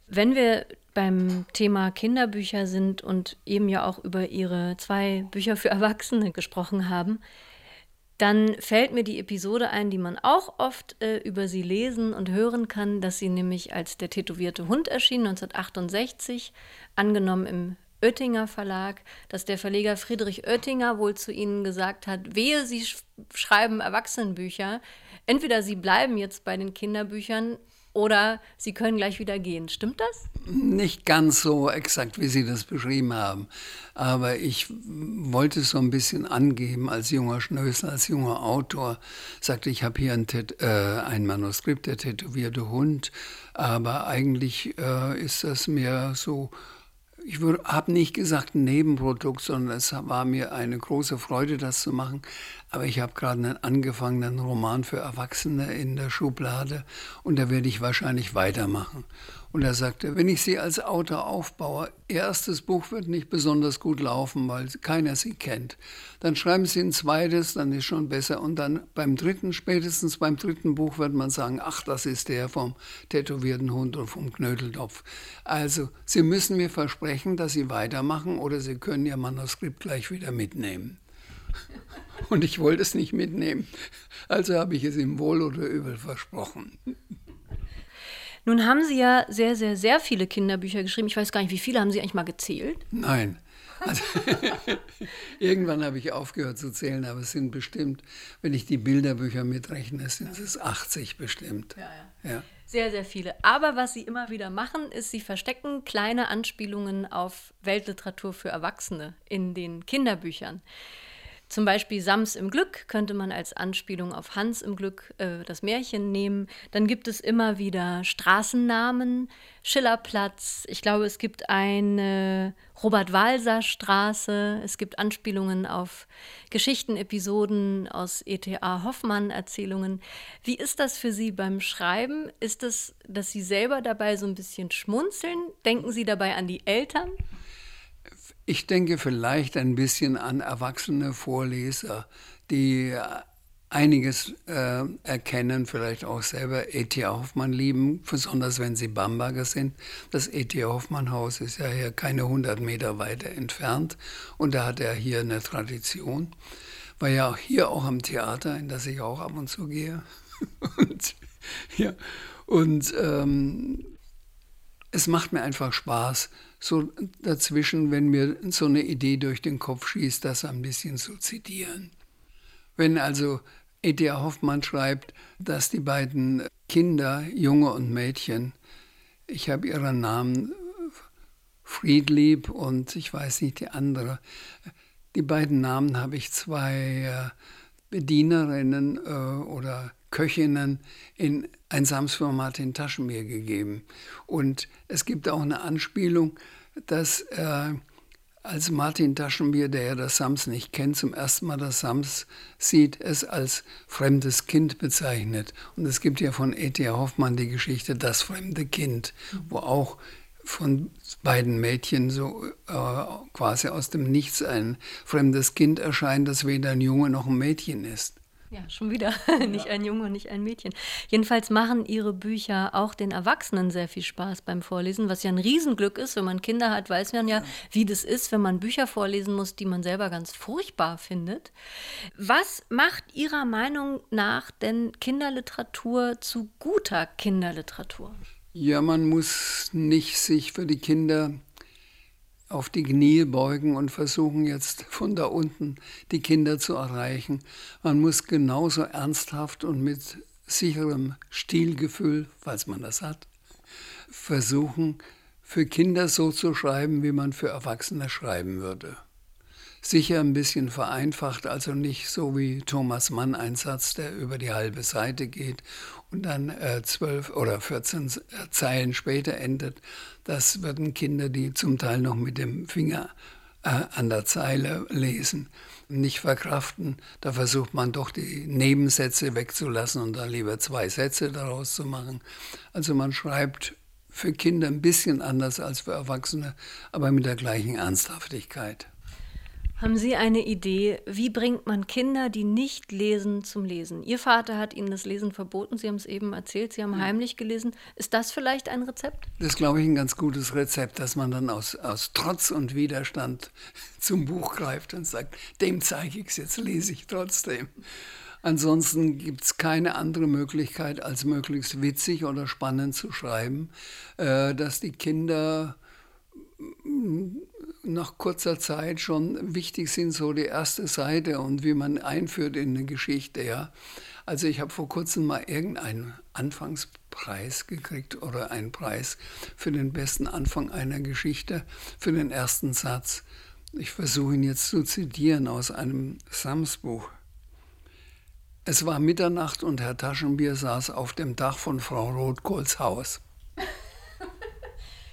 Wenn 0.06 0.34
wir 0.34 0.66
beim 0.94 1.44
Thema 1.52 1.90
Kinderbücher 1.90 2.66
sind 2.66 3.02
und 3.02 3.36
eben 3.44 3.68
ja 3.68 3.84
auch 3.84 3.98
über 3.98 4.28
Ihre 4.28 4.76
zwei 4.78 5.26
Bücher 5.30 5.56
für 5.56 5.68
Erwachsene 5.68 6.32
gesprochen 6.32 6.88
haben, 6.88 7.20
dann 8.20 8.54
fällt 8.60 8.92
mir 8.92 9.02
die 9.02 9.18
Episode 9.18 9.70
ein, 9.70 9.90
die 9.90 9.98
man 9.98 10.18
auch 10.18 10.58
oft 10.58 10.96
äh, 11.02 11.18
über 11.18 11.48
sie 11.48 11.62
lesen 11.62 12.12
und 12.12 12.30
hören 12.30 12.68
kann, 12.68 13.00
dass 13.00 13.18
sie 13.18 13.30
nämlich 13.30 13.72
als 13.72 13.96
der 13.96 14.10
tätowierte 14.10 14.68
Hund 14.68 14.88
erschien, 14.88 15.26
1968, 15.26 16.52
angenommen 16.96 17.46
im 17.46 17.76
Oettinger 18.02 18.46
Verlag, 18.46 19.02
dass 19.28 19.44
der 19.44 19.58
Verleger 19.58 19.96
Friedrich 19.96 20.46
Oettinger 20.46 20.98
wohl 20.98 21.14
zu 21.14 21.32
ihnen 21.32 21.64
gesagt 21.64 22.06
hat, 22.06 22.34
wehe, 22.34 22.66
sie 22.66 22.84
sch 22.84 22.98
schreiben 23.34 23.80
Erwachsenenbücher, 23.80 24.80
entweder 25.26 25.62
sie 25.62 25.76
bleiben 25.76 26.16
jetzt 26.18 26.44
bei 26.44 26.56
den 26.56 26.74
Kinderbüchern 26.74 27.58
oder 27.92 28.40
sie 28.56 28.72
können 28.72 28.96
gleich 28.96 29.18
wieder 29.18 29.38
gehen. 29.38 29.68
Stimmt 29.68 30.00
das? 30.00 30.28
Nicht 30.46 31.04
ganz 31.04 31.42
so 31.42 31.68
exakt, 31.70 32.20
wie 32.20 32.28
Sie 32.28 32.46
das 32.46 32.64
beschrieben 32.64 33.12
haben. 33.12 33.48
Aber 33.94 34.36
ich 34.36 34.66
wollte 34.70 35.60
es 35.60 35.70
so 35.70 35.78
ein 35.78 35.90
bisschen 35.90 36.24
angeben 36.24 36.88
als 36.88 37.10
junger 37.10 37.40
Schnösel, 37.40 37.90
als 37.90 38.08
junger 38.08 38.42
Autor. 38.42 38.98
Sagte, 39.40 39.70
ich 39.70 39.82
habe 39.82 40.00
hier 40.00 40.12
ein, 40.12 40.26
äh, 40.60 40.66
ein, 40.66 41.26
Manuskript, 41.26 41.86
der 41.86 41.96
tätowierte 41.96 42.70
Hund. 42.70 43.10
Aber 43.54 44.06
eigentlich 44.06 44.78
äh, 44.78 45.20
ist 45.20 45.44
das 45.44 45.66
mehr 45.66 46.14
so 46.14 46.50
ich 47.24 47.40
habe 47.40 47.92
nicht 47.92 48.14
gesagt 48.14 48.54
ein 48.54 48.64
Nebenprodukt, 48.64 49.40
sondern 49.40 49.76
es 49.76 49.92
war 49.92 50.24
mir 50.24 50.52
eine 50.52 50.78
große 50.78 51.18
Freude, 51.18 51.58
das 51.58 51.82
zu 51.82 51.92
machen. 51.92 52.22
Aber 52.70 52.84
ich 52.84 53.00
habe 53.00 53.12
gerade 53.14 53.38
einen 53.42 53.56
angefangenen 53.62 54.38
Roman 54.38 54.84
für 54.84 54.98
Erwachsene 54.98 55.72
in 55.74 55.96
der 55.96 56.10
Schublade 56.10 56.84
und 57.22 57.38
da 57.38 57.50
werde 57.50 57.68
ich 57.68 57.80
wahrscheinlich 57.80 58.34
weitermachen. 58.34 59.04
Und 59.52 59.62
er 59.62 59.74
sagte, 59.74 60.14
wenn 60.14 60.28
ich 60.28 60.42
Sie 60.42 60.60
als 60.60 60.78
Autor 60.78 61.26
aufbaue, 61.26 61.90
erstes 62.06 62.62
Buch 62.62 62.92
wird 62.92 63.08
nicht 63.08 63.30
besonders 63.30 63.80
gut 63.80 63.98
laufen, 63.98 64.46
weil 64.46 64.68
keiner 64.80 65.16
Sie 65.16 65.34
kennt. 65.34 65.76
Dann 66.20 66.36
schreiben 66.36 66.66
Sie 66.66 66.78
ein 66.78 66.92
zweites, 66.92 67.54
dann 67.54 67.72
ist 67.72 67.84
schon 67.84 68.08
besser. 68.08 68.40
Und 68.40 68.56
dann 68.56 68.84
beim 68.94 69.16
dritten, 69.16 69.52
spätestens 69.52 70.18
beim 70.18 70.36
dritten 70.36 70.76
Buch 70.76 70.98
wird 70.98 71.14
man 71.14 71.30
sagen, 71.30 71.58
ach, 71.60 71.82
das 71.82 72.06
ist 72.06 72.28
der 72.28 72.48
vom 72.48 72.76
tätowierten 73.08 73.72
Hund 73.72 73.96
oder 73.96 74.06
vom 74.06 74.32
Knödeltopf. 74.32 75.02
Also, 75.42 75.88
Sie 76.04 76.22
müssen 76.22 76.56
mir 76.56 76.70
versprechen, 76.70 77.36
dass 77.36 77.52
Sie 77.52 77.68
weitermachen 77.68 78.38
oder 78.38 78.60
Sie 78.60 78.76
können 78.76 79.04
Ihr 79.04 79.16
Manuskript 79.16 79.80
gleich 79.80 80.12
wieder 80.12 80.30
mitnehmen. 80.30 80.98
Und 82.28 82.44
ich 82.44 82.60
wollte 82.60 82.82
es 82.82 82.94
nicht 82.94 83.12
mitnehmen. 83.12 83.66
Also 84.28 84.54
habe 84.54 84.76
ich 84.76 84.84
es 84.84 84.96
ihm 84.96 85.18
wohl 85.18 85.42
oder 85.42 85.66
übel 85.66 85.96
versprochen. 85.96 86.78
Nun 88.44 88.66
haben 88.66 88.84
Sie 88.84 88.98
ja 88.98 89.26
sehr, 89.28 89.54
sehr, 89.56 89.76
sehr 89.76 90.00
viele 90.00 90.26
Kinderbücher 90.26 90.82
geschrieben. 90.82 91.08
Ich 91.08 91.16
weiß 91.16 91.32
gar 91.32 91.42
nicht, 91.42 91.50
wie 91.50 91.58
viele 91.58 91.80
haben 91.80 91.90
Sie 91.90 92.00
eigentlich 92.00 92.14
mal 92.14 92.24
gezählt? 92.24 92.78
Nein. 92.90 93.38
Also, 93.80 94.02
irgendwann 95.38 95.82
habe 95.84 95.98
ich 95.98 96.12
aufgehört 96.12 96.58
zu 96.58 96.70
zählen, 96.70 97.04
aber 97.04 97.20
es 97.20 97.32
sind 97.32 97.50
bestimmt, 97.50 98.02
wenn 98.42 98.52
ich 98.52 98.66
die 98.66 98.76
Bilderbücher 98.76 99.44
mitrechne, 99.44 100.08
sind 100.10 100.38
es 100.38 100.60
80 100.60 101.16
bestimmt. 101.16 101.76
Ja, 101.78 101.90
ja. 102.22 102.30
ja. 102.30 102.42
Sehr, 102.66 102.90
sehr 102.90 103.04
viele. 103.04 103.34
Aber 103.42 103.74
was 103.74 103.94
Sie 103.94 104.02
immer 104.02 104.28
wieder 104.30 104.48
machen, 104.50 104.92
ist, 104.92 105.10
Sie 105.10 105.20
verstecken 105.20 105.84
kleine 105.84 106.28
Anspielungen 106.28 107.10
auf 107.10 107.52
Weltliteratur 107.62 108.32
für 108.32 108.50
Erwachsene 108.50 109.14
in 109.28 109.54
den 109.54 109.86
Kinderbüchern. 109.86 110.60
Zum 111.50 111.64
Beispiel 111.64 112.00
Sams 112.00 112.36
im 112.36 112.48
Glück 112.48 112.86
könnte 112.86 113.12
man 113.12 113.32
als 113.32 113.52
Anspielung 113.52 114.14
auf 114.14 114.36
Hans 114.36 114.62
im 114.62 114.76
Glück 114.76 115.12
äh, 115.18 115.42
das 115.44 115.62
Märchen 115.62 116.12
nehmen. 116.12 116.46
Dann 116.70 116.86
gibt 116.86 117.08
es 117.08 117.18
immer 117.18 117.58
wieder 117.58 118.04
Straßennamen, 118.04 119.28
Schillerplatz. 119.64 120.64
Ich 120.68 120.80
glaube, 120.80 121.06
es 121.06 121.18
gibt 121.18 121.50
eine 121.50 122.54
Robert-Walser-Straße. 122.84 124.60
Es 124.64 124.78
gibt 124.78 125.00
Anspielungen 125.00 125.66
auf 125.66 126.06
Geschichtenepisoden 126.50 127.88
aus 127.88 128.22
E.T.A. 128.24 128.84
Hoffmann-Erzählungen. 128.84 130.00
Wie 130.44 130.54
ist 130.54 130.78
das 130.78 130.98
für 130.98 131.12
Sie 131.12 131.32
beim 131.32 131.60
Schreiben? 131.60 132.30
Ist 132.38 132.62
es, 132.62 132.94
dass 133.08 133.32
Sie 133.32 133.42
selber 133.42 133.82
dabei 133.82 134.16
so 134.16 134.24
ein 134.24 134.36
bisschen 134.36 134.70
schmunzeln? 134.70 135.40
Denken 135.64 135.90
Sie 135.90 136.04
dabei 136.04 136.36
an 136.36 136.46
die 136.46 136.64
Eltern? 136.64 137.10
Ich 138.46 138.66
denke 138.66 138.98
vielleicht 138.98 139.56
ein 139.56 139.74
bisschen 139.74 140.16
an 140.16 140.40
erwachsene 140.40 141.12
Vorleser, 141.12 142.06
die 142.50 142.96
einiges 143.70 144.34
äh, 144.46 144.82
erkennen, 145.04 145.64
vielleicht 145.64 146.04
auch 146.04 146.22
selber 146.22 146.74
E.T. 146.74 147.06
Hoffmann 147.06 147.52
lieben, 147.52 148.02
besonders 148.02 148.58
wenn 148.58 148.74
sie 148.74 148.88
Bamberger 148.88 149.44
sind. 149.44 149.74
Das 150.10 150.26
E.T. 150.26 150.64
Hoffmann 150.64 151.12
Haus 151.12 151.40
ist 151.40 151.58
ja 151.58 151.68
hier 151.68 151.92
keine 151.92 152.22
100 152.22 152.60
Meter 152.60 152.98
weiter 152.98 153.30
entfernt 153.30 153.96
und 154.36 154.54
da 154.54 154.66
hat 154.66 154.80
er 154.80 154.92
hier 154.92 155.20
eine 155.20 155.40
Tradition. 155.40 156.34
War 156.98 157.08
ja 157.08 157.30
auch 157.30 157.36
hier 157.36 157.70
auch 157.70 157.84
am 157.84 158.02
Theater, 158.02 158.56
in 158.56 158.68
das 158.68 158.86
ich 158.86 159.00
auch 159.00 159.20
ab 159.20 159.36
und 159.36 159.48
zu 159.48 159.68
gehe. 159.68 160.02
und 160.76 161.14
ja, 161.76 161.94
und 162.46 162.92
ähm, 163.00 163.86
es 164.90 165.06
macht 165.06 165.32
mir 165.32 165.42
einfach 165.42 165.72
Spaß, 165.72 166.30
so 166.60 166.92
dazwischen, 167.22 167.90
wenn 167.90 168.08
mir 168.08 168.36
so 168.50 168.66
eine 168.66 168.82
Idee 168.82 169.16
durch 169.16 169.40
den 169.42 169.58
Kopf 169.58 169.88
schießt, 169.88 170.24
das 170.24 170.44
ein 170.44 170.62
bisschen 170.62 170.98
zu 170.98 171.16
zitieren. 171.16 171.90
Wenn 172.76 172.98
also 172.98 173.40
E.T.A. 173.82 174.22
Hoffmann 174.22 174.62
schreibt, 174.62 175.14
dass 175.38 175.70
die 175.70 175.80
beiden 175.80 176.42
Kinder, 176.68 177.24
Junge 177.34 177.72
und 177.72 177.90
Mädchen, 177.90 178.52
ich 179.26 179.48
habe 179.48 179.68
ihren 179.68 180.00
Namen 180.00 180.52
Friedlieb 181.62 182.50
und 182.50 182.94
ich 182.96 183.12
weiß 183.12 183.42
nicht 183.42 183.60
die 183.60 183.68
andere, 183.68 184.18
die 185.14 185.22
beiden 185.22 185.60
Namen 185.60 185.96
habe 185.96 186.16
ich 186.16 186.30
zwei 186.30 186.74
äh, 186.74 187.30
Bedienerinnen 187.90 188.98
äh, 188.98 189.10
oder 189.44 189.92
Köchinnen 190.10 190.80
in 191.16 191.48
ein 191.68 191.84
Sams 191.84 192.14
für 192.14 192.32
Martin 192.32 192.74
Taschenbier 192.74 193.24
gegeben. 193.24 193.82
Und 194.26 194.68
es 194.88 195.04
gibt 195.04 195.28
auch 195.28 195.42
eine 195.42 195.60
Anspielung, 195.62 196.38
dass 196.86 197.20
äh, 197.20 197.74
als 198.42 198.70
Martin 198.70 199.14
Taschenbier, 199.14 199.68
der 199.68 199.82
ja 199.82 199.94
das 199.94 200.16
Sams 200.16 200.46
nicht 200.46 200.72
kennt, 200.72 200.96
zum 200.96 201.12
ersten 201.12 201.46
Mal 201.46 201.58
das 201.58 201.80
Sams 201.80 202.26
sieht, 202.58 203.00
es 203.00 203.24
als 203.24 203.64
fremdes 203.86 204.46
Kind 204.46 204.78
bezeichnet. 204.78 205.52
Und 205.76 205.86
es 205.86 206.00
gibt 206.00 206.20
ja 206.20 206.32
von 206.32 206.56
E.T.A. 206.56 206.96
Hoffmann 206.96 207.36
die 207.36 207.48
Geschichte 207.48 207.96
Das 207.96 208.22
fremde 208.22 208.66
Kind, 208.66 209.12
wo 209.48 209.58
auch 209.58 209.98
von 210.42 210.90
beiden 211.22 211.60
Mädchen 211.60 212.08
so 212.10 212.44
äh, 212.66 212.72
quasi 213.34 213.68
aus 213.68 213.90
dem 213.90 214.10
Nichts 214.10 214.42
ein 214.42 214.78
fremdes 215.04 215.54
Kind 215.54 215.78
erscheint, 215.78 216.26
das 216.26 216.46
weder 216.46 216.70
ein 216.70 216.80
Junge 216.80 217.10
noch 217.10 217.26
ein 217.26 217.36
Mädchen 217.36 217.84
ist. 217.84 218.19
Ja, 218.52 218.68
schon 218.68 218.90
wieder. 218.90 219.14
nicht 219.48 219.68
ein 219.68 219.84
Junge 219.84 220.06
und 220.06 220.12
nicht 220.12 220.28
ein 220.28 220.42
Mädchen. 220.42 220.74
Jedenfalls 221.08 221.50
machen 221.50 221.84
ihre 221.86 222.12
Bücher 222.12 222.74
auch 222.74 222.94
den 222.94 223.12
Erwachsenen 223.12 223.70
sehr 223.70 223.86
viel 223.86 224.02
Spaß 224.02 224.42
beim 224.42 224.60
Vorlesen, 224.60 225.08
was 225.08 225.22
ja 225.22 225.30
ein 225.30 225.38
Riesenglück 225.38 225.98
ist. 225.98 226.16
Wenn 226.16 226.24
man 226.24 226.42
Kinder 226.42 226.70
hat, 226.72 226.90
weiß 226.90 227.12
man 227.12 227.28
ja, 227.28 227.44
wie 227.70 227.84
das 227.84 228.02
ist, 228.02 228.32
wenn 228.32 228.40
man 228.40 228.58
Bücher 228.58 228.88
vorlesen 228.88 229.34
muss, 229.34 229.54
die 229.54 229.66
man 229.66 229.84
selber 229.84 230.10
ganz 230.10 230.32
furchtbar 230.32 230.98
findet. 230.98 231.52
Was 232.16 232.64
macht 232.68 233.04
Ihrer 233.14 233.44
Meinung 233.44 234.00
nach 234.10 234.50
denn 234.50 234.98
Kinderliteratur 234.98 236.20
zu 236.20 236.48
guter 236.58 237.06
Kinderliteratur? 237.06 238.12
Ja, 238.52 238.82
man 238.82 239.08
muss 239.08 239.70
nicht 239.72 240.18
sich 240.18 240.52
für 240.52 240.66
die 240.66 240.80
Kinder 240.80 241.34
auf 242.50 242.68
die 242.68 242.82
Knie 242.82 243.24
beugen 243.24 243.76
und 243.76 243.90
versuchen 243.90 244.44
jetzt 244.44 244.84
von 244.90 245.14
da 245.14 245.26
unten 245.26 245.76
die 246.10 246.20
Kinder 246.20 246.58
zu 246.58 246.74
erreichen. 246.74 247.40
Man 247.82 248.00
muss 248.00 248.24
genauso 248.24 248.82
ernsthaft 248.82 249.64
und 249.64 249.82
mit 249.82 250.18
sicherem 250.46 251.14
Stilgefühl, 251.30 252.26
falls 252.38 252.66
man 252.66 252.82
das 252.82 253.02
hat, 253.02 253.28
versuchen, 254.10 254.98
für 255.40 255.64
Kinder 255.64 256.08
so 256.08 256.32
zu 256.32 256.52
schreiben, 256.54 257.02
wie 257.02 257.12
man 257.12 257.32
für 257.32 257.48
Erwachsene 257.48 258.08
schreiben 258.08 258.60
würde. 258.60 258.96
Sicher 259.82 260.20
ein 260.20 260.34
bisschen 260.34 260.68
vereinfacht, 260.68 261.46
also 261.46 261.72
nicht 261.72 262.10
so 262.10 262.36
wie 262.36 262.60
Thomas 262.60 263.10
Mann 263.10 263.34
ein 263.34 263.56
Satz, 263.56 263.94
der 263.94 264.14
über 264.14 264.36
die 264.36 264.52
halbe 264.52 264.82
Seite 264.82 265.26
geht 265.26 265.62
und 266.10 266.22
dann 266.22 266.50
äh, 266.50 266.82
zwölf 266.82 267.30
oder 267.30 267.60
14 267.60 268.06
äh, 268.06 268.10
Zeilen 268.50 268.92
später 268.92 269.34
endet. 269.34 269.80
Das 270.24 270.62
würden 270.62 270.94
Kinder, 270.94 271.28
die 271.28 271.54
zum 271.54 271.78
Teil 271.78 271.98
noch 271.98 272.14
mit 272.14 272.38
dem 272.38 272.68
Finger 272.68 273.10
äh, 273.62 273.82
an 273.94 274.10
der 274.10 274.24
Zeile 274.24 274.86
lesen, 274.88 275.48
nicht 275.88 276.20
verkraften. 276.20 276.96
Da 277.20 277.32
versucht 277.32 277.74
man 277.74 277.92
doch 277.92 278.10
die 278.10 278.46
Nebensätze 278.46 279.34
wegzulassen 279.34 280.02
und 280.02 280.14
dann 280.14 280.30
lieber 280.30 280.58
zwei 280.58 280.88
Sätze 280.88 281.32
daraus 281.32 281.74
zu 281.74 281.84
machen. 281.84 282.20
Also 282.72 282.94
man 282.94 283.12
schreibt 283.12 283.74
für 284.08 284.32
Kinder 284.32 284.66
ein 284.66 284.82
bisschen 284.82 285.22
anders 285.22 285.60
als 285.60 285.80
für 285.80 285.92
Erwachsene, 285.92 286.54
aber 286.92 287.12
mit 287.12 287.26
der 287.26 287.36
gleichen 287.36 287.76
Ernsthaftigkeit. 287.76 288.88
Haben 289.80 289.96
Sie 289.96 290.14
eine 290.14 290.46
Idee, 290.46 291.00
wie 291.06 291.30
bringt 291.30 291.66
man 291.66 291.86
Kinder, 291.86 292.28
die 292.28 292.44
nicht 292.44 292.92
lesen, 292.92 293.44
zum 293.44 293.64
Lesen? 293.64 294.02
Ihr 294.02 294.18
Vater 294.18 294.58
hat 294.58 294.74
Ihnen 294.74 294.90
das 294.90 295.06
Lesen 295.06 295.32
verboten, 295.32 295.78
Sie 295.78 295.88
haben 295.88 295.94
es 295.94 296.04
eben 296.04 296.34
erzählt, 296.34 296.74
Sie 296.74 296.82
haben 296.82 297.00
heimlich 297.00 297.38
gelesen. 297.38 297.72
Ist 297.96 298.12
das 298.12 298.30
vielleicht 298.30 298.68
ein 298.68 298.82
Rezept? 298.82 299.28
Das 299.38 299.48
ist, 299.48 299.56
glaube 299.56 299.80
ich, 299.80 299.88
ein 299.88 299.94
ganz 299.94 300.16
gutes 300.16 300.54
Rezept, 300.54 300.98
dass 300.98 301.16
man 301.16 301.30
dann 301.30 301.48
aus, 301.48 301.76
aus 301.76 302.12
Trotz 302.12 302.50
und 302.50 302.74
Widerstand 302.74 303.50
zum 303.98 304.26
Buch 304.26 304.54
greift 304.54 304.92
und 304.92 305.06
sagt, 305.06 305.36
dem 305.62 305.80
zeige 305.80 306.20
ich 306.20 306.26
es, 306.26 306.36
jetzt 306.36 306.58
lese 306.58 306.92
ich 306.92 307.06
trotzdem. 307.06 307.68
Ansonsten 308.42 309.16
gibt 309.16 309.44
es 309.44 309.56
keine 309.56 309.94
andere 309.94 310.26
Möglichkeit, 310.26 311.02
als 311.02 311.24
möglichst 311.24 311.80
witzig 311.80 312.26
oder 312.26 312.46
spannend 312.46 312.94
zu 312.94 313.12
schreiben, 313.12 313.70
äh, 314.18 314.54
dass 314.54 314.80
die 314.80 314.92
Kinder 314.92 315.76
nach 317.82 318.18
kurzer 318.18 318.58
Zeit 318.58 319.00
schon 319.00 319.54
wichtig 319.54 319.90
sind, 319.90 320.12
so 320.12 320.32
die 320.32 320.44
erste 320.44 320.86
Seite 320.86 321.40
und 321.40 321.62
wie 321.62 321.74
man 321.74 321.98
einführt 321.98 322.56
in 322.56 322.76
eine 322.76 322.84
Geschichte. 322.84 323.42
Ja. 323.42 323.72
Also 324.26 324.46
ich 324.46 324.60
habe 324.60 324.70
vor 324.72 324.88
kurzem 324.88 325.26
mal 325.26 325.44
irgendeinen 325.46 326.14
Anfangspreis 326.32 327.66
gekriegt 327.66 328.22
oder 328.22 328.50
einen 328.50 328.72
Preis 328.72 329.16
für 329.56 329.72
den 329.72 329.92
besten 329.92 330.26
Anfang 330.26 330.70
einer 330.70 331.00
Geschichte, 331.00 331.64
für 331.98 332.12
den 332.12 332.30
ersten 332.30 332.72
Satz. 332.72 333.24
Ich 333.72 333.90
versuche 333.90 334.34
ihn 334.34 334.42
jetzt 334.42 334.68
zu 334.68 334.82
zitieren 334.82 335.48
aus 335.48 335.70
einem 335.70 336.18
Sams-Buch. 336.30 337.08
Es 338.64 338.84
war 338.84 338.98
Mitternacht 338.98 339.64
und 339.64 339.80
Herr 339.80 339.96
Taschenbier 339.96 340.54
saß 340.54 340.90
auf 340.90 341.12
dem 341.12 341.34
Dach 341.34 341.56
von 341.56 341.80
Frau 341.80 342.10
Rothkohls 342.10 342.78
Haus. 342.78 343.20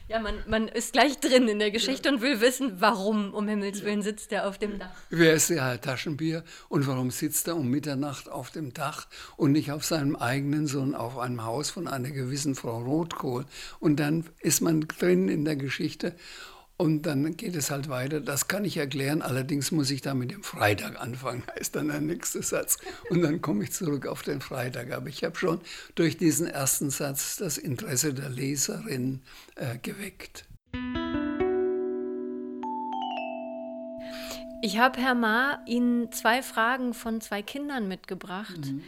Ja, 0.09 0.19
man, 0.21 0.35
man 0.47 0.69
ist 0.69 0.93
gleich 0.93 1.19
drin 1.19 1.49
in 1.49 1.59
der 1.59 1.69
Geschichte 1.69 2.07
ja. 2.07 2.15
und 2.15 2.21
will 2.21 2.39
wissen, 2.39 2.79
warum 2.79 3.33
um 3.33 3.45
Himmels 3.45 3.83
Willen 3.83 4.01
sitzt 4.01 4.31
er 4.31 4.47
auf 4.47 4.57
dem 4.57 4.79
Dach. 4.79 4.95
Wer 5.09 5.33
ist 5.33 5.49
der 5.49 5.81
Taschenbier 5.81 6.45
und 6.69 6.87
warum 6.87 7.11
sitzt 7.11 7.49
er 7.49 7.57
um 7.57 7.69
Mitternacht 7.69 8.29
auf 8.29 8.49
dem 8.49 8.73
Dach 8.73 9.07
und 9.35 9.51
nicht 9.51 9.69
auf 9.73 9.83
seinem 9.83 10.15
eigenen, 10.15 10.67
sondern 10.67 10.99
auf 10.99 11.17
einem 11.17 11.43
Haus 11.43 11.71
von 11.71 11.89
einer 11.89 12.11
gewissen 12.11 12.55
Frau 12.55 12.81
Rotkohl? 12.81 13.45
Und 13.81 13.99
dann 13.99 14.25
ist 14.39 14.61
man 14.61 14.87
drin 14.87 15.27
in 15.27 15.43
der 15.43 15.57
Geschichte 15.57 16.15
und 16.78 17.01
dann 17.07 17.36
geht 17.36 17.55
es 17.55 17.71
halt 17.71 17.89
weiter. 17.89 18.21
Das 18.21 18.47
kann 18.47 18.63
ich 18.63 18.78
erklären, 18.78 19.23
allerdings 19.23 19.71
muss 19.71 19.89
ich 19.89 20.01
da 20.01 20.13
mit 20.13 20.30
dem 20.32 20.43
Freitag 20.43 21.01
anfangen, 21.01 21.43
heißt 21.55 21.75
dann 21.75 21.88
der 21.88 22.01
nächste 22.01 22.43
Satz. 22.43 22.78
Und 23.09 23.23
dann 23.23 23.41
komme 23.41 23.63
ich 23.63 23.71
zurück 23.71 24.05
auf 24.05 24.21
den 24.21 24.41
Freitag. 24.41 24.91
Aber 24.91 25.07
ich 25.07 25.23
habe 25.23 25.36
schon 25.36 25.59
durch 25.95 26.17
diesen 26.17 26.45
ersten 26.45 26.91
Satz 26.91 27.38
das 27.38 27.57
Interesse 27.57 28.13
der 28.13 28.30
Leserin 28.30 29.21
äh, 29.55 29.80
geweckt. 29.80 30.45
Ich 34.61 34.78
habe, 34.78 34.99
Herr 34.99 35.15
Ma, 35.15 35.59
Ihnen 35.65 36.11
zwei 36.11 36.43
Fragen 36.43 36.93
von 36.93 37.21
zwei 37.21 37.41
Kindern 37.41 37.88
mitgebracht. 37.88 38.65
Mhm 38.65 38.84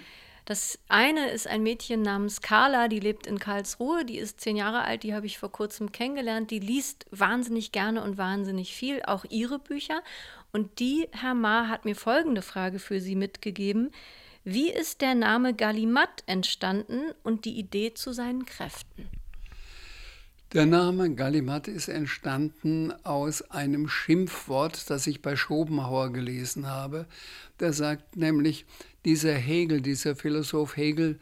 das 0.49 0.79
eine 0.87 1.29
ist 1.29 1.45
ein 1.45 1.61
Mädchen 1.61 2.01
namens 2.01 2.41
Carla, 2.41 2.87
die 2.87 2.99
lebt 2.99 3.27
in 3.27 3.37
Karlsruhe, 3.37 4.03
die 4.03 4.17
ist 4.17 4.41
zehn 4.41 4.57
Jahre 4.57 4.81
alt, 4.81 5.03
die 5.03 5.13
habe 5.13 5.27
ich 5.27 5.37
vor 5.37 5.51
kurzem 5.51 5.91
kennengelernt. 5.91 6.49
Die 6.49 6.57
liest 6.57 7.05
wahnsinnig 7.11 7.71
gerne 7.71 8.01
und 8.01 8.17
wahnsinnig 8.17 8.73
viel, 8.73 9.03
auch 9.03 9.25
ihre 9.29 9.59
Bücher. 9.59 10.01
Und 10.51 10.79
die, 10.79 11.07
Herr 11.11 11.35
Ma, 11.35 11.67
hat 11.67 11.85
mir 11.85 11.95
folgende 11.95 12.41
Frage 12.41 12.79
für 12.79 12.99
Sie 12.99 13.13
mitgegeben. 13.15 13.91
Wie 14.43 14.71
ist 14.71 15.01
der 15.01 15.13
Name 15.13 15.53
Gallimat 15.53 16.23
entstanden 16.25 17.11
und 17.21 17.45
die 17.45 17.59
Idee 17.59 17.93
zu 17.93 18.11
seinen 18.11 18.47
Kräften? 18.47 19.07
Der 20.53 20.65
Name 20.65 21.13
Gallimat 21.13 21.67
ist 21.67 21.89
entstanden 21.89 22.91
aus 23.05 23.51
einem 23.51 23.87
Schimpfwort, 23.87 24.89
das 24.89 25.05
ich 25.05 25.21
bei 25.21 25.35
Schopenhauer 25.35 26.11
gelesen 26.11 26.65
habe. 26.65 27.05
Der 27.59 27.71
sagt 27.71 28.15
nämlich, 28.15 28.65
dieser 29.05 29.35
Hegel, 29.35 29.81
dieser 29.81 30.15
Philosoph 30.15 30.75
Hegel, 30.75 31.19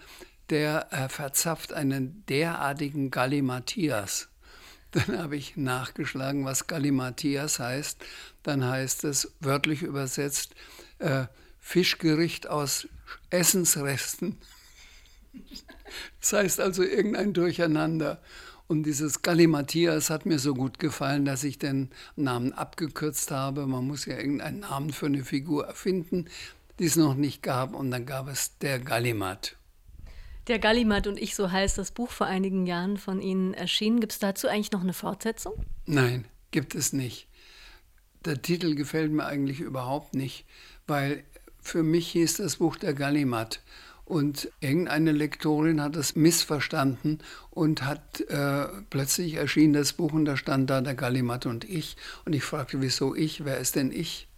der 0.49 0.93
äh, 0.93 1.09
verzapft 1.09 1.73
einen 1.73 2.23
derartigen 2.29 3.11
Gallimatias. 3.11 4.29
Dann 4.91 5.17
habe 5.17 5.35
ich 5.35 5.57
nachgeschlagen, 5.57 6.45
was 6.45 6.67
Gallimatias 6.67 7.59
heißt. 7.59 7.97
Dann 8.43 8.63
heißt 8.63 9.03
es 9.03 9.33
wörtlich 9.41 9.81
übersetzt 9.81 10.55
äh, 10.99 11.25
Fischgericht 11.59 12.47
aus 12.47 12.87
Essensresten. 13.29 14.37
Das 16.19 16.33
heißt 16.33 16.59
also 16.59 16.83
irgendein 16.83 17.31
Durcheinander. 17.31 18.19
Und 18.67 18.83
dieses 18.83 19.21
Gallimatias 19.21 20.09
hat 20.09 20.25
mir 20.25 20.39
so 20.39 20.53
gut 20.53 20.77
gefallen, 20.77 21.23
dass 21.23 21.43
ich 21.45 21.57
den 21.57 21.89
Namen 22.17 22.51
abgekürzt 22.51 23.31
habe. 23.31 23.65
Man 23.65 23.87
muss 23.87 24.05
ja 24.05 24.17
irgendeinen 24.17 24.59
Namen 24.59 24.91
für 24.91 25.05
eine 25.05 25.23
Figur 25.23 25.67
erfinden, 25.67 26.25
die 26.79 26.85
es 26.85 26.97
noch 26.97 27.15
nicht 27.15 27.41
gab. 27.41 27.73
Und 27.73 27.91
dann 27.91 28.05
gab 28.05 28.27
es 28.27 28.57
der 28.57 28.79
Gallimat. 28.79 29.55
Der 30.47 30.59
Gallimat 30.59 31.07
und 31.07 31.17
ich, 31.17 31.35
so 31.35 31.51
heißt 31.51 31.77
das 31.77 31.91
Buch 31.91 32.09
vor 32.09 32.27
einigen 32.27 32.65
Jahren 32.65 32.97
von 32.97 33.21
Ihnen 33.21 33.53
erschienen. 33.53 34.01
Gibt 34.01 34.13
es 34.13 34.19
dazu 34.19 34.47
eigentlich 34.47 34.71
noch 34.71 34.81
eine 34.81 34.93
Fortsetzung? 34.93 35.53
Nein, 35.85 36.25
gibt 36.51 36.75
es 36.75 36.93
nicht. 36.93 37.27
Der 38.25 38.41
Titel 38.41 38.75
gefällt 38.75 39.11
mir 39.11 39.25
eigentlich 39.25 39.61
überhaupt 39.61 40.13
nicht, 40.13 40.45
weil 40.87 41.23
für 41.61 41.83
mich 41.83 42.09
hieß 42.11 42.37
das 42.37 42.57
Buch 42.57 42.75
der 42.77 42.93
Gallimat. 42.93 43.61
Und 44.07 44.49
irgendeine 44.61 45.11
Lektorin 45.11 45.81
hat 45.81 45.97
es 45.97 46.15
missverstanden 46.15 47.19
und 47.49 47.83
hat 47.83 48.21
äh, 48.29 48.67
plötzlich 48.89 49.33
erschien 49.33 49.73
das 49.73 49.91
Buch 49.91 50.13
und 50.13 50.23
da 50.23 50.37
stand 50.37 50.69
da 50.69 50.79
der 50.79 50.95
Gallimat 50.95 51.45
und 51.45 51.65
ich. 51.65 51.97
Und 52.23 52.33
ich 52.33 52.45
fragte, 52.45 52.79
wieso 52.79 53.13
ich? 53.15 53.43
Wer 53.43 53.57
ist 53.57 53.75
denn 53.75 53.91
ich? 53.91 54.29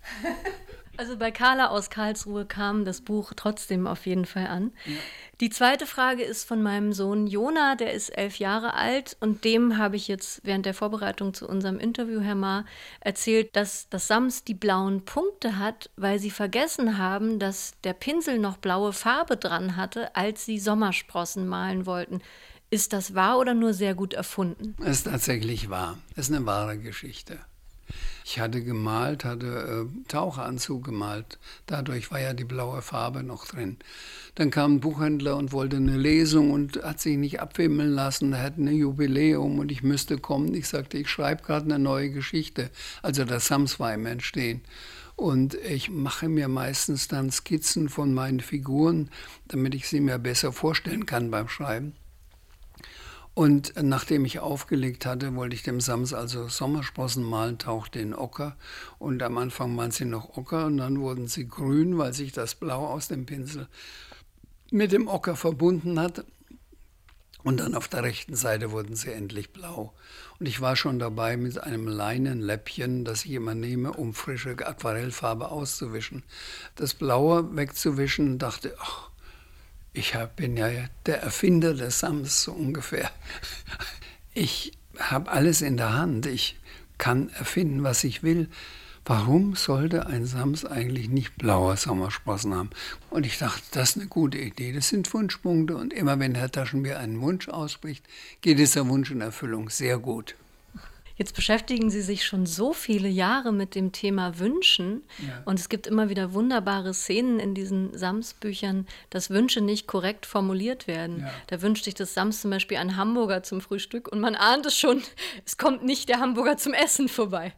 Also 0.99 1.15
bei 1.15 1.31
Carla 1.31 1.67
aus 1.67 1.89
Karlsruhe 1.89 2.45
kam 2.45 2.83
das 2.83 2.99
Buch 2.99 3.31
trotzdem 3.33 3.87
auf 3.87 4.05
jeden 4.05 4.25
Fall 4.25 4.47
an. 4.47 4.73
Ja. 4.85 4.91
Die 5.39 5.49
zweite 5.49 5.85
Frage 5.85 6.23
ist 6.23 6.45
von 6.45 6.61
meinem 6.61 6.91
Sohn 6.91 7.25
Jona, 7.25 7.75
der 7.75 7.93
ist 7.93 8.09
elf 8.09 8.37
Jahre 8.37 8.73
alt 8.73 9.15
und 9.21 9.45
dem 9.45 9.77
habe 9.77 9.95
ich 9.95 10.09
jetzt 10.09 10.41
während 10.43 10.65
der 10.65 10.73
Vorbereitung 10.73 11.33
zu 11.33 11.47
unserem 11.47 11.79
Interview, 11.79 12.19
Herr 12.19 12.35
Ma, 12.35 12.65
erzählt, 12.99 13.55
dass 13.55 13.87
das 13.87 14.07
Sams 14.07 14.43
die 14.43 14.53
blauen 14.53 15.05
Punkte 15.05 15.57
hat, 15.57 15.89
weil 15.95 16.19
sie 16.19 16.31
vergessen 16.31 16.97
haben, 16.97 17.39
dass 17.39 17.75
der 17.85 17.93
Pinsel 17.93 18.37
noch 18.37 18.57
blaue 18.57 18.91
Farbe 18.91 19.37
dran 19.37 19.77
hatte, 19.77 20.17
als 20.17 20.43
sie 20.43 20.59
Sommersprossen 20.59 21.47
malen 21.47 21.85
wollten. 21.85 22.19
Ist 22.71 22.91
das 22.91 23.15
wahr 23.15 23.39
oder 23.39 23.53
nur 23.53 23.73
sehr 23.73 23.95
gut 23.95 24.13
erfunden? 24.13 24.75
Es 24.81 24.97
ist 24.97 25.03
tatsächlich 25.05 25.69
wahr. 25.69 25.97
Es 26.17 26.27
ist 26.27 26.35
eine 26.35 26.45
wahre 26.45 26.77
Geschichte. 26.77 27.39
Ich 28.31 28.39
hatte 28.39 28.63
gemalt, 28.63 29.25
hatte 29.25 29.87
äh, 29.87 30.07
Taucheranzug 30.07 30.83
gemalt. 30.83 31.39
Dadurch 31.65 32.11
war 32.11 32.19
ja 32.19 32.35
die 32.35 32.43
blaue 32.43 32.83
Farbe 32.83 33.23
noch 33.23 33.47
drin. 33.47 33.77
Dann 34.35 34.51
kam 34.51 34.75
ein 34.75 34.79
Buchhändler 34.81 35.35
und 35.35 35.51
wollte 35.51 35.77
eine 35.77 35.97
Lesung 35.97 36.51
und 36.51 36.83
hat 36.83 36.99
sich 36.99 37.17
nicht 37.17 37.39
abwimmeln 37.39 37.89
lassen. 37.89 38.33
Er 38.33 38.43
hatte 38.43 38.61
ein 38.61 38.67
Jubiläum 38.67 39.57
und 39.57 39.71
ich 39.71 39.81
müsste 39.81 40.19
kommen. 40.19 40.53
Ich 40.53 40.67
sagte, 40.67 40.99
ich 40.99 41.09
schreibe 41.09 41.41
gerade 41.41 41.65
eine 41.65 41.79
neue 41.79 42.11
Geschichte. 42.11 42.69
Also 43.01 43.25
das 43.25 43.47
Sams 43.47 43.79
war 43.79 43.95
im 43.95 44.05
Entstehen. 44.05 44.61
Und 45.15 45.55
ich 45.55 45.89
mache 45.89 46.29
mir 46.29 46.49
meistens 46.49 47.07
dann 47.07 47.31
Skizzen 47.31 47.89
von 47.89 48.13
meinen 48.13 48.41
Figuren, 48.41 49.09
damit 49.47 49.73
ich 49.73 49.89
sie 49.89 50.01
mir 50.01 50.19
besser 50.19 50.53
vorstellen 50.53 51.07
kann 51.07 51.31
beim 51.31 51.47
Schreiben. 51.47 51.95
Und 53.39 53.71
nachdem 53.81 54.25
ich 54.25 54.39
aufgelegt 54.39 55.05
hatte, 55.05 55.33
wollte 55.33 55.55
ich 55.55 55.63
dem 55.63 55.79
Sams 55.79 56.13
also 56.13 56.49
Sommersprossen 56.49 57.23
malen, 57.23 57.57
tauchte 57.57 57.97
in 57.97 58.13
Ocker. 58.13 58.57
Und 58.97 59.23
am 59.23 59.37
Anfang 59.37 59.77
waren 59.77 59.91
sie 59.91 60.03
noch 60.03 60.35
Ocker 60.35 60.65
und 60.65 60.75
dann 60.75 60.99
wurden 60.99 61.29
sie 61.29 61.47
grün, 61.47 61.97
weil 61.97 62.13
sich 62.13 62.33
das 62.33 62.53
Blau 62.53 62.85
aus 62.87 63.07
dem 63.07 63.25
Pinsel 63.25 63.69
mit 64.71 64.91
dem 64.91 65.07
Ocker 65.07 65.37
verbunden 65.37 66.01
hat. 66.01 66.25
Und 67.41 67.61
dann 67.61 67.75
auf 67.75 67.87
der 67.87 68.03
rechten 68.03 68.35
Seite 68.35 68.71
wurden 68.71 68.97
sie 68.97 69.13
endlich 69.13 69.53
blau. 69.53 69.93
Und 70.37 70.45
ich 70.45 70.59
war 70.59 70.75
schon 70.75 70.99
dabei 70.99 71.37
mit 71.37 71.63
einem 71.63 71.87
Leinenläppchen, 71.87 73.05
das 73.05 73.23
ich 73.23 73.31
immer 73.31 73.55
nehme, 73.55 73.93
um 73.93 74.13
frische 74.13 74.49
Aquarellfarbe 74.67 75.49
auszuwischen, 75.49 76.23
das 76.75 76.93
Blaue 76.93 77.55
wegzuwischen 77.55 78.37
dachte, 78.37 78.75
ach, 78.81 79.08
ich 79.93 80.13
bin 80.35 80.57
ja 80.57 80.69
der 81.05 81.21
Erfinder 81.21 81.73
des 81.73 81.99
Sams 81.99 82.43
so 82.43 82.51
ungefähr. 82.51 83.11
Ich 84.33 84.73
habe 84.97 85.31
alles 85.31 85.61
in 85.61 85.77
der 85.77 85.93
Hand. 85.93 86.25
Ich 86.25 86.57
kann 86.97 87.29
erfinden, 87.29 87.83
was 87.83 88.03
ich 88.03 88.23
will. 88.23 88.49
warum 89.09 89.55
sollte 89.55 90.05
ein 90.05 90.27
Sams 90.27 90.65
eigentlich 90.65 91.09
nicht 91.09 91.35
blaue 91.35 91.75
Sommersprossen 91.75 92.53
haben? 92.53 92.69
Und 93.09 93.25
ich 93.25 93.39
dachte, 93.39 93.63
das 93.71 93.91
ist 93.91 93.97
eine 93.97 94.07
gute 94.07 94.37
Idee. 94.37 94.71
Das 94.71 94.89
sind 94.89 95.11
Wunschpunkte 95.11 95.75
und 95.75 95.93
immer 95.93 96.19
wenn 96.19 96.35
Herr 96.35 96.51
Taschenbier 96.51 96.99
einen 96.99 97.19
Wunsch 97.21 97.49
ausspricht, 97.49 98.05
geht 98.41 98.59
dieser 98.59 98.87
Wunsch 98.87 99.09
in 99.09 99.21
Erfüllung 99.21 99.71
sehr 99.71 99.97
gut. 99.97 100.35
Jetzt 101.19 101.35
beschäftigen 101.35 101.89
Sie 101.89 102.01
sich 102.01 102.25
schon 102.25 102.45
so 102.45 102.71
viele 102.71 103.09
Jahre 103.09 103.51
mit 103.51 103.75
dem 103.75 103.91
Thema 103.91 104.39
Wünschen 104.39 105.03
ja. 105.17 105.41
und 105.43 105.59
es 105.59 105.67
gibt 105.67 105.85
immer 105.85 106.07
wieder 106.07 106.33
wunderbare 106.33 106.93
Szenen 106.93 107.41
in 107.41 107.53
diesen 107.53 107.95
Sams-Büchern, 107.95 108.87
dass 109.09 109.29
Wünsche 109.29 109.59
nicht 109.59 109.85
korrekt 109.85 110.25
formuliert 110.25 110.87
werden. 110.87 111.19
Ja. 111.19 111.31
Da 111.47 111.61
wünscht 111.61 111.83
sich 111.83 111.93
das 111.93 112.13
Sams 112.13 112.39
zum 112.39 112.51
Beispiel 112.51 112.77
einen 112.77 112.95
Hamburger 112.95 113.43
zum 113.43 113.59
Frühstück 113.59 114.09
und 114.09 114.21
man 114.21 114.33
ahnt 114.33 114.65
es 114.65 114.77
schon, 114.77 115.03
es 115.45 115.57
kommt 115.57 115.83
nicht 115.83 116.07
der 116.07 116.21
Hamburger 116.21 116.55
zum 116.55 116.73
Essen 116.73 117.09
vorbei. 117.09 117.51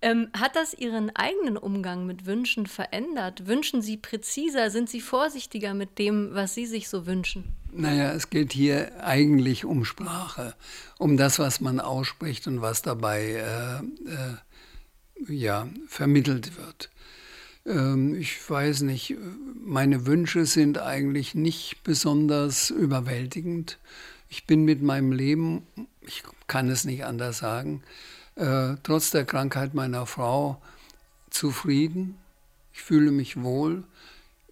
Ähm, 0.00 0.28
hat 0.32 0.54
das 0.54 0.74
Ihren 0.74 1.14
eigenen 1.16 1.56
Umgang 1.56 2.06
mit 2.06 2.24
Wünschen 2.24 2.66
verändert? 2.66 3.48
Wünschen 3.48 3.82
Sie 3.82 3.96
präziser? 3.96 4.70
Sind 4.70 4.88
Sie 4.88 5.00
vorsichtiger 5.00 5.74
mit 5.74 5.98
dem, 5.98 6.34
was 6.34 6.54
Sie 6.54 6.66
sich 6.66 6.88
so 6.88 7.06
wünschen? 7.06 7.44
Naja, 7.72 8.12
es 8.12 8.30
geht 8.30 8.52
hier 8.52 9.04
eigentlich 9.04 9.64
um 9.64 9.84
Sprache, 9.84 10.54
um 10.98 11.16
das, 11.16 11.40
was 11.40 11.60
man 11.60 11.80
ausspricht 11.80 12.46
und 12.46 12.62
was 12.62 12.82
dabei 12.82 13.22
äh, 13.24 13.78
äh, 14.08 15.34
ja, 15.34 15.68
vermittelt 15.88 16.56
wird. 16.56 16.90
Ähm, 17.66 18.14
ich 18.14 18.48
weiß 18.48 18.82
nicht, 18.82 19.16
meine 19.64 20.06
Wünsche 20.06 20.46
sind 20.46 20.78
eigentlich 20.78 21.34
nicht 21.34 21.82
besonders 21.82 22.70
überwältigend. 22.70 23.78
Ich 24.28 24.46
bin 24.46 24.64
mit 24.64 24.80
meinem 24.80 25.10
Leben, 25.12 25.66
ich 26.00 26.22
kann 26.46 26.68
es 26.68 26.84
nicht 26.84 27.04
anders 27.04 27.38
sagen, 27.38 27.82
äh, 28.38 28.76
trotz 28.82 29.10
der 29.10 29.24
Krankheit 29.24 29.74
meiner 29.74 30.06
Frau 30.06 30.62
zufrieden. 31.30 32.16
Ich 32.72 32.82
fühle 32.82 33.10
mich 33.10 33.42
wohl. 33.42 33.84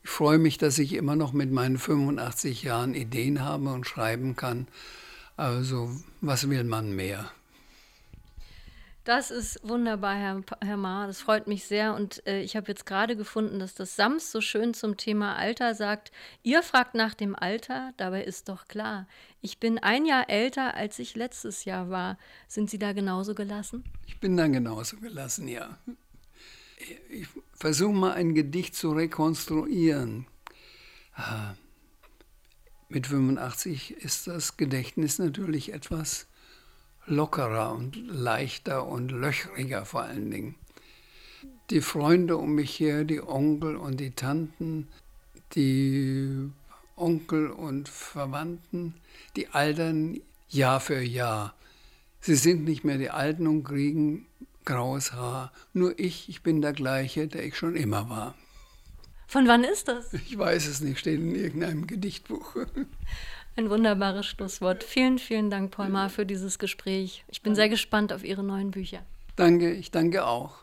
Ich 0.03 0.11
freue 0.11 0.39
mich, 0.39 0.59
dass 0.59 0.79
ich 0.79 0.93
immer 0.93 1.17
noch 1.17 1.33
mit 1.33 1.51
meinen 1.51 1.79
85 1.79 2.63
Jahren 2.63 2.95
Ideen 2.95 3.43
habe 3.43 3.73
und 3.73 3.87
schreiben 3.87 4.37
kann. 4.37 4.67
Also, 5.37 5.91
was 6.21 6.49
will 6.49 6.65
man 6.65 6.95
mehr? 6.95 7.31
Das 9.07 9.31
ist 9.31 9.61
wunderbar, 9.63 10.17
Herr, 10.17 10.43
Herr 10.61 10.77
Maar. 10.77 11.07
Das 11.07 11.21
freut 11.21 11.47
mich 11.47 11.65
sehr. 11.65 11.95
Und 11.95 12.27
äh, 12.27 12.43
ich 12.43 12.57
habe 12.57 12.67
jetzt 12.67 12.87
gerade 12.87 13.17
gefunden, 13.17 13.61
dass 13.61 13.73
das 13.73 13.95
Sams 13.95 14.33
so 14.33 14.41
schön 14.41 14.75
zum 14.75 14.97
Thema 14.97 15.37
Alter 15.37 15.77
sagt. 15.77 16.11
Ihr 16.43 16.65
fragt 16.65 16.97
nach 16.97 17.15
dem 17.15 17.37
Alter, 17.37 17.93
dabei 17.99 18.25
ist 18.25 18.49
doch 18.49 18.67
klar. 18.67 19.07
Ich 19.41 19.61
bin 19.61 19.79
ein 19.79 20.07
Jahr 20.07 20.29
älter, 20.29 20.75
als 20.75 20.99
ich 20.99 21.15
letztes 21.15 21.65
Jahr 21.65 21.89
war. 21.89 22.19
Sind 22.49 22.69
Sie 22.69 22.81
da 22.81 22.93
genauso 22.95 23.37
gelassen? 23.37 23.85
Ich 24.09 24.19
bin 24.19 24.37
da 24.37 24.49
genauso 24.49 24.97
gelassen, 24.97 25.47
ja. 25.47 25.79
Ich 27.09 27.29
versuche 27.53 27.95
mal 27.95 28.15
ein 28.15 28.35
Gedicht 28.35 28.75
zu 28.75 28.91
rekonstruieren. 28.91 30.27
Ah, 31.15 31.55
mit 32.89 33.07
85 33.07 33.93
ist 33.99 34.27
das 34.27 34.57
Gedächtnis 34.57 35.21
natürlich 35.21 35.73
etwas 35.73 36.27
lockerer 37.07 37.73
und 37.73 37.97
leichter 38.07 38.87
und 38.87 39.11
löchriger 39.11 39.85
vor 39.85 40.03
allen 40.03 40.31
Dingen. 40.31 40.55
Die 41.71 41.81
Freunde 41.81 42.37
um 42.37 42.55
mich 42.55 42.79
her, 42.79 43.05
die 43.05 43.21
Onkel 43.21 43.77
und 43.77 43.99
die 43.99 44.13
Tanten, 44.13 44.89
die 45.55 46.51
Onkel 46.97 47.51
und 47.51 47.89
Verwandten, 47.89 48.95
die 49.37 49.49
altern 49.49 50.21
Jahr 50.49 50.81
für 50.81 51.01
Jahr. 51.01 51.55
Sie 52.21 52.37
sind 52.37 52.65
nicht 52.65 52.85
mehr 52.85 52.99
die 52.99 53.11
Alten 53.11 53.47
und 53.47 53.65
kriegen 53.65 54.27
graues 54.65 55.13
Haar. 55.13 55.53
Nur 55.73 55.99
ich, 55.99 56.29
ich 56.29 56.43
bin 56.43 56.61
der 56.61 56.73
gleiche, 56.73 57.29
der 57.29 57.45
ich 57.45 57.57
schon 57.57 57.77
immer 57.77 58.09
war. 58.09 58.35
Von 59.27 59.49
wann 59.49 59.65
ist 59.65 59.89
das? 59.89 60.13
Ich 60.15 60.39
weiß 60.39 60.67
es 60.67 60.81
nicht, 60.81 60.99
steht 61.01 61.21
in 61.21 61.35
irgendeinem 61.35 61.87
Gedichtbuch. 61.87 62.57
Ein 63.57 63.71
wunderbares 63.71 64.27
Schlusswort. 64.27 64.85
Vielen, 64.85 65.19
vielen 65.19 65.51
Dank, 65.51 65.73
Paul 65.73 65.89
Maar, 65.89 66.11
für 66.11 66.27
dieses 66.27 66.59
Gespräch. 66.59 67.25
Ich 67.29 67.43
bin 67.43 67.55
sehr 67.55 67.69
gespannt 67.69 68.13
auf 68.13 68.23
Ihre 68.23 68.45
neuen 68.45 68.71
Bücher. 68.71 69.01
Danke, 69.35 69.73
ich 69.73 69.91
danke 69.91 70.27
auch. 70.27 70.59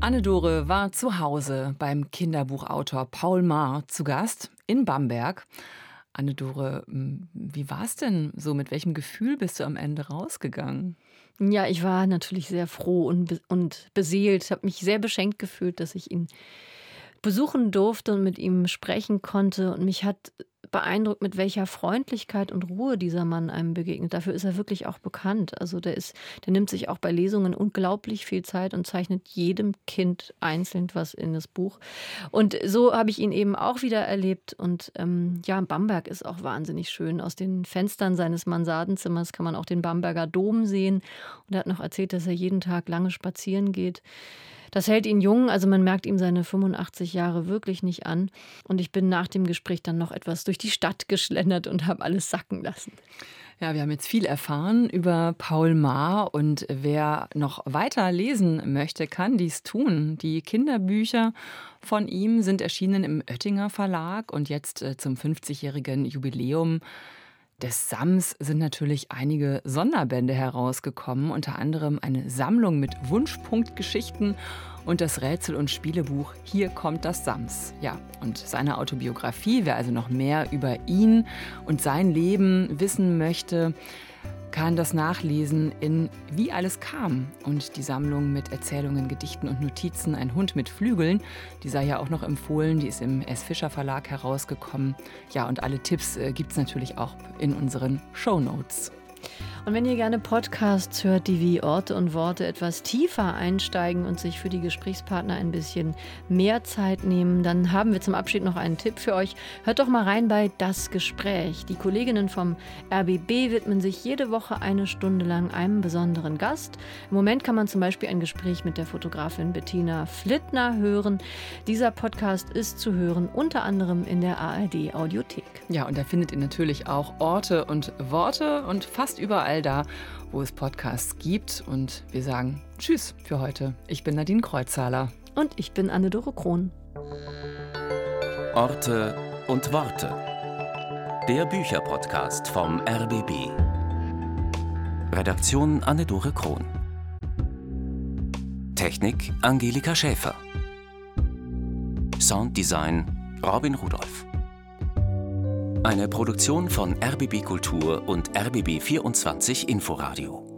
Anne-Dore 0.00 0.68
war 0.68 0.92
zu 0.92 1.18
Hause 1.18 1.74
beim 1.78 2.10
Kinderbuchautor 2.10 3.06
Paul 3.10 3.42
Maar 3.42 3.86
zu 3.86 4.04
Gast 4.04 4.50
in 4.66 4.84
Bamberg. 4.84 5.46
Anne-Dore, 6.20 6.84
wie 6.86 7.70
war 7.70 7.84
es 7.84 7.96
denn 7.96 8.32
so? 8.36 8.52
Mit 8.52 8.70
welchem 8.70 8.92
Gefühl 8.92 9.38
bist 9.38 9.58
du 9.58 9.64
am 9.64 9.76
Ende 9.76 10.08
rausgegangen? 10.08 10.96
Ja, 11.40 11.66
ich 11.66 11.82
war 11.82 12.06
natürlich 12.06 12.48
sehr 12.48 12.66
froh 12.66 13.06
und, 13.06 13.24
be 13.24 13.40
und 13.48 13.88
beseelt, 13.94 14.50
habe 14.50 14.66
mich 14.66 14.76
sehr 14.76 14.98
beschenkt 14.98 15.38
gefühlt, 15.38 15.80
dass 15.80 15.94
ich 15.94 16.10
ihn 16.10 16.28
besuchen 17.22 17.70
durfte 17.70 18.12
und 18.12 18.22
mit 18.22 18.38
ihm 18.38 18.66
sprechen 18.66 19.22
konnte. 19.22 19.72
Und 19.72 19.84
mich 19.84 20.04
hat 20.04 20.32
beeindruckt, 20.70 21.22
mit 21.22 21.36
welcher 21.36 21.66
Freundlichkeit 21.66 22.52
und 22.52 22.70
Ruhe 22.70 22.96
dieser 22.96 23.24
Mann 23.24 23.50
einem 23.50 23.74
begegnet. 23.74 24.14
Dafür 24.14 24.34
ist 24.34 24.44
er 24.44 24.56
wirklich 24.56 24.86
auch 24.86 24.98
bekannt. 24.98 25.60
Also 25.60 25.80
der 25.80 25.96
ist, 25.96 26.14
der 26.46 26.52
nimmt 26.52 26.70
sich 26.70 26.88
auch 26.88 26.98
bei 26.98 27.12
Lesungen 27.12 27.54
unglaublich 27.54 28.26
viel 28.26 28.42
Zeit 28.42 28.74
und 28.74 28.86
zeichnet 28.86 29.28
jedem 29.28 29.72
Kind 29.86 30.34
einzeln 30.40 30.88
was 30.94 31.14
in 31.14 31.32
das 31.32 31.48
Buch. 31.48 31.78
Und 32.30 32.56
so 32.64 32.92
habe 32.94 33.10
ich 33.10 33.18
ihn 33.18 33.32
eben 33.32 33.56
auch 33.56 33.82
wieder 33.82 34.00
erlebt. 34.00 34.54
Und 34.54 34.92
ähm, 34.96 35.42
ja, 35.46 35.60
Bamberg 35.60 36.08
ist 36.08 36.24
auch 36.24 36.42
wahnsinnig 36.42 36.90
schön. 36.90 37.20
Aus 37.20 37.36
den 37.36 37.64
Fenstern 37.64 38.16
seines 38.16 38.46
Mansardenzimmers 38.46 39.32
kann 39.32 39.44
man 39.44 39.56
auch 39.56 39.66
den 39.66 39.82
Bamberger 39.82 40.26
Dom 40.26 40.66
sehen. 40.66 41.02
Und 41.48 41.54
er 41.54 41.60
hat 41.60 41.66
noch 41.66 41.80
erzählt, 41.80 42.12
dass 42.12 42.26
er 42.26 42.32
jeden 42.32 42.60
Tag 42.60 42.88
lange 42.88 43.10
spazieren 43.10 43.72
geht. 43.72 44.02
Das 44.70 44.88
hält 44.88 45.06
ihn 45.06 45.20
jung, 45.20 45.50
also 45.50 45.66
man 45.66 45.82
merkt 45.82 46.06
ihm 46.06 46.18
seine 46.18 46.44
85 46.44 47.12
Jahre 47.12 47.46
wirklich 47.46 47.82
nicht 47.82 48.06
an. 48.06 48.30
Und 48.64 48.80
ich 48.80 48.92
bin 48.92 49.08
nach 49.08 49.28
dem 49.28 49.46
Gespräch 49.46 49.82
dann 49.82 49.98
noch 49.98 50.12
etwas 50.12 50.44
durch 50.44 50.58
die 50.58 50.70
Stadt 50.70 51.08
geschlendert 51.08 51.66
und 51.66 51.86
habe 51.86 52.02
alles 52.02 52.30
sacken 52.30 52.62
lassen. 52.62 52.92
Ja, 53.60 53.74
wir 53.74 53.82
haben 53.82 53.90
jetzt 53.90 54.06
viel 54.06 54.24
erfahren 54.24 54.88
über 54.88 55.34
Paul 55.36 55.74
Maar 55.74 56.32
und 56.32 56.64
wer 56.70 57.28
noch 57.34 57.60
weiter 57.66 58.10
lesen 58.10 58.72
möchte, 58.72 59.06
kann 59.06 59.36
dies 59.36 59.62
tun. 59.62 60.16
Die 60.16 60.40
Kinderbücher 60.40 61.34
von 61.82 62.08
ihm 62.08 62.40
sind 62.40 62.62
erschienen 62.62 63.04
im 63.04 63.22
Oettinger 63.28 63.68
Verlag 63.68 64.32
und 64.32 64.48
jetzt 64.48 64.80
äh, 64.80 64.96
zum 64.96 65.14
50-jährigen 65.14 66.06
Jubiläum 66.06 66.80
des 67.62 67.88
Sams 67.88 68.34
sind 68.38 68.58
natürlich 68.58 69.10
einige 69.10 69.60
Sonderbände 69.64 70.32
herausgekommen, 70.32 71.30
unter 71.30 71.58
anderem 71.58 71.98
eine 72.02 72.28
Sammlung 72.30 72.80
mit 72.80 72.92
Wunschpunktgeschichten 73.08 74.34
und 74.86 75.00
das 75.00 75.20
Rätsel- 75.20 75.56
und 75.56 75.70
Spielebuch 75.70 76.32
Hier 76.42 76.70
kommt 76.70 77.04
das 77.04 77.24
Sams. 77.24 77.74
Ja, 77.80 77.98
und 78.20 78.38
seine 78.38 78.78
Autobiografie, 78.78 79.64
wer 79.64 79.76
also 79.76 79.90
noch 79.90 80.08
mehr 80.08 80.50
über 80.52 80.76
ihn 80.86 81.26
und 81.66 81.82
sein 81.82 82.12
Leben 82.12 82.80
wissen 82.80 83.18
möchte, 83.18 83.74
kann 84.50 84.76
das 84.76 84.92
nachlesen 84.92 85.72
in 85.80 86.10
Wie 86.32 86.52
alles 86.52 86.80
kam 86.80 87.26
und 87.44 87.76
die 87.76 87.82
Sammlung 87.82 88.32
mit 88.32 88.52
Erzählungen, 88.52 89.08
Gedichten 89.08 89.48
und 89.48 89.60
Notizen 89.60 90.14
Ein 90.14 90.34
Hund 90.34 90.56
mit 90.56 90.68
Flügeln, 90.68 91.22
die 91.62 91.68
sei 91.68 91.84
ja 91.84 91.98
auch 91.98 92.08
noch 92.08 92.22
empfohlen, 92.22 92.80
die 92.80 92.88
ist 92.88 93.02
im 93.02 93.22
S. 93.22 93.42
Fischer 93.42 93.70
Verlag 93.70 94.10
herausgekommen. 94.10 94.94
Ja, 95.32 95.48
und 95.48 95.62
alle 95.62 95.78
Tipps 95.80 96.16
äh, 96.16 96.32
gibt 96.32 96.52
es 96.52 96.56
natürlich 96.56 96.98
auch 96.98 97.14
in 97.38 97.52
unseren 97.52 98.00
Show 98.12 98.40
Notes. 98.40 98.92
Und 99.66 99.74
wenn 99.74 99.84
ihr 99.84 99.96
gerne 99.96 100.18
Podcasts 100.18 101.04
hört, 101.04 101.26
die 101.26 101.38
wie 101.38 101.62
Orte 101.62 101.94
und 101.94 102.14
Worte 102.14 102.46
etwas 102.46 102.82
tiefer 102.82 103.34
einsteigen 103.34 104.06
und 104.06 104.18
sich 104.18 104.40
für 104.40 104.48
die 104.48 104.60
Gesprächspartner 104.60 105.34
ein 105.34 105.50
bisschen 105.50 105.94
mehr 106.28 106.64
Zeit 106.64 107.04
nehmen, 107.04 107.42
dann 107.42 107.70
haben 107.70 107.92
wir 107.92 108.00
zum 108.00 108.14
Abschied 108.14 108.42
noch 108.42 108.56
einen 108.56 108.78
Tipp 108.78 108.98
für 108.98 109.14
euch. 109.14 109.36
Hört 109.64 109.78
doch 109.78 109.86
mal 109.86 110.04
rein 110.04 110.28
bei 110.28 110.50
Das 110.56 110.90
Gespräch. 110.90 111.66
Die 111.66 111.74
Kolleginnen 111.74 112.30
vom 112.30 112.56
RBB 112.90 113.50
widmen 113.50 113.80
sich 113.82 114.02
jede 114.02 114.30
Woche 114.30 114.62
eine 114.62 114.86
Stunde 114.86 115.26
lang 115.26 115.50
einem 115.52 115.82
besonderen 115.82 116.38
Gast. 116.38 116.78
Im 117.10 117.16
Moment 117.16 117.44
kann 117.44 117.54
man 117.54 117.68
zum 117.68 117.80
Beispiel 117.80 118.08
ein 118.08 118.20
Gespräch 118.20 118.64
mit 118.64 118.78
der 118.78 118.86
Fotografin 118.86 119.52
Bettina 119.52 120.06
Flittner 120.06 120.78
hören. 120.78 121.18
Dieser 121.66 121.90
Podcast 121.90 122.50
ist 122.50 122.78
zu 122.78 122.94
hören 122.94 123.28
unter 123.32 123.62
anderem 123.62 124.04
in 124.04 124.22
der 124.22 124.38
ARD 124.38 124.94
Audiothek. 124.94 125.44
Ja, 125.68 125.86
und 125.86 125.98
da 125.98 126.04
findet 126.04 126.32
ihr 126.32 126.38
natürlich 126.38 126.86
auch 126.86 127.14
Orte 127.18 127.66
und 127.66 127.92
Worte 127.98 128.62
und 128.64 128.84
fast 128.84 129.09
überall 129.18 129.50
überall 129.50 129.62
da, 129.62 129.84
wo 130.30 130.42
es 130.42 130.52
Podcasts 130.52 131.18
gibt. 131.18 131.64
Und 131.66 132.04
wir 132.12 132.22
sagen 132.22 132.62
Tschüss 132.78 133.14
für 133.24 133.40
heute. 133.40 133.74
Ich 133.86 134.04
bin 134.04 134.14
Nadine 134.14 134.40
Kreuzhaler. 134.40 135.08
Und 135.34 135.52
ich 135.56 135.72
bin 135.72 135.90
Anne-Dore 135.90 136.32
Krohn. 136.32 136.70
Orte 138.54 139.16
und 139.46 139.72
Worte. 139.72 140.08
Der 141.28 141.46
Bücherpodcast 141.46 142.48
vom 142.48 142.80
RBB. 142.80 143.30
Redaktion 145.12 145.82
Anne-Dore 145.82 146.32
Krohn. 146.32 146.64
Technik 148.74 149.32
Angelika 149.42 149.94
Schäfer. 149.94 150.34
Sounddesign 152.18 153.40
Robin 153.44 153.74
Rudolph. 153.74 154.29
Eine 155.82 156.08
Produktion 156.08 156.68
von 156.68 156.94
RBB 157.02 157.42
Kultur 157.42 158.06
und 158.06 158.36
RBB 158.36 158.82
24 158.82 159.66
Inforadio. 159.70 160.49